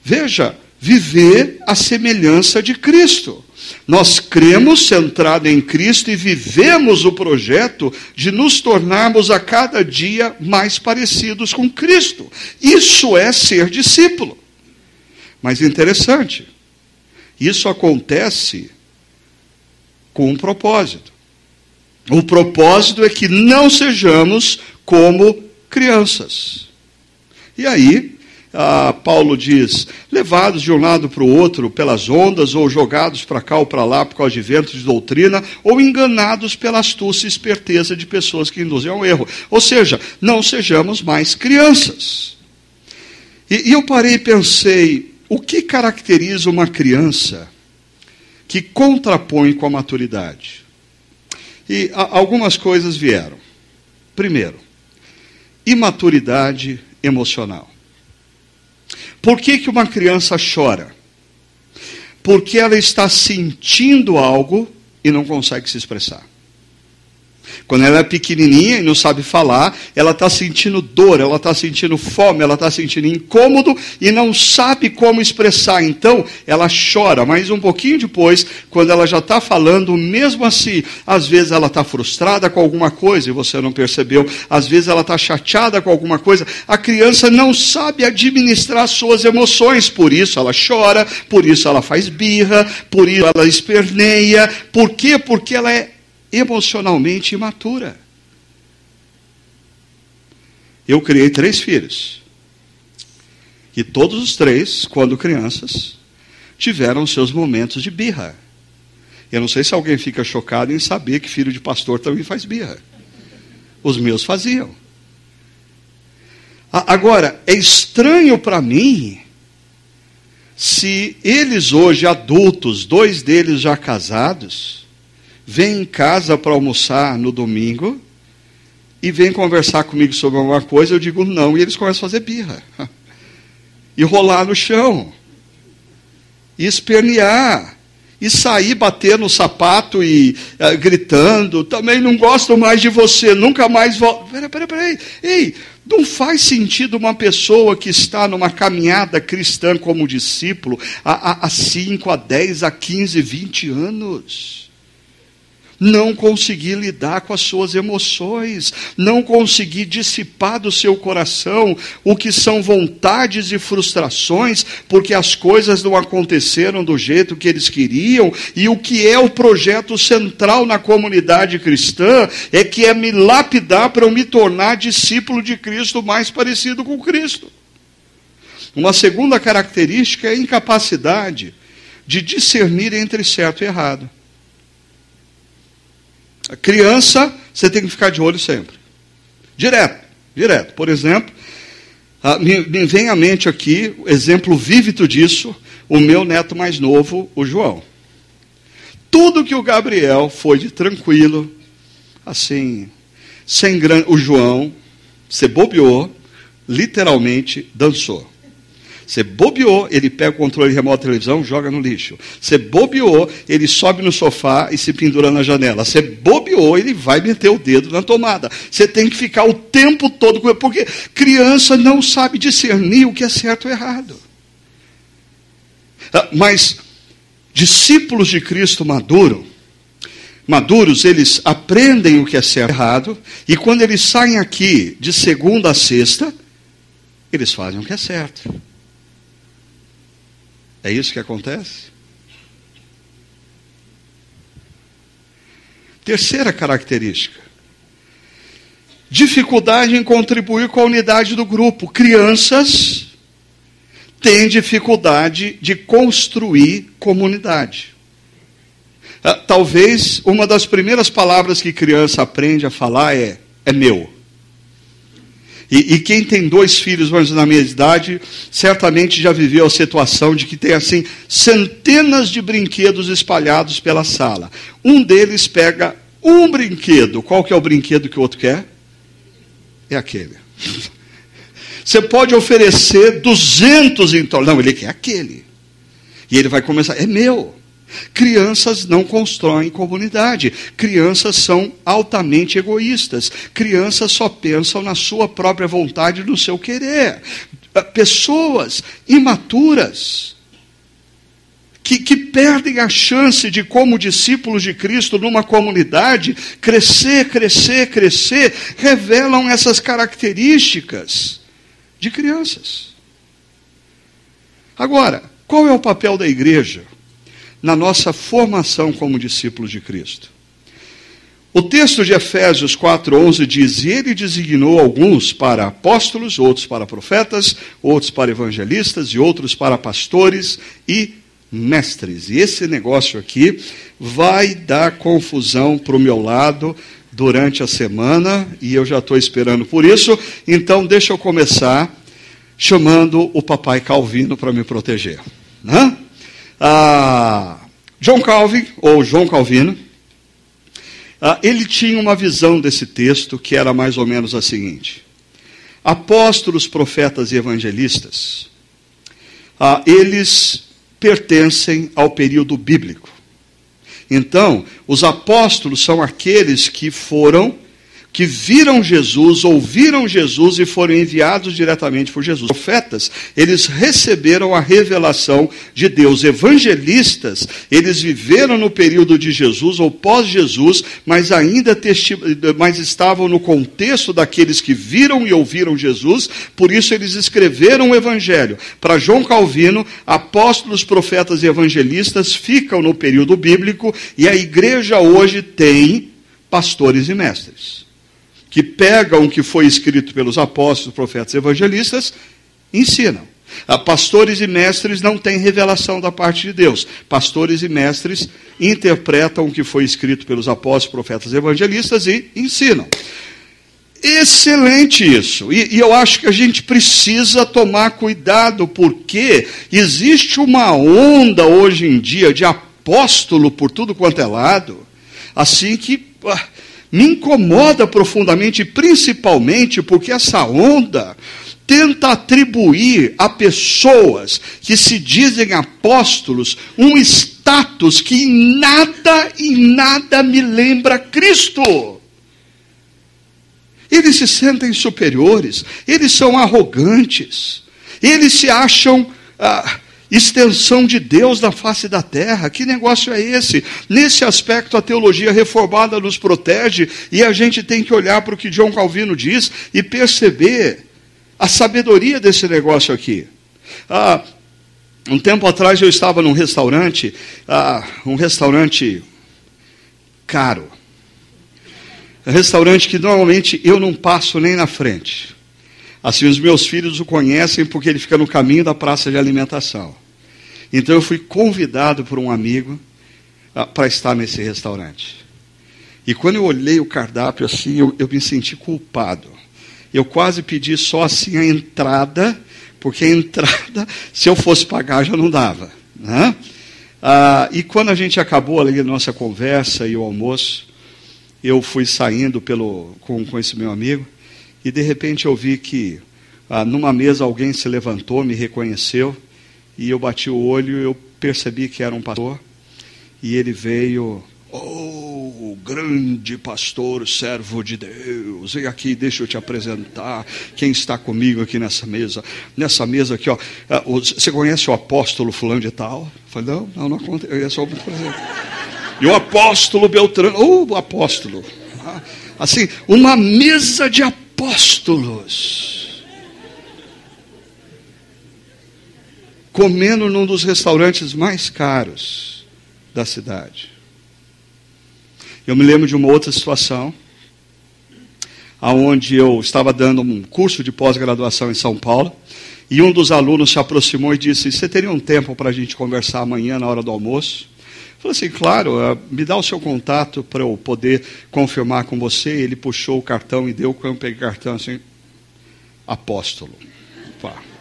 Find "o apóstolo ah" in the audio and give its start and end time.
530.65-532.01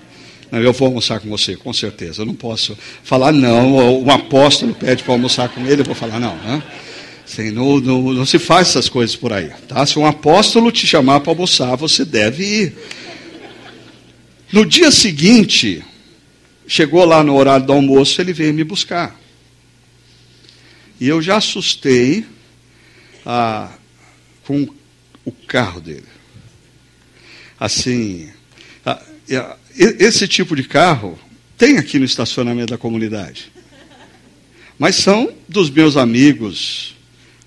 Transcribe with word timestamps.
Eu 0.52 0.72
vou 0.74 0.88
almoçar 0.88 1.18
com 1.18 1.30
você, 1.30 1.56
com 1.56 1.72
certeza. 1.72 2.20
Eu 2.20 2.26
não 2.26 2.34
posso 2.34 2.76
falar 3.02 3.32
não. 3.32 4.02
O 4.02 4.10
apóstolo 4.10 4.74
pede 4.74 5.02
para 5.02 5.14
almoçar 5.14 5.48
com 5.48 5.66
ele, 5.66 5.80
eu 5.80 5.86
vou 5.86 5.94
falar 5.94 6.20
não. 6.20 6.36
Né? 6.36 6.62
Assim, 7.24 7.50
não, 7.50 7.80
não, 7.80 8.12
não 8.12 8.26
se 8.26 8.38
faz 8.38 8.68
essas 8.68 8.86
coisas 8.86 9.16
por 9.16 9.32
aí. 9.32 9.50
Tá? 9.66 9.86
Se 9.86 9.98
um 9.98 10.04
apóstolo 10.04 10.70
te 10.70 10.86
chamar 10.86 11.20
para 11.20 11.32
almoçar, 11.32 11.74
você 11.76 12.04
deve 12.04 12.44
ir. 12.44 12.76
No 14.52 14.66
dia 14.66 14.90
seguinte, 14.90 15.82
chegou 16.66 17.06
lá 17.06 17.24
no 17.24 17.34
horário 17.34 17.64
do 17.64 17.72
almoço, 17.72 18.20
ele 18.20 18.34
veio 18.34 18.52
me 18.52 18.62
buscar. 18.62 19.18
E 21.00 21.08
eu 21.08 21.22
já 21.22 21.38
assustei 21.38 22.26
ah, 23.24 23.70
com 24.44 24.68
o 25.24 25.32
carro 25.32 25.80
dele. 25.80 26.04
Assim, 27.58 28.30
ah, 28.84 29.00
esse 29.76 30.26
tipo 30.28 30.54
de 30.54 30.64
carro 30.64 31.18
tem 31.56 31.78
aqui 31.78 31.98
no 31.98 32.04
estacionamento 32.04 32.70
da 32.70 32.78
comunidade. 32.78 33.52
Mas 34.78 34.96
são 34.96 35.32
dos 35.48 35.70
meus 35.70 35.96
amigos, 35.96 36.96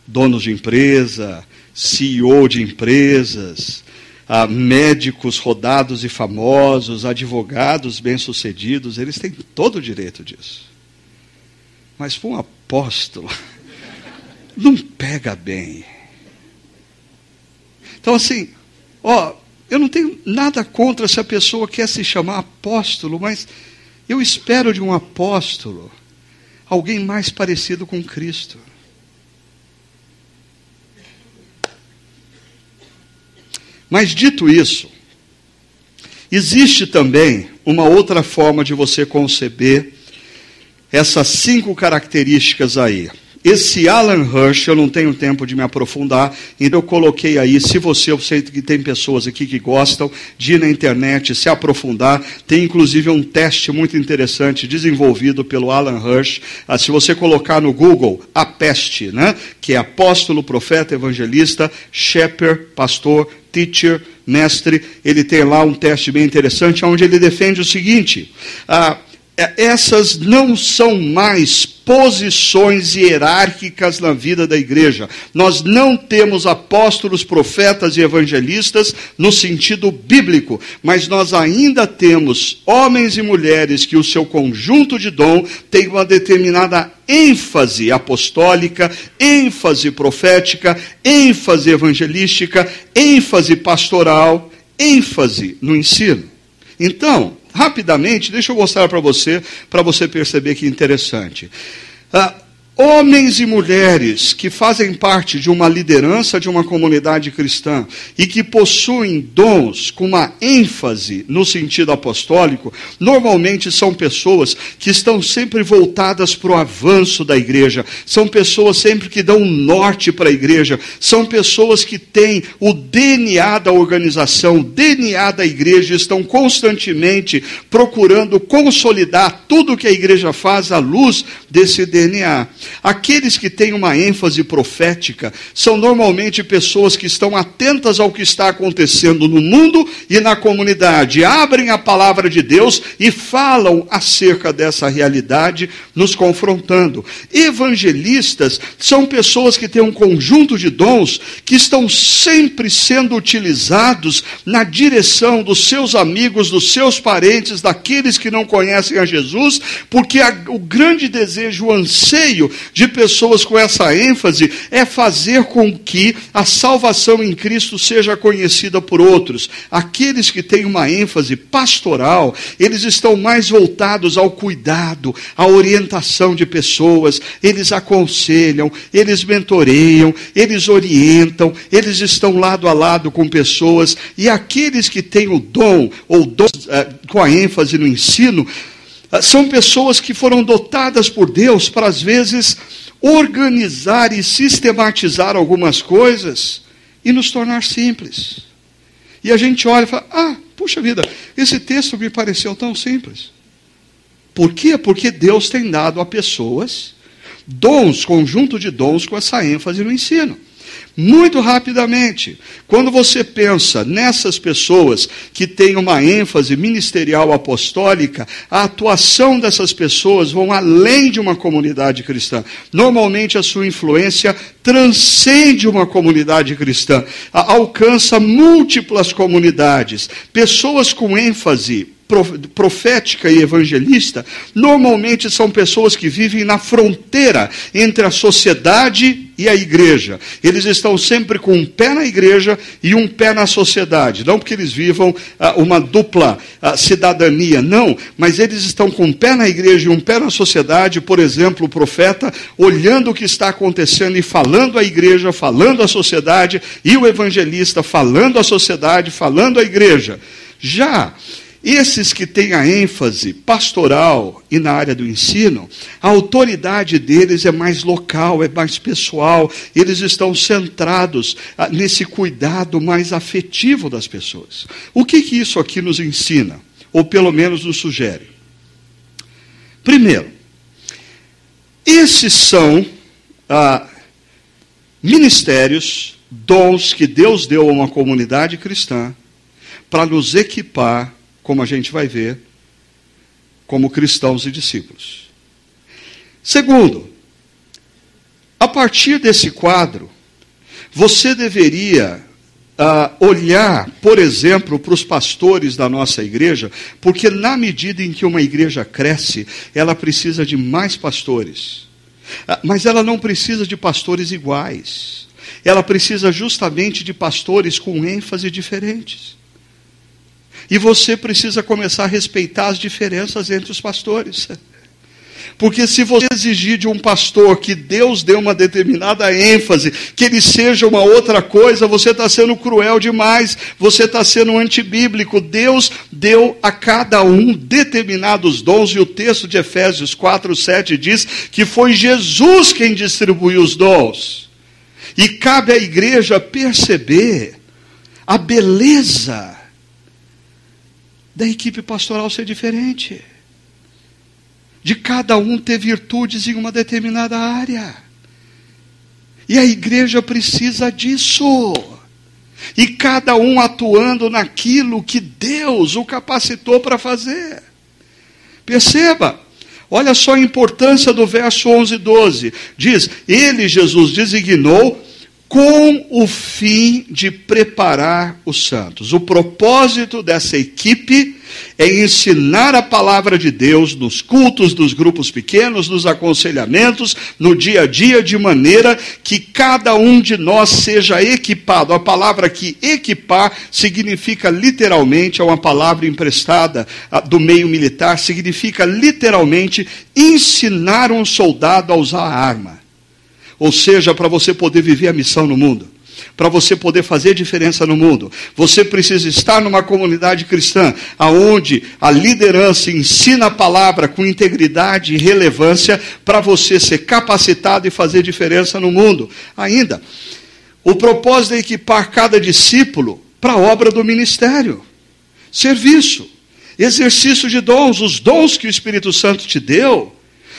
donos 0.07 0.43
de 0.43 0.51
empresa, 0.51 1.43
CEO 1.73 2.47
de 2.47 2.61
empresas, 2.61 3.83
ah, 4.27 4.47
médicos 4.47 5.37
rodados 5.37 6.03
e 6.03 6.09
famosos, 6.09 7.05
advogados 7.05 7.99
bem-sucedidos, 7.99 8.97
eles 8.97 9.19
têm 9.19 9.31
todo 9.31 9.77
o 9.77 9.81
direito 9.81 10.23
disso. 10.23 10.65
Mas 11.97 12.17
para 12.17 12.29
um 12.29 12.37
apóstolo, 12.37 13.29
não 14.55 14.75
pega 14.75 15.35
bem. 15.35 15.83
Então, 17.99 18.15
assim, 18.15 18.49
ó, 19.03 19.33
eu 19.69 19.79
não 19.79 19.89
tenho 19.89 20.19
nada 20.25 20.63
contra 20.63 21.07
se 21.07 21.19
a 21.19 21.23
pessoa 21.23 21.67
quer 21.67 21.87
se 21.87 22.03
chamar 22.03 22.39
apóstolo, 22.39 23.19
mas 23.19 23.47
eu 24.07 24.21
espero 24.21 24.73
de 24.73 24.81
um 24.81 24.93
apóstolo 24.93 25.91
alguém 26.67 26.99
mais 26.99 27.29
parecido 27.29 27.85
com 27.85 28.03
Cristo. 28.03 28.57
Mas 33.89 34.15
dito 34.15 34.49
isso, 34.49 34.89
existe 36.31 36.87
também 36.87 37.49
uma 37.65 37.83
outra 37.83 38.23
forma 38.23 38.63
de 38.63 38.73
você 38.73 39.05
conceber 39.05 39.93
essas 40.91 41.27
cinco 41.27 41.75
características 41.75 42.77
aí. 42.77 43.09
Esse 43.45 43.87
Alan 43.87 44.23
Hirsch, 44.23 44.67
eu 44.67 44.75
não 44.75 44.89
tenho 44.89 45.13
tempo 45.13 45.45
de 45.45 45.55
me 45.55 45.61
aprofundar, 45.61 46.35
então 46.59 46.79
eu 46.79 46.83
coloquei 46.83 47.37
aí, 47.37 47.61
se 47.61 47.77
você, 47.77 48.11
eu 48.11 48.19
sei 48.19 48.41
que 48.41 48.59
tem 48.59 48.81
pessoas 48.81 49.27
aqui 49.27 49.45
que 49.45 49.59
gostam 49.59 50.09
de 50.35 50.53
ir 50.53 50.59
na 50.59 50.67
internet, 50.67 51.35
se 51.35 51.47
aprofundar, 51.47 52.25
tem 52.47 52.63
inclusive 52.63 53.07
um 53.11 53.21
teste 53.21 53.71
muito 53.71 53.95
interessante 53.95 54.67
desenvolvido 54.67 55.45
pelo 55.45 55.69
Alan 55.69 56.01
Hirsch. 56.03 56.41
Ah, 56.67 56.75
se 56.75 56.89
você 56.89 57.13
colocar 57.13 57.61
no 57.61 57.71
Google 57.71 58.19
a 58.33 58.47
peste, 58.47 59.11
né, 59.11 59.35
que 59.61 59.73
é 59.73 59.77
apóstolo, 59.77 60.41
profeta, 60.41 60.95
evangelista, 60.95 61.71
shepherd, 61.91 62.63
pastor, 62.75 63.29
teacher, 63.51 64.01
mestre, 64.25 64.81
ele 65.03 65.23
tem 65.23 65.43
lá 65.43 65.63
um 65.63 65.73
teste 65.73 66.11
bem 66.11 66.23
interessante, 66.23 66.83
onde 66.83 67.03
ele 67.03 67.19
defende 67.19 67.61
o 67.61 67.65
seguinte: 67.65 68.33
ah, 68.67 68.97
essas 69.37 70.17
não 70.17 70.55
são 70.55 70.99
mais 71.01 71.65
posições 71.65 72.95
hierárquicas 72.95 73.99
na 73.99 74.11
vida 74.11 74.47
da 74.47 74.57
igreja. 74.57 75.07
Nós 75.33 75.61
não 75.61 75.95
temos 75.95 76.47
apóstolos, 76.47 77.23
profetas 77.23 77.95
e 77.95 78.01
evangelistas 78.01 78.95
no 79.17 79.31
sentido 79.31 79.91
bíblico, 79.91 80.59
mas 80.81 81.07
nós 81.07 81.33
ainda 81.33 81.85
temos 81.85 82.61
homens 82.65 83.17
e 83.17 83.21
mulheres 83.21 83.85
que 83.85 83.97
o 83.97 84.03
seu 84.03 84.25
conjunto 84.25 84.97
de 84.97 85.11
dom 85.11 85.45
tem 85.69 85.87
uma 85.87 86.05
determinada 86.05 86.91
ênfase 87.07 87.91
apostólica, 87.91 88.91
ênfase 89.19 89.91
profética, 89.91 90.75
ênfase 91.03 91.69
evangelística, 91.69 92.67
ênfase 92.95 93.55
pastoral, 93.57 94.51
ênfase 94.79 95.57
no 95.61 95.75
ensino. 95.75 96.23
Então, 96.79 97.37
rapidamente, 97.55 98.31
deixa 98.31 98.51
eu 98.51 98.55
mostrar 98.55 98.89
para 98.89 98.99
você, 98.99 99.41
para 99.69 99.81
você 99.81 100.07
perceber 100.07 100.55
que 100.55 100.67
interessante. 100.67 101.49
Ah, 102.11 102.33
Homens 102.77 103.39
e 103.39 103.45
mulheres 103.45 104.33
que 104.33 104.49
fazem 104.49 104.93
parte 104.93 105.39
de 105.39 105.49
uma 105.49 105.69
liderança 105.69 106.41
de 106.41 106.49
uma 106.49 106.61
comunidade 106.61 107.31
cristã 107.31 107.87
e 108.17 108.27
que 108.27 108.43
possuem 108.43 109.21
dons 109.21 109.91
com 109.91 110.05
uma 110.05 110.33
ênfase 110.41 111.25
no 111.29 111.45
sentido 111.45 111.93
apostólico, 111.93 112.73
normalmente 112.99 113.71
são 113.71 113.93
pessoas 113.93 114.57
que 114.77 114.89
estão 114.89 115.21
sempre 115.21 115.63
voltadas 115.63 116.35
para 116.35 116.51
o 116.51 116.55
avanço 116.55 117.23
da 117.23 117.37
igreja, 117.37 117.85
são 118.05 118.27
pessoas 118.27 118.75
sempre 118.75 119.07
que 119.07 119.23
dão 119.23 119.37
um 119.37 119.49
norte 119.49 120.11
para 120.11 120.27
a 120.27 120.33
igreja, 120.33 120.77
são 120.99 121.25
pessoas 121.25 121.85
que 121.85 121.97
têm 121.97 122.43
o 122.59 122.73
DNA 122.73 123.57
da 123.59 123.71
organização, 123.71 124.59
o 124.59 124.63
DNA 124.65 125.31
da 125.31 125.45
igreja, 125.45 125.95
estão 125.95 126.21
constantemente 126.21 127.41
procurando 127.69 128.37
consolidar 128.37 129.45
tudo 129.47 129.77
que 129.77 129.87
a 129.87 129.91
igreja 129.91 130.33
faz 130.33 130.73
à 130.73 130.77
luz 130.77 131.23
desse 131.49 131.85
DNA. 131.85 132.49
Aqueles 132.83 133.37
que 133.37 133.49
têm 133.49 133.73
uma 133.73 133.97
ênfase 133.97 134.43
profética 134.43 135.33
são 135.53 135.77
normalmente 135.77 136.43
pessoas 136.43 136.95
que 136.95 137.05
estão 137.05 137.35
atentas 137.35 137.99
ao 137.99 138.11
que 138.11 138.21
está 138.21 138.49
acontecendo 138.49 139.27
no 139.27 139.41
mundo 139.41 139.87
e 140.09 140.19
na 140.19 140.35
comunidade, 140.35 141.23
abrem 141.23 141.69
a 141.69 141.77
palavra 141.77 142.29
de 142.29 142.41
Deus 142.41 142.81
e 142.99 143.11
falam 143.11 143.87
acerca 143.89 144.51
dessa 144.53 144.87
realidade, 144.87 145.69
nos 145.93 146.15
confrontando. 146.15 147.03
Evangelistas 147.33 148.59
são 148.77 149.05
pessoas 149.05 149.57
que 149.57 149.67
têm 149.67 149.81
um 149.81 149.91
conjunto 149.91 150.57
de 150.57 150.69
dons 150.69 151.19
que 151.43 151.55
estão 151.55 151.87
sempre 151.87 152.69
sendo 152.69 153.15
utilizados 153.15 154.23
na 154.45 154.63
direção 154.63 155.43
dos 155.43 155.67
seus 155.67 155.95
amigos, 155.95 156.49
dos 156.49 156.71
seus 156.71 156.99
parentes, 156.99 157.61
daqueles 157.61 158.17
que 158.17 158.31
não 158.31 158.45
conhecem 158.45 158.97
a 158.97 159.05
Jesus, 159.05 159.59
porque 159.89 160.19
a, 160.19 160.35
o 160.47 160.59
grande 160.59 161.07
desejo, 161.07 161.65
o 161.65 161.71
anseio 161.71 162.51
de 162.73 162.87
pessoas 162.87 163.43
com 163.43 163.57
essa 163.57 163.95
ênfase 163.95 164.51
é 164.71 164.85
fazer 164.85 165.45
com 165.45 165.77
que 165.77 166.15
a 166.33 166.45
salvação 166.45 167.23
em 167.23 167.33
Cristo 167.33 167.77
seja 167.77 168.17
conhecida 168.17 168.81
por 168.81 169.01
outros. 169.01 169.49
Aqueles 169.69 170.31
que 170.31 170.43
têm 170.43 170.65
uma 170.65 170.89
ênfase 170.89 171.35
pastoral, 171.35 172.35
eles 172.59 172.83
estão 172.83 173.15
mais 173.15 173.49
voltados 173.49 174.17
ao 174.17 174.31
cuidado, 174.31 175.13
à 175.35 175.47
orientação 175.47 176.35
de 176.35 176.45
pessoas, 176.45 177.21
eles 177.41 177.71
aconselham, 177.71 178.71
eles 178.93 179.23
mentoreiam, 179.23 180.13
eles 180.35 180.67
orientam, 180.67 181.53
eles 181.71 181.99
estão 181.99 182.37
lado 182.37 182.67
a 182.67 182.73
lado 182.73 183.11
com 183.11 183.27
pessoas, 183.27 183.95
e 184.17 184.29
aqueles 184.29 184.89
que 184.89 185.01
têm 185.01 185.27
o 185.27 185.39
dom, 185.39 185.89
ou 186.07 186.33
eh, 186.69 186.87
com 187.07 187.21
a 187.21 187.29
ênfase 187.29 187.77
no 187.77 187.87
ensino, 187.87 188.47
são 189.21 189.47
pessoas 189.49 189.99
que 189.99 190.13
foram 190.13 190.43
dotadas 190.43 191.09
por 191.09 191.29
Deus 191.29 191.69
para, 191.69 191.87
às 191.87 192.01
vezes, 192.01 192.57
organizar 193.01 194.11
e 194.11 194.23
sistematizar 194.23 195.35
algumas 195.35 195.81
coisas 195.81 196.61
e 197.03 197.11
nos 197.11 197.31
tornar 197.31 197.63
simples. 197.63 198.39
E 199.23 199.31
a 199.31 199.37
gente 199.37 199.67
olha 199.67 199.83
e 199.83 199.87
fala: 199.87 200.07
ah, 200.11 200.35
puxa 200.55 200.81
vida, 200.81 201.07
esse 201.37 201.59
texto 201.59 201.97
me 201.97 202.09
pareceu 202.09 202.55
tão 202.55 202.73
simples. 202.73 203.31
Por 204.33 204.53
quê? 204.53 204.77
Porque 204.77 205.11
Deus 205.11 205.49
tem 205.49 205.69
dado 205.69 206.01
a 206.01 206.05
pessoas 206.05 206.95
dons, 207.47 208.03
conjunto 208.03 208.57
de 208.57 208.71
dons 208.71 209.05
com 209.05 209.15
essa 209.15 209.45
ênfase 209.45 209.83
no 209.83 209.91
ensino. 209.91 210.37
Muito 210.97 211.41
rapidamente, 211.41 212.39
quando 212.67 212.89
você 212.89 213.21
pensa 213.21 213.83
nessas 213.83 214.39
pessoas 214.39 215.09
que 215.33 215.45
têm 215.45 215.75
uma 215.75 216.01
ênfase 216.01 216.55
ministerial 216.55 217.33
apostólica, 217.33 218.25
a 218.49 218.63
atuação 218.63 219.37
dessas 219.37 219.73
pessoas 219.73 220.31
vão 220.31 220.53
além 220.53 221.11
de 221.11 221.19
uma 221.19 221.35
comunidade 221.35 222.01
cristã. 222.01 222.45
Normalmente 222.71 223.37
a 223.37 223.43
sua 223.43 223.67
influência 223.67 224.33
transcende 224.63 225.67
uma 225.67 225.85
comunidade 225.85 226.55
cristã, 226.55 227.03
alcança 227.33 228.17
múltiplas 228.17 229.11
comunidades. 229.11 230.09
Pessoas 230.31 230.93
com 230.93 231.17
ênfase 231.17 231.95
profética 232.53 233.29
e 233.31 233.41
evangelista, 233.41 234.23
normalmente 234.53 235.29
são 235.29 235.49
pessoas 235.49 235.95
que 235.95 236.07
vivem 236.07 236.43
na 236.43 236.59
fronteira 236.59 237.49
entre 237.73 238.05
a 238.05 238.11
sociedade 238.11 239.31
e 239.37 239.49
a 239.49 239.55
igreja. 239.55 240.19
Eles 240.43 240.65
estão 240.65 240.84
sempre 240.95 241.39
com 241.39 241.53
um 241.53 241.65
pé 241.65 241.93
na 241.93 242.05
igreja 242.05 242.59
e 242.83 242.93
um 242.93 243.07
pé 243.07 243.33
na 243.33 243.47
sociedade. 243.47 244.23
Não 244.23 244.37
porque 244.37 244.53
eles 244.53 244.71
vivam 244.71 245.15
ah, 245.39 245.55
uma 245.57 245.79
dupla 245.79 246.37
ah, 246.61 246.77
cidadania, 246.77 247.61
não, 247.61 247.97
mas 248.15 248.37
eles 248.37 248.63
estão 248.63 248.91
com 248.91 249.05
um 249.05 249.13
pé 249.13 249.35
na 249.35 249.49
igreja 249.49 249.87
e 249.87 249.91
um 249.91 249.99
pé 249.99 250.19
na 250.19 250.29
sociedade. 250.29 251.01
Por 251.01 251.17
exemplo, 251.17 251.65
o 251.65 251.69
profeta 251.69 252.31
olhando 252.57 253.09
o 253.09 253.13
que 253.13 253.25
está 253.25 253.49
acontecendo 253.49 254.15
e 254.15 254.21
falando 254.21 254.77
à 254.77 254.83
igreja, 254.83 255.33
falando 255.33 255.81
à 255.81 255.87
sociedade, 255.87 256.61
e 256.83 256.95
o 256.95 257.07
evangelista 257.07 257.81
falando 257.81 258.37
à 258.37 258.43
sociedade, 258.43 259.09
falando 259.09 259.59
à 259.59 259.63
igreja. 259.63 260.19
Já 260.59 261.13
esses 261.65 262.13
que 262.13 262.27
têm 262.27 262.53
a 262.53 262.67
ênfase 262.67 263.33
pastoral 263.33 264.43
e 264.51 264.59
na 264.59 264.71
área 264.71 264.93
do 264.93 265.03
ensino, 265.03 265.67
a 265.99 266.09
autoridade 266.09 266.99
deles 266.99 267.43
é 267.43 267.51
mais 267.51 267.83
local, 267.83 268.43
é 268.43 268.47
mais 268.47 268.77
pessoal, 268.77 269.51
eles 269.75 269.99
estão 269.99 270.35
centrados 270.35 271.35
ah, 271.57 271.67
nesse 271.67 272.05
cuidado 272.05 272.79
mais 272.79 273.11
afetivo 273.11 273.89
das 273.89 274.05
pessoas. 274.05 274.67
O 274.93 275.03
que, 275.03 275.23
que 275.23 275.37
isso 275.37 275.59
aqui 275.59 275.81
nos 275.81 275.99
ensina? 275.99 276.61
Ou 276.93 277.03
pelo 277.03 277.31
menos 277.31 277.65
nos 277.65 277.77
sugere? 277.77 278.29
Primeiro, 279.83 280.29
esses 281.83 282.31
são 282.31 282.85
ah, 283.49 283.87
ministérios, 285.01 286.19
dons 286.29 286.93
que 286.93 287.07
Deus 287.07 287.47
deu 287.47 287.67
a 287.67 287.73
uma 287.73 287.87
comunidade 287.87 288.55
cristã 288.55 289.15
para 289.89 290.05
nos 290.05 290.35
equipar 290.35 291.14
como 291.45 291.61
a 291.61 291.65
gente 291.65 291.91
vai 291.91 292.07
ver, 292.07 292.39
como 293.67 293.87
cristãos 293.87 294.47
e 294.47 294.51
discípulos. 294.51 295.29
Segundo, 296.41 297.07
a 298.59 298.67
partir 298.67 299.19
desse 299.19 299.51
quadro, 299.51 300.09
você 300.91 301.35
deveria 301.35 302.25
uh, 302.79 303.25
olhar, 303.27 303.87
por 304.01 304.17
exemplo, 304.17 304.79
para 304.79 304.95
os 304.95 305.03
pastores 305.03 305.75
da 305.75 305.87
nossa 305.87 306.23
igreja, 306.23 306.71
porque 306.99 307.29
na 307.29 307.55
medida 307.55 308.01
em 308.01 308.11
que 308.11 308.25
uma 308.25 308.41
igreja 308.41 308.83
cresce, 308.83 309.45
ela 309.75 309.93
precisa 309.93 310.43
de 310.43 310.57
mais 310.57 310.97
pastores. 310.97 311.87
Uh, 312.49 312.57
mas 312.63 312.87
ela 312.87 313.03
não 313.03 313.19
precisa 313.19 313.67
de 313.67 313.77
pastores 313.77 314.31
iguais. 314.31 315.27
Ela 315.63 315.83
precisa 315.83 316.31
justamente 316.31 317.03
de 317.03 317.13
pastores 317.13 317.77
com 317.77 318.03
ênfase 318.03 318.49
diferentes. 318.49 319.35
E 320.69 320.77
você 320.77 321.15
precisa 321.15 321.61
começar 321.61 322.05
a 322.05 322.07
respeitar 322.07 322.67
as 322.67 322.79
diferenças 322.79 323.49
entre 323.49 323.71
os 323.71 323.79
pastores. 323.79 324.47
Porque 325.57 325.87
se 325.87 326.03
você 326.03 326.27
exigir 326.33 326.77
de 326.77 326.87
um 326.87 326.99
pastor 326.99 327.57
que 327.57 327.73
Deus 327.73 328.23
dê 328.23 328.33
uma 328.33 328.53
determinada 328.53 329.33
ênfase, 329.33 329.91
que 330.15 330.25
ele 330.25 330.41
seja 330.41 330.85
uma 330.85 331.01
outra 331.01 331.41
coisa, 331.41 331.87
você 331.87 332.09
está 332.09 332.27
sendo 332.27 332.57
cruel 332.57 332.99
demais, 332.99 333.57
você 333.79 334.03
está 334.03 334.23
sendo 334.23 334.57
antibíblico. 334.57 335.39
Deus 335.39 335.91
deu 336.11 336.57
a 336.61 336.71
cada 336.71 337.23
um 337.23 337.53
determinados 337.53 338.61
dons, 338.61 338.91
e 338.91 338.99
o 338.99 339.05
texto 339.05 339.47
de 339.47 339.57
Efésios 339.57 340.13
4, 340.13 340.53
7 340.55 340.97
diz 340.97 341.25
que 341.49 341.65
foi 341.65 341.93
Jesus 341.93 342.73
quem 342.73 342.93
distribuiu 342.93 343.61
os 343.61 343.77
dons. 343.77 344.49
E 345.17 345.29
cabe 345.29 345.71
à 345.71 345.77
igreja 345.77 346.37
perceber 346.37 347.55
a 348.27 348.37
beleza 348.37 349.54
da 351.35 351.45
equipe 351.45 351.81
pastoral 351.81 352.29
ser 352.29 352.45
diferente 352.45 353.21
de 354.85 354.93
cada 354.93 355.35
um 355.35 355.57
ter 355.57 355.79
virtudes 355.79 356.47
em 356.47 356.53
uma 356.53 356.71
determinada 356.71 357.35
área. 357.35 357.95
E 359.49 359.57
a 359.57 359.65
igreja 359.65 360.21
precisa 360.21 360.91
disso. 360.91 361.73
E 362.77 362.89
cada 362.89 363.35
um 363.35 363.59
atuando 363.59 364.29
naquilo 364.29 365.01
que 365.01 365.19
Deus 365.19 365.95
o 365.95 366.05
capacitou 366.05 366.79
para 366.79 366.99
fazer. 366.99 367.63
Perceba, 368.63 369.39
olha 369.89 370.13
só 370.13 370.35
a 370.35 370.39
importância 370.39 371.11
do 371.11 371.25
verso 371.25 371.67
11 371.67 371.95
e 371.95 371.97
12. 371.97 372.53
Diz: 372.77 373.09
Ele, 373.27 373.67
Jesus, 373.67 374.11
designou 374.11 375.03
com 375.47 376.05
o 376.09 376.27
fim 376.27 377.05
de 377.09 377.29
preparar 377.29 378.39
os 378.45 378.67
santos. 378.67 379.13
O 379.13 379.19
propósito 379.19 380.23
dessa 380.23 380.57
equipe 380.57 381.35
é 381.77 382.03
ensinar 382.03 382.73
a 382.75 382.81
palavra 382.81 383.37
de 383.37 383.51
Deus 383.51 383.95
nos 383.95 384.21
cultos 384.21 384.73
dos 384.73 384.93
grupos 384.93 385.29
pequenos, 385.29 385.87
nos 385.87 386.05
aconselhamentos, 386.05 387.15
no 387.39 387.55
dia 387.55 387.81
a 387.81 387.87
dia, 387.87 388.23
de 388.23 388.37
maneira 388.37 388.97
que 389.23 389.39
cada 389.39 389.95
um 389.95 390.19
de 390.19 390.37
nós 390.37 390.69
seja 390.69 391.21
equipado. 391.21 391.93
A 391.93 391.99
palavra 391.99 392.49
que 392.49 392.77
equipar 392.81 393.53
significa 393.71 394.49
literalmente, 394.49 395.41
é 395.41 395.43
uma 395.43 395.57
palavra 395.57 396.07
emprestada 396.07 396.87
ah, 397.11 397.19
do 397.19 397.39
meio 397.39 397.67
militar, 397.67 398.17
significa 398.17 398.85
literalmente 398.85 399.87
ensinar 400.15 401.11
um 401.11 401.23
soldado 401.23 401.93
a 401.93 401.95
usar 401.95 402.23
a 402.23 402.35
arma. 402.35 402.84
Ou 403.57 403.71
seja, 403.71 404.13
para 404.13 404.27
você 404.27 404.53
poder 404.53 404.81
viver 404.81 405.07
a 405.07 405.13
missão 405.13 405.47
no 405.47 405.55
mundo, 405.55 405.87
para 406.35 406.49
você 406.49 406.75
poder 406.75 407.03
fazer 407.03 407.33
diferença 407.33 407.85
no 407.85 407.95
mundo, 407.95 408.31
você 408.55 408.83
precisa 408.83 409.27
estar 409.27 409.61
numa 409.61 409.83
comunidade 409.83 410.45
cristã, 410.45 410.93
aonde 411.17 411.83
a 411.99 412.11
liderança 412.11 412.91
ensina 412.91 413.47
a 413.47 413.51
palavra 413.51 414.07
com 414.07 414.25
integridade 414.25 415.13
e 415.13 415.17
relevância 415.17 416.01
para 416.23 416.41
você 416.41 416.79
ser 416.79 416.99
capacitado 416.99 417.87
e 417.87 417.91
fazer 417.91 418.21
diferença 418.21 418.79
no 418.79 418.91
mundo. 418.91 419.29
Ainda, 419.55 420.01
o 420.83 420.95
propósito 420.95 421.55
é 421.55 421.59
equipar 421.59 422.11
cada 422.11 422.39
discípulo 422.39 423.21
para 423.39 423.53
a 423.53 423.57
obra 423.57 423.91
do 423.91 424.03
ministério, 424.03 424.83
serviço, 425.51 426.29
exercício 426.77 427.49
de 427.49 427.61
dons, 427.61 428.01
os 428.01 428.19
dons 428.19 428.57
que 428.57 428.67
o 428.67 428.69
Espírito 428.69 429.13
Santo 429.13 429.47
te 429.47 429.59
deu, 429.59 430.13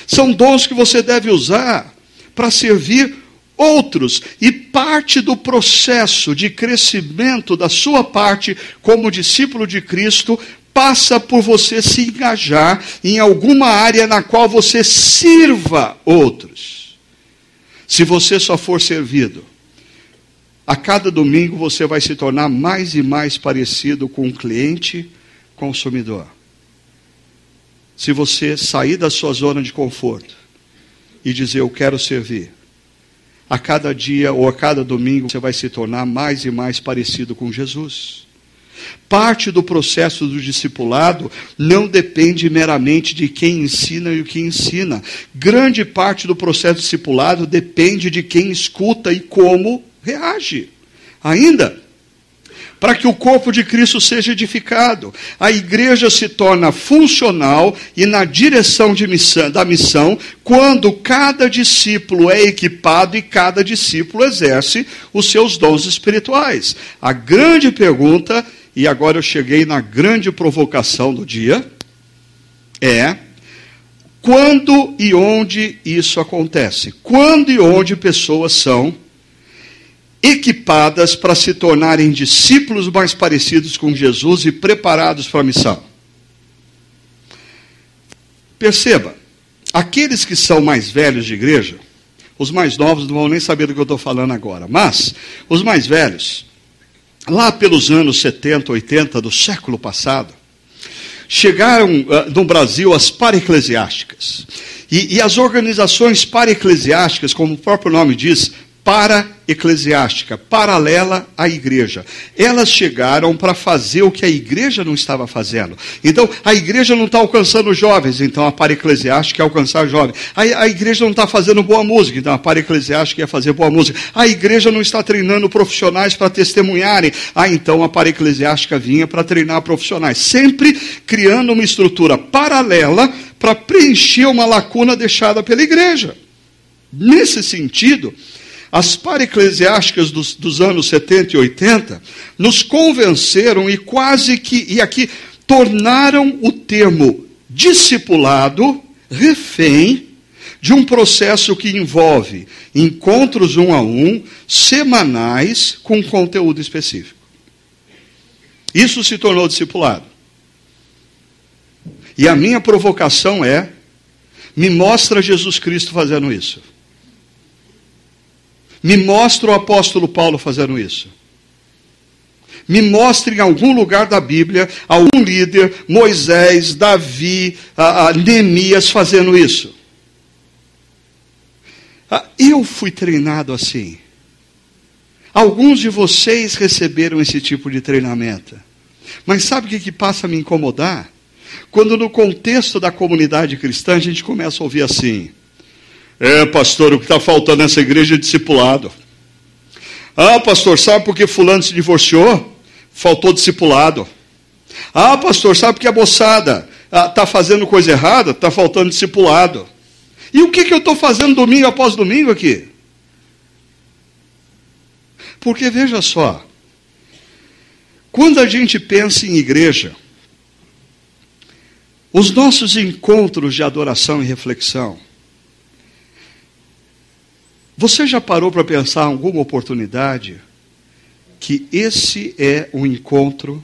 são 0.06 0.32
dons 0.32 0.66
que 0.66 0.74
você 0.74 1.02
deve 1.02 1.30
usar 1.30 1.95
para 2.36 2.50
servir 2.50 3.16
outros. 3.56 4.20
E 4.40 4.52
parte 4.52 5.20
do 5.20 5.36
processo 5.36 6.36
de 6.36 6.50
crescimento 6.50 7.56
da 7.56 7.68
sua 7.68 8.04
parte 8.04 8.56
como 8.82 9.10
discípulo 9.10 9.66
de 9.66 9.80
Cristo 9.80 10.38
passa 10.72 11.18
por 11.18 11.40
você 11.40 11.80
se 11.80 12.02
engajar 12.02 12.84
em 13.02 13.18
alguma 13.18 13.66
área 13.66 14.06
na 14.06 14.22
qual 14.22 14.46
você 14.46 14.84
sirva 14.84 15.96
outros. 16.04 16.98
Se 17.88 18.04
você 18.04 18.38
só 18.38 18.58
for 18.58 18.80
servido, 18.80 19.42
a 20.66 20.76
cada 20.76 21.10
domingo 21.10 21.56
você 21.56 21.86
vai 21.86 22.00
se 22.00 22.14
tornar 22.14 22.48
mais 22.50 22.94
e 22.94 23.02
mais 23.02 23.38
parecido 23.38 24.08
com 24.08 24.26
um 24.26 24.32
cliente 24.32 25.08
consumidor. 25.54 26.26
Se 27.96 28.12
você 28.12 28.56
sair 28.56 28.98
da 28.98 29.08
sua 29.08 29.32
zona 29.32 29.62
de 29.62 29.72
conforto 29.72 30.45
e 31.26 31.32
dizer 31.32 31.58
eu 31.58 31.68
quero 31.68 31.98
servir. 31.98 32.52
A 33.50 33.58
cada 33.58 33.92
dia 33.92 34.32
ou 34.32 34.46
a 34.48 34.52
cada 34.52 34.84
domingo 34.84 35.28
você 35.28 35.40
vai 35.40 35.52
se 35.52 35.68
tornar 35.68 36.06
mais 36.06 36.44
e 36.44 36.52
mais 36.52 36.78
parecido 36.78 37.34
com 37.34 37.50
Jesus. 37.50 38.24
Parte 39.08 39.50
do 39.50 39.60
processo 39.60 40.24
do 40.28 40.40
discipulado 40.40 41.28
não 41.58 41.88
depende 41.88 42.48
meramente 42.48 43.12
de 43.12 43.28
quem 43.28 43.62
ensina 43.62 44.12
e 44.12 44.20
o 44.20 44.24
que 44.24 44.38
ensina. 44.38 45.02
Grande 45.34 45.84
parte 45.84 46.28
do 46.28 46.36
processo 46.36 46.80
discipulado 46.80 47.44
depende 47.44 48.08
de 48.08 48.22
quem 48.22 48.52
escuta 48.52 49.12
e 49.12 49.18
como 49.18 49.82
reage. 50.04 50.70
Ainda, 51.24 51.82
para 52.78 52.94
que 52.94 53.06
o 53.06 53.14
corpo 53.14 53.50
de 53.50 53.64
Cristo 53.64 54.00
seja 54.00 54.32
edificado. 54.32 55.12
A 55.40 55.50
igreja 55.50 56.10
se 56.10 56.28
torna 56.28 56.72
funcional 56.72 57.76
e 57.96 58.06
na 58.06 58.24
direção 58.24 58.94
missão, 59.08 59.50
da 59.50 59.64
missão 59.64 60.18
quando 60.44 60.92
cada 60.92 61.48
discípulo 61.48 62.30
é 62.30 62.42
equipado 62.42 63.16
e 63.16 63.22
cada 63.22 63.64
discípulo 63.64 64.24
exerce 64.24 64.86
os 65.12 65.30
seus 65.30 65.56
dons 65.56 65.86
espirituais. 65.86 66.76
A 67.00 67.12
grande 67.12 67.70
pergunta, 67.70 68.44
e 68.74 68.86
agora 68.86 69.18
eu 69.18 69.22
cheguei 69.22 69.64
na 69.64 69.80
grande 69.80 70.30
provocação 70.30 71.14
do 71.14 71.24
dia, 71.24 71.66
é 72.80 73.16
quando 74.20 74.94
e 74.98 75.14
onde 75.14 75.78
isso 75.84 76.18
acontece? 76.18 76.92
Quando 77.02 77.50
e 77.50 77.60
onde 77.60 77.94
pessoas 77.94 78.52
são 78.52 78.92
equipadas 80.22 81.14
para 81.14 81.34
se 81.34 81.54
tornarem 81.54 82.10
discípulos 82.10 82.88
mais 82.88 83.14
parecidos 83.14 83.76
com 83.76 83.94
Jesus 83.94 84.44
e 84.44 84.52
preparados 84.52 85.28
para 85.28 85.40
a 85.40 85.44
missão. 85.44 85.82
Perceba, 88.58 89.14
aqueles 89.72 90.24
que 90.24 90.34
são 90.34 90.60
mais 90.60 90.90
velhos 90.90 91.26
de 91.26 91.34
igreja, 91.34 91.78
os 92.38 92.50
mais 92.50 92.76
novos 92.76 93.06
não 93.06 93.14
vão 93.14 93.28
nem 93.28 93.40
saber 93.40 93.66
do 93.66 93.74
que 93.74 93.80
eu 93.80 93.84
estou 93.84 93.98
falando 93.98 94.32
agora, 94.32 94.66
mas 94.68 95.14
os 95.48 95.62
mais 95.62 95.86
velhos, 95.86 96.46
lá 97.28 97.52
pelos 97.52 97.90
anos 97.90 98.20
70, 98.20 98.72
80 98.72 99.20
do 99.20 99.30
século 99.30 99.78
passado, 99.78 100.34
chegaram 101.28 102.00
uh, 102.02 102.30
no 102.34 102.44
Brasil 102.44 102.92
as 102.92 103.10
pareclesiásticas. 103.10 104.46
E, 104.90 105.16
e 105.16 105.20
as 105.20 105.36
organizações 105.36 106.24
pareclesiásticas, 106.24 107.34
como 107.34 107.54
o 107.54 107.58
próprio 107.58 107.90
nome 107.90 108.14
diz, 108.14 108.52
para 108.86 109.26
eclesiástica, 109.48 110.38
paralela 110.38 111.28
à 111.36 111.48
igreja. 111.48 112.06
Elas 112.38 112.68
chegaram 112.68 113.36
para 113.36 113.52
fazer 113.52 114.02
o 114.02 114.12
que 114.12 114.24
a 114.24 114.28
igreja 114.28 114.84
não 114.84 114.94
estava 114.94 115.26
fazendo. 115.26 115.76
Então, 116.04 116.30
a 116.44 116.54
igreja 116.54 116.94
não 116.94 117.06
está 117.06 117.18
alcançando 117.18 117.74
jovens, 117.74 118.20
então 118.20 118.46
a 118.46 118.52
para 118.52 118.74
eclesiástica 118.74 119.42
é 119.42 119.44
alcançar 119.44 119.88
jovens. 119.88 120.14
A, 120.36 120.42
a 120.42 120.68
igreja 120.68 121.02
não 121.02 121.10
está 121.10 121.26
fazendo 121.26 121.64
boa 121.64 121.82
música, 121.82 122.16
então 122.16 122.32
a 122.32 122.38
para 122.38 122.60
eclesiástica 122.60 123.24
é 123.24 123.26
fazer 123.26 123.52
boa 123.54 123.72
música. 123.72 123.98
A 124.14 124.24
igreja 124.28 124.70
não 124.70 124.80
está 124.80 125.02
treinando 125.02 125.50
profissionais 125.50 126.14
para 126.14 126.30
testemunharem, 126.30 127.12
ah, 127.34 127.48
então 127.48 127.82
a 127.82 127.88
para 127.88 128.10
eclesiástica 128.10 128.78
vinha 128.78 129.08
para 129.08 129.24
treinar 129.24 129.62
profissionais. 129.62 130.18
Sempre 130.18 130.74
criando 131.04 131.52
uma 131.52 131.64
estrutura 131.64 132.16
paralela 132.16 133.12
para 133.36 133.52
preencher 133.52 134.26
uma 134.26 134.46
lacuna 134.46 134.94
deixada 134.94 135.42
pela 135.42 135.60
igreja. 135.60 136.16
Nesse 136.92 137.42
sentido, 137.42 138.14
as 138.76 138.94
pareclesiásticas 138.94 140.10
dos, 140.10 140.34
dos 140.34 140.60
anos 140.60 140.88
70 140.88 141.34
e 141.34 141.38
80 141.38 142.02
nos 142.36 142.62
convenceram 142.62 143.70
e 143.70 143.78
quase 143.78 144.36
que, 144.36 144.66
e 144.68 144.82
aqui, 144.82 145.08
tornaram 145.46 146.38
o 146.42 146.52
termo 146.52 147.24
discipulado 147.48 148.82
refém 149.10 150.08
de 150.60 150.74
um 150.74 150.84
processo 150.84 151.56
que 151.56 151.70
envolve 151.70 152.46
encontros 152.74 153.56
um 153.56 153.72
a 153.72 153.80
um, 153.80 154.22
semanais, 154.46 155.78
com 155.82 156.02
conteúdo 156.02 156.60
específico. 156.60 157.18
Isso 158.74 159.02
se 159.02 159.16
tornou 159.16 159.48
discipulado. 159.48 160.04
E 162.18 162.28
a 162.28 162.36
minha 162.36 162.60
provocação 162.60 163.42
é: 163.42 163.70
me 164.54 164.68
mostra 164.68 165.22
Jesus 165.22 165.58
Cristo 165.58 165.92
fazendo 165.92 166.30
isso. 166.30 166.75
Me 168.82 168.96
mostra 168.96 169.50
o 169.50 169.54
apóstolo 169.54 170.08
Paulo 170.08 170.38
fazendo 170.38 170.78
isso. 170.78 171.08
Me 172.68 172.82
mostre 172.82 173.36
em 173.36 173.40
algum 173.40 173.72
lugar 173.72 174.06
da 174.06 174.20
Bíblia 174.20 174.68
algum 174.88 175.22
líder, 175.22 175.72
Moisés, 175.88 176.74
Davi, 176.74 177.56
a, 177.76 178.08
a 178.08 178.12
Neemias 178.12 178.90
fazendo 178.90 179.38
isso. 179.38 179.74
Ah, 182.10 182.24
eu 182.38 182.64
fui 182.64 182.90
treinado 182.90 183.52
assim. 183.52 183.98
Alguns 185.32 185.78
de 185.78 185.88
vocês 185.88 186.54
receberam 186.54 187.20
esse 187.20 187.40
tipo 187.40 187.70
de 187.70 187.80
treinamento. 187.80 188.58
Mas 189.24 189.44
sabe 189.44 189.76
o 189.76 189.80
que 189.80 189.92
passa 189.92 190.26
a 190.26 190.30
me 190.30 190.36
incomodar? 190.36 191.12
Quando 191.70 191.96
no 191.96 192.08
contexto 192.08 192.80
da 192.80 192.90
comunidade 192.90 193.56
cristã 193.56 193.96
a 193.96 194.00
gente 194.00 194.24
começa 194.24 194.62
a 194.62 194.64
ouvir 194.64 194.82
assim: 194.82 195.30
é, 196.18 196.46
pastor, 196.46 196.94
o 196.94 196.98
que 196.98 197.04
está 197.04 197.20
faltando 197.20 197.62
nessa 197.62 197.80
igreja 197.80 198.14
é 198.14 198.18
discipulado. 198.18 198.90
Ah, 200.16 200.40
pastor, 200.40 200.78
sabe 200.78 201.04
por 201.04 201.14
que 201.14 201.26
Fulano 201.26 201.62
se 201.62 201.74
divorciou? 201.74 202.56
Faltou 202.90 203.32
discipulado. 203.32 204.08
Ah, 204.94 205.18
pastor, 205.18 205.54
sabe 205.54 205.74
por 205.74 205.80
que 205.80 205.88
a 205.88 205.92
moçada 205.92 206.68
está 206.84 207.22
ah, 207.22 207.26
fazendo 207.26 207.66
coisa 207.66 207.92
errada? 207.92 208.30
Está 208.30 208.50
faltando 208.50 208.88
discipulado. 208.88 209.68
E 210.32 210.42
o 210.42 210.50
que, 210.50 210.64
que 210.64 210.72
eu 210.72 210.78
estou 210.78 210.96
fazendo 210.96 211.34
domingo 211.34 211.66
após 211.66 211.94
domingo 211.94 212.30
aqui? 212.30 212.68
Porque 215.38 215.70
veja 215.70 216.00
só, 216.00 216.44
quando 218.10 218.40
a 218.40 218.46
gente 218.46 218.80
pensa 218.80 219.26
em 219.26 219.36
igreja, 219.36 219.94
os 222.10 222.30
nossos 222.30 222.76
encontros 222.76 223.54
de 223.54 223.62
adoração 223.62 224.22
e 224.22 224.26
reflexão, 224.26 224.98
você 227.76 228.06
já 228.06 228.20
parou 228.20 228.50
para 228.50 228.64
pensar 228.64 229.02
em 229.02 229.12
alguma 229.12 229.40
oportunidade 229.40 230.40
que 231.38 231.68
esse 231.70 232.34
é 232.38 232.70
um 232.72 232.86
encontro 232.86 233.62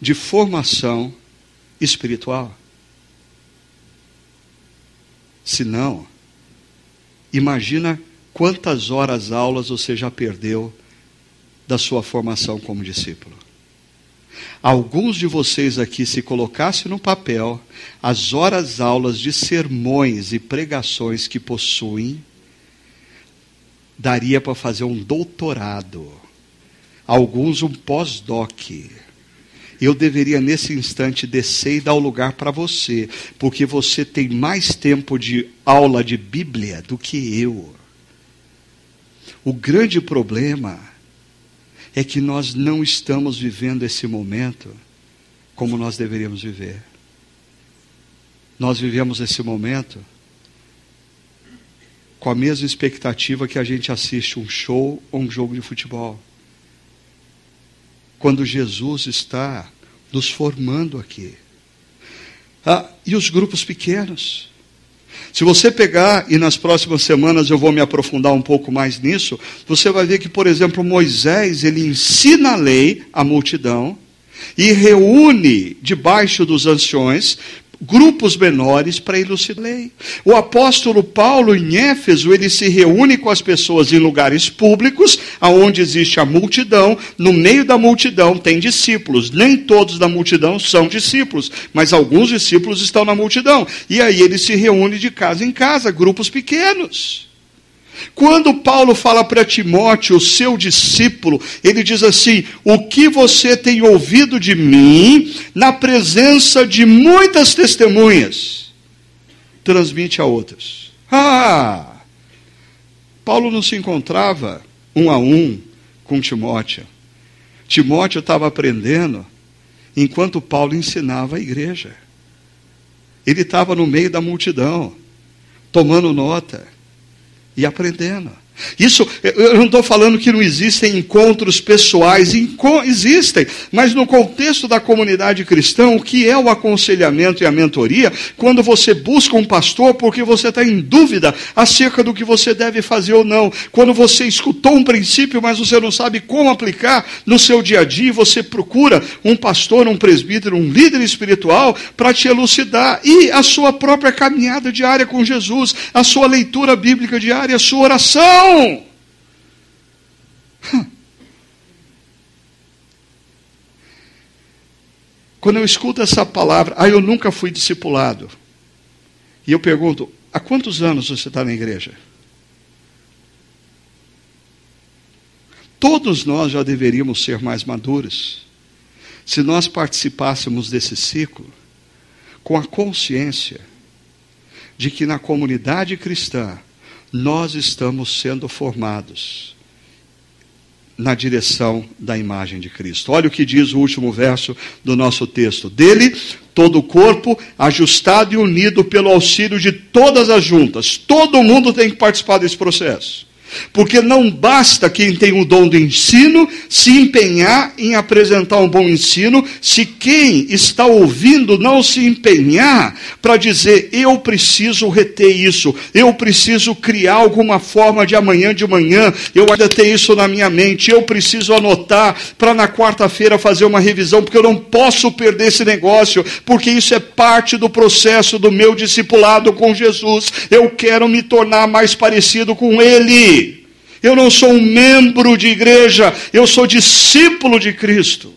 de 0.00 0.14
formação 0.14 1.12
espiritual? 1.80 2.56
Se 5.44 5.64
não, 5.64 6.06
imagina 7.32 8.00
quantas 8.32 8.90
horas 8.90 9.32
aulas 9.32 9.68
você 9.68 9.96
já 9.96 10.10
perdeu 10.10 10.72
da 11.66 11.76
sua 11.76 12.02
formação 12.02 12.58
como 12.60 12.84
discípulo. 12.84 13.36
Alguns 14.62 15.16
de 15.16 15.26
vocês 15.26 15.78
aqui, 15.78 16.06
se 16.06 16.22
colocasse 16.22 16.88
no 16.88 16.98
papel 16.98 17.60
as 18.02 18.32
horas 18.32 18.80
aulas 18.80 19.18
de 19.18 19.32
sermões 19.32 20.32
e 20.32 20.38
pregações 20.38 21.26
que 21.26 21.40
possuem, 21.40 22.22
daria 24.00 24.40
para 24.40 24.54
fazer 24.54 24.84
um 24.84 24.96
doutorado, 24.96 26.10
alguns 27.06 27.62
um 27.62 27.68
pós-doc. 27.68 28.70
Eu 29.78 29.94
deveria 29.94 30.40
nesse 30.40 30.72
instante 30.72 31.26
descer 31.26 31.76
e 31.76 31.80
dar 31.82 31.92
o 31.92 31.98
lugar 31.98 32.32
para 32.32 32.50
você, 32.50 33.08
porque 33.38 33.66
você 33.66 34.02
tem 34.02 34.30
mais 34.30 34.74
tempo 34.74 35.18
de 35.18 35.50
aula 35.66 36.02
de 36.02 36.16
Bíblia 36.16 36.82
do 36.82 36.96
que 36.96 37.38
eu. 37.40 37.74
O 39.44 39.52
grande 39.52 40.00
problema 40.00 40.80
é 41.94 42.02
que 42.02 42.22
nós 42.22 42.54
não 42.54 42.82
estamos 42.82 43.38
vivendo 43.38 43.82
esse 43.82 44.06
momento 44.06 44.74
como 45.54 45.76
nós 45.76 45.98
deveríamos 45.98 46.42
viver. 46.42 46.82
Nós 48.58 48.80
vivemos 48.80 49.20
esse 49.20 49.42
momento 49.42 49.98
com 52.20 52.28
a 52.28 52.34
mesma 52.34 52.66
expectativa 52.66 53.48
que 53.48 53.58
a 53.58 53.64
gente 53.64 53.90
assiste 53.90 54.38
um 54.38 54.48
show 54.48 55.02
ou 55.10 55.20
um 55.20 55.30
jogo 55.30 55.54
de 55.54 55.62
futebol. 55.62 56.20
Quando 58.18 58.44
Jesus 58.44 59.06
está 59.06 59.68
nos 60.12 60.28
formando 60.28 60.98
aqui. 60.98 61.34
Ah, 62.64 62.90
e 63.06 63.16
os 63.16 63.30
grupos 63.30 63.64
pequenos? 63.64 64.50
Se 65.32 65.44
você 65.44 65.70
pegar, 65.70 66.26
e 66.30 66.36
nas 66.36 66.58
próximas 66.58 67.02
semanas 67.02 67.48
eu 67.48 67.56
vou 67.56 67.72
me 67.72 67.80
aprofundar 67.80 68.32
um 68.32 68.42
pouco 68.42 68.70
mais 68.70 69.00
nisso, 69.00 69.40
você 69.66 69.90
vai 69.90 70.04
ver 70.04 70.18
que, 70.18 70.28
por 70.28 70.46
exemplo, 70.46 70.84
Moisés, 70.84 71.64
ele 71.64 71.86
ensina 71.86 72.52
a 72.52 72.56
lei 72.56 73.02
à 73.12 73.24
multidão 73.24 73.96
e 74.58 74.72
reúne 74.72 75.76
debaixo 75.80 76.44
dos 76.44 76.66
anciões 76.66 77.38
grupos 77.80 78.36
menores 78.36 79.00
para 79.00 79.18
elucidar 79.18 79.64
a 79.64 79.68
lei. 79.68 79.90
O 80.24 80.36
apóstolo 80.36 81.02
Paulo, 81.02 81.54
em 81.56 81.76
Éfeso, 81.76 82.32
ele 82.32 82.50
se 82.50 82.68
reúne 82.68 83.16
com 83.16 83.30
as 83.30 83.40
pessoas 83.40 83.92
em 83.92 83.98
lugares 83.98 84.50
públicos, 84.50 85.18
aonde 85.40 85.80
existe 85.80 86.20
a 86.20 86.24
multidão. 86.24 86.96
No 87.16 87.32
meio 87.32 87.64
da 87.64 87.78
multidão 87.78 88.36
tem 88.36 88.60
discípulos. 88.60 89.30
Nem 89.30 89.56
todos 89.56 89.98
da 89.98 90.08
multidão 90.08 90.58
são 90.58 90.86
discípulos, 90.86 91.50
mas 91.72 91.92
alguns 91.92 92.28
discípulos 92.28 92.82
estão 92.82 93.04
na 93.04 93.14
multidão. 93.14 93.66
E 93.88 94.00
aí 94.00 94.20
ele 94.20 94.36
se 94.36 94.54
reúne 94.54 94.98
de 94.98 95.10
casa 95.10 95.44
em 95.44 95.50
casa, 95.50 95.90
grupos 95.90 96.28
pequenos. 96.28 97.29
Quando 98.14 98.54
Paulo 98.54 98.94
fala 98.94 99.24
para 99.24 99.44
Timóteo, 99.44 100.16
o 100.16 100.20
seu 100.20 100.56
discípulo, 100.56 101.40
ele 101.62 101.82
diz 101.82 102.02
assim: 102.02 102.44
O 102.64 102.86
que 102.88 103.08
você 103.08 103.56
tem 103.56 103.82
ouvido 103.82 104.38
de 104.38 104.54
mim, 104.54 105.34
na 105.54 105.72
presença 105.72 106.66
de 106.66 106.84
muitas 106.84 107.54
testemunhas, 107.54 108.72
transmite 109.64 110.20
a 110.20 110.24
outras. 110.24 110.92
Ah! 111.10 112.00
Paulo 113.24 113.50
não 113.50 113.62
se 113.62 113.76
encontrava 113.76 114.62
um 114.94 115.10
a 115.10 115.18
um 115.18 115.60
com 116.04 116.20
Timóteo. 116.20 116.86
Timóteo 117.68 118.18
estava 118.18 118.46
aprendendo 118.46 119.24
enquanto 119.96 120.40
Paulo 120.40 120.74
ensinava 120.74 121.36
a 121.36 121.40
igreja. 121.40 121.94
Ele 123.26 123.42
estava 123.42 123.76
no 123.76 123.86
meio 123.86 124.10
da 124.10 124.20
multidão, 124.20 124.94
tomando 125.70 126.12
nota 126.12 126.66
e 127.56 127.66
aprendendo. 127.66 128.30
Isso, 128.78 129.06
eu 129.22 129.54
não 129.54 129.66
estou 129.66 129.82
falando 129.82 130.18
que 130.18 130.32
não 130.32 130.42
existem 130.42 130.98
encontros 130.98 131.60
pessoais, 131.60 132.32
existem, 132.84 133.46
mas 133.72 133.94
no 133.94 134.06
contexto 134.06 134.66
da 134.66 134.80
comunidade 134.80 135.44
cristã, 135.44 135.88
o 135.88 136.02
que 136.02 136.28
é 136.28 136.36
o 136.36 136.48
aconselhamento 136.48 137.42
e 137.42 137.46
a 137.46 137.52
mentoria, 137.52 138.12
quando 138.36 138.62
você 138.62 138.94
busca 138.94 139.36
um 139.36 139.44
pastor 139.44 139.94
porque 139.94 140.22
você 140.22 140.48
está 140.48 140.64
em 140.64 140.80
dúvida 140.80 141.34
acerca 141.54 142.02
do 142.02 142.14
que 142.14 142.24
você 142.24 142.54
deve 142.54 142.82
fazer 142.82 143.12
ou 143.12 143.24
não, 143.24 143.52
quando 143.70 143.92
você 143.92 144.24
escutou 144.24 144.74
um 144.74 144.84
princípio, 144.84 145.40
mas 145.42 145.58
você 145.58 145.78
não 145.80 145.90
sabe 145.90 146.20
como 146.20 146.50
aplicar 146.50 147.06
no 147.26 147.38
seu 147.38 147.62
dia 147.62 147.80
a 147.80 147.84
dia, 147.84 148.12
você 148.12 148.42
procura 148.42 149.02
um 149.24 149.36
pastor, 149.36 149.86
um 149.86 149.96
presbítero, 149.96 150.56
um 150.56 150.70
líder 150.70 151.00
espiritual 151.00 151.76
para 151.96 152.12
te 152.14 152.28
elucidar, 152.28 153.00
e 153.04 153.30
a 153.30 153.42
sua 153.42 153.72
própria 153.72 154.12
caminhada 154.12 154.72
diária 154.72 155.06
com 155.06 155.24
Jesus, 155.24 155.74
a 155.92 156.02
sua 156.02 156.26
leitura 156.26 156.74
bíblica 156.76 157.18
diária, 157.18 157.56
a 157.56 157.58
sua 157.58 157.80
oração 157.80 158.49
não! 158.50 158.90
Quando 165.40 165.56
eu 165.58 165.64
escuto 165.64 166.02
essa 166.02 166.26
palavra, 166.26 166.74
ah, 166.76 166.88
eu 166.88 167.00
nunca 167.00 167.32
fui 167.32 167.50
discipulado. 167.50 168.30
E 169.46 169.52
eu 169.52 169.58
pergunto, 169.58 170.12
há 170.32 170.38
quantos 170.38 170.82
anos 170.82 171.08
você 171.08 171.28
está 171.28 171.42
na 171.42 171.52
igreja? 171.52 171.94
Todos 175.78 176.26
nós 176.26 176.52
já 176.52 176.62
deveríamos 176.62 177.24
ser 177.24 177.40
mais 177.40 177.64
maduros 177.64 178.46
se 179.24 179.42
nós 179.42 179.66
participássemos 179.66 180.68
desse 180.68 180.94
ciclo 180.94 181.50
com 182.44 182.58
a 182.58 182.66
consciência 182.66 183.60
de 184.76 184.90
que 184.90 185.06
na 185.06 185.18
comunidade 185.18 185.96
cristã 185.96 186.58
nós 187.12 187.54
estamos 187.54 188.20
sendo 188.20 188.48
formados 188.48 189.54
na 190.96 191.14
direção 191.14 191.84
da 191.98 192.16
imagem 192.16 192.60
de 192.60 192.68
Cristo. 192.68 193.12
Olha 193.12 193.28
o 193.28 193.30
que 193.30 193.44
diz 193.44 193.72
o 193.72 193.78
último 193.78 194.12
verso 194.12 194.54
do 194.84 194.94
nosso 194.94 195.26
texto. 195.26 195.70
Dele, 195.70 196.14
todo 196.54 196.78
o 196.78 196.82
corpo, 196.82 197.38
ajustado 197.58 198.34
e 198.34 198.36
unido 198.36 198.84
pelo 198.84 199.08
auxílio 199.08 199.58
de 199.58 199.72
todas 199.72 200.28
as 200.28 200.44
juntas. 200.44 200.98
Todo 200.98 201.42
mundo 201.42 201.72
tem 201.72 201.90
que 201.90 201.96
participar 201.96 202.38
desse 202.38 202.56
processo. 202.56 203.26
Porque 203.72 204.00
não 204.00 204.30
basta 204.30 204.90
quem 204.90 205.14
tem 205.14 205.32
o 205.32 205.44
dom 205.44 205.68
do 205.68 205.76
ensino 205.76 206.48
se 206.68 206.90
empenhar 206.90 207.72
em 207.78 207.94
apresentar 207.94 208.58
um 208.58 208.68
bom 208.68 208.88
ensino, 208.88 209.44
se 209.60 209.84
quem 209.84 210.46
está 210.50 210.86
ouvindo 210.86 211.58
não 211.58 211.82
se 211.82 212.04
empenhar 212.04 212.96
para 213.20 213.36
dizer, 213.36 213.88
eu 213.92 214.18
preciso 214.18 214.88
reter 214.88 215.30
isso, 215.30 215.74
eu 215.94 216.12
preciso 216.14 216.74
criar 216.74 217.14
alguma 217.14 217.58
forma 217.58 218.06
de 218.06 218.14
amanhã 218.14 218.54
de 218.54 218.66
manhã, 218.66 219.12
eu 219.34 219.46
ainda 219.50 219.68
tenho 219.68 219.94
isso 219.94 220.14
na 220.14 220.28
minha 220.28 220.48
mente, 220.48 220.90
eu 220.90 221.02
preciso 221.02 221.52
anotar 221.54 222.16
para 222.38 222.54
na 222.54 222.68
quarta-feira 222.68 223.38
fazer 223.38 223.64
uma 223.64 223.80
revisão, 223.80 224.22
porque 224.22 224.38
eu 224.38 224.42
não 224.42 224.56
posso 224.56 225.10
perder 225.12 225.48
esse 225.48 225.64
negócio, 225.64 226.24
porque 226.44 226.70
isso 226.70 226.94
é 226.94 227.00
parte 227.00 227.56
do 227.56 227.68
processo 227.68 228.38
do 228.38 228.50
meu 228.50 228.74
discipulado 228.74 229.52
com 229.52 229.74
Jesus. 229.74 230.32
Eu 230.50 230.70
quero 230.70 231.08
me 231.08 231.22
tornar 231.22 231.66
mais 231.66 231.94
parecido 231.94 232.54
com 232.54 232.80
Ele. 232.80 233.39
Eu 234.02 234.16
não 234.16 234.30
sou 234.30 234.50
um 234.50 234.62
membro 234.62 235.36
de 235.36 235.48
igreja, 235.48 236.14
eu 236.32 236.46
sou 236.46 236.66
discípulo 236.66 237.58
de 237.58 237.72
Cristo. 237.72 238.34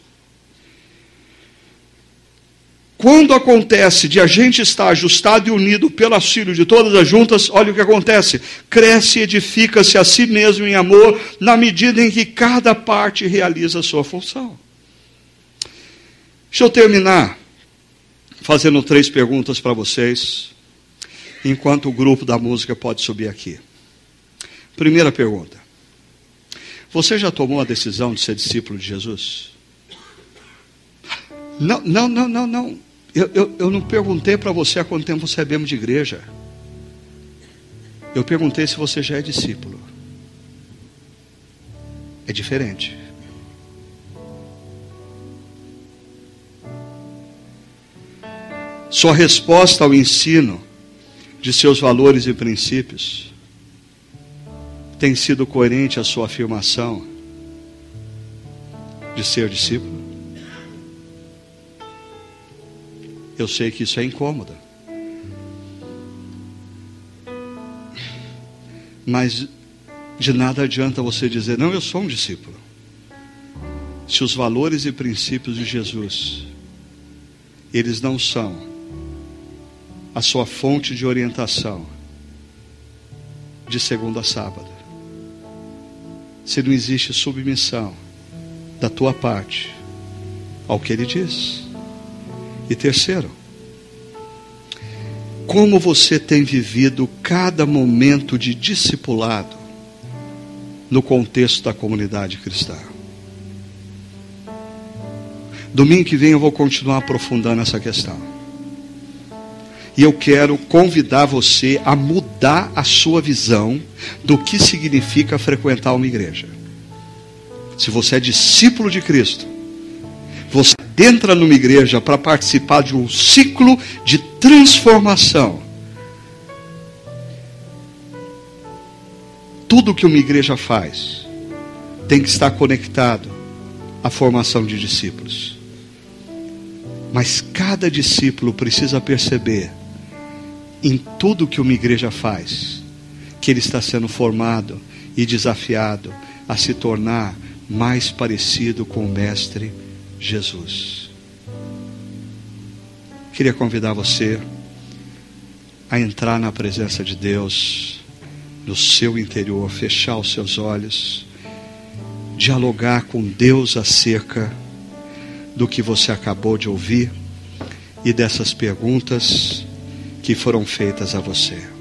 Quando 2.98 3.34
acontece 3.34 4.08
de 4.08 4.20
a 4.22 4.26
gente 4.26 4.62
estar 4.62 4.88
ajustado 4.88 5.50
e 5.50 5.52
unido 5.52 5.92
pelo 5.92 6.16
auxílio 6.16 6.56
de 6.56 6.66
todas 6.66 6.96
as 6.96 7.06
juntas, 7.06 7.50
olha 7.50 7.72
o 7.72 7.76
que 7.76 7.82
acontece: 7.82 8.42
cresce 8.70 9.20
e 9.20 9.24
edifica-se 9.24 9.98
a 9.98 10.06
si 10.06 10.26
mesmo 10.26 10.66
em 10.66 10.74
amor, 10.74 11.20
na 11.38 11.58
medida 11.58 12.02
em 12.02 12.10
que 12.10 12.26
cada 12.26 12.74
parte 12.74 13.28
realiza 13.28 13.80
a 13.80 13.84
sua 13.84 14.06
função. 14.06 14.58
Deixa 16.50 16.64
eu 16.64 16.70
terminar 16.70 17.38
fazendo 18.42 18.82
três 18.82 19.10
perguntas 19.10 19.60
para 19.60 19.74
vocês, 19.74 20.52
enquanto 21.44 21.90
o 21.90 21.92
grupo 21.92 22.24
da 22.24 22.38
música 22.38 22.74
pode 22.74 23.02
subir 23.02 23.28
aqui. 23.28 23.60
Primeira 24.76 25.12
pergunta: 25.12 25.58
Você 26.92 27.18
já 27.18 27.32
tomou 27.32 27.62
a 27.62 27.64
decisão 27.66 28.14
de 28.14 28.22
ser 28.22 28.36
discípulo 28.36 28.78
de 28.78 28.86
Jesus? 28.86 29.52
Não, 31.60 31.82
não, 31.82 32.08
não, 32.08 32.28
não, 32.28 32.48
não. 32.48 32.80
Eu, 33.14 33.30
eu, 33.34 33.56
eu 33.60 33.70
não 33.70 33.82
perguntei 33.82 34.38
para 34.38 34.52
você 34.52 34.80
há 34.80 34.84
quanto 34.84 35.06
tempo 35.06 35.28
você 35.28 35.42
é 35.42 35.46
membro 35.46 35.68
de 35.68 35.76
igreja. 35.76 36.24
Eu 38.16 38.24
perguntei 38.24 38.66
se 38.66 38.76
você 38.76 39.04
já 39.04 39.18
é 39.18 39.22
discípulo. 39.22 39.80
É 42.28 42.34
diferente. 42.34 42.98
Sua 48.90 49.14
resposta 49.14 49.84
ao 49.84 49.94
ensino 49.94 50.62
de 51.42 51.52
seus 51.52 51.80
valores 51.80 52.26
e 52.26 52.34
princípios 52.34 53.33
tem 55.04 55.16
sido 55.16 55.46
coerente 55.46 56.00
à 56.00 56.04
sua 56.06 56.28
afirmação 56.28 57.06
de 59.14 59.22
ser 59.22 59.50
discípulo? 59.50 60.02
Eu 63.38 63.46
sei 63.46 63.70
que 63.70 63.84
isso 63.84 64.00
é 64.00 64.06
incômodo. 64.06 64.56
Mas 69.06 69.46
de 70.18 70.32
nada 70.32 70.64
adianta 70.64 71.02
você 71.02 71.28
dizer, 71.28 71.58
não, 71.58 71.74
eu 71.74 71.82
sou 71.82 72.00
um 72.00 72.08
discípulo. 72.08 72.56
Se 74.08 74.24
os 74.24 74.34
valores 74.34 74.86
e 74.86 74.92
princípios 74.94 75.58
de 75.58 75.66
Jesus, 75.66 76.46
eles 77.74 78.00
não 78.00 78.18
são 78.18 78.56
a 80.16 80.22
sua 80.22 80.46
fonte 80.46 80.96
de 80.96 81.06
orientação 81.06 81.86
de 83.68 83.82
segunda 83.82 84.22
a 84.22 84.24
sábado. 84.24 84.73
Se 86.46 86.62
não 86.62 86.72
existe 86.72 87.14
submissão 87.14 87.94
da 88.80 88.90
tua 88.90 89.14
parte 89.14 89.74
ao 90.68 90.80
que 90.80 90.92
ele 90.92 91.06
diz. 91.06 91.64
E 92.70 92.76
terceiro, 92.76 93.30
como 95.48 95.80
você 95.80 96.20
tem 96.20 96.44
vivido 96.44 97.08
cada 97.22 97.66
momento 97.66 98.38
de 98.38 98.56
discipulado 98.56 99.56
no 100.90 101.02
contexto 101.02 101.64
da 101.64 101.74
comunidade 101.74 102.38
cristã. 102.38 102.78
Domingo 105.74 106.06
que 106.06 106.16
vem 106.16 106.32
eu 106.32 106.40
vou 106.40 106.52
continuar 106.52 106.98
aprofundando 106.98 107.62
essa 107.62 107.80
questão. 107.80 108.33
E 109.96 110.02
eu 110.02 110.12
quero 110.12 110.58
convidar 110.58 111.26
você 111.26 111.80
a 111.86 111.96
mudar 111.96 112.72
a 112.76 112.84
sua 112.84 113.22
visão 113.22 113.80
do 114.24 114.38
que 114.38 114.58
significa 114.58 115.38
frequentar 115.38 115.94
uma 115.94 116.08
igreja. 116.08 116.48
Se 117.78 117.92
você 117.92 118.16
é 118.16 118.20
discípulo 118.20 118.90
de 118.90 119.02
Cristo, 119.02 119.46
você 120.52 120.76
entra 120.98 121.36
numa 121.36 121.54
igreja 121.54 122.02
para 122.02 122.18
participar 122.18 122.82
de 122.82 122.96
um 122.96 123.08
ciclo 123.08 123.78
de 124.04 124.18
transformação. 124.18 125.62
Tudo 129.68 129.94
que 129.94 130.06
uma 130.06 130.18
igreja 130.18 130.56
faz 130.58 131.26
tem 132.08 132.22
que 132.22 132.30
estar 132.30 132.52
conectado 132.52 133.30
à 134.04 134.10
formação 134.10 134.66
de 134.66 134.80
discípulos. 134.80 135.58
Mas 137.12 137.42
cada 137.42 137.90
discípulo 137.90 138.54
precisa 138.54 139.00
perceber 139.00 139.72
em 140.84 140.98
tudo 140.98 141.48
que 141.48 141.62
uma 141.62 141.74
igreja 141.74 142.12
faz 142.12 142.84
que 143.40 143.52
ele 143.52 143.60
está 143.60 143.82
sendo 143.82 144.08
formado 144.08 144.80
e 145.16 145.26
desafiado 145.26 146.14
a 146.48 146.58
se 146.58 146.74
tornar 146.74 147.36
mais 147.70 148.12
parecido 148.12 148.86
com 148.86 149.06
o 149.06 149.12
Mestre 149.12 149.72
Jesus. 150.20 151.10
Queria 153.34 153.54
convidar 153.54 153.94
você 153.94 154.40
a 155.90 156.00
entrar 156.00 156.40
na 156.40 156.52
presença 156.52 157.04
de 157.04 157.16
Deus, 157.16 158.00
no 158.66 158.76
seu 158.76 159.18
interior, 159.18 159.70
fechar 159.70 160.18
os 160.18 160.32
seus 160.32 160.58
olhos, 160.58 161.26
dialogar 162.38 163.04
com 163.04 163.22
Deus 163.24 163.76
acerca 163.76 164.54
do 165.56 165.68
que 165.68 165.82
você 165.82 166.12
acabou 166.12 166.58
de 166.58 166.70
ouvir 166.70 167.12
e 168.04 168.12
dessas 168.12 168.54
perguntas 168.54 169.63
que 170.24 170.34
foram 170.34 170.66
feitas 170.66 171.14
a 171.14 171.20
você. 171.20 171.73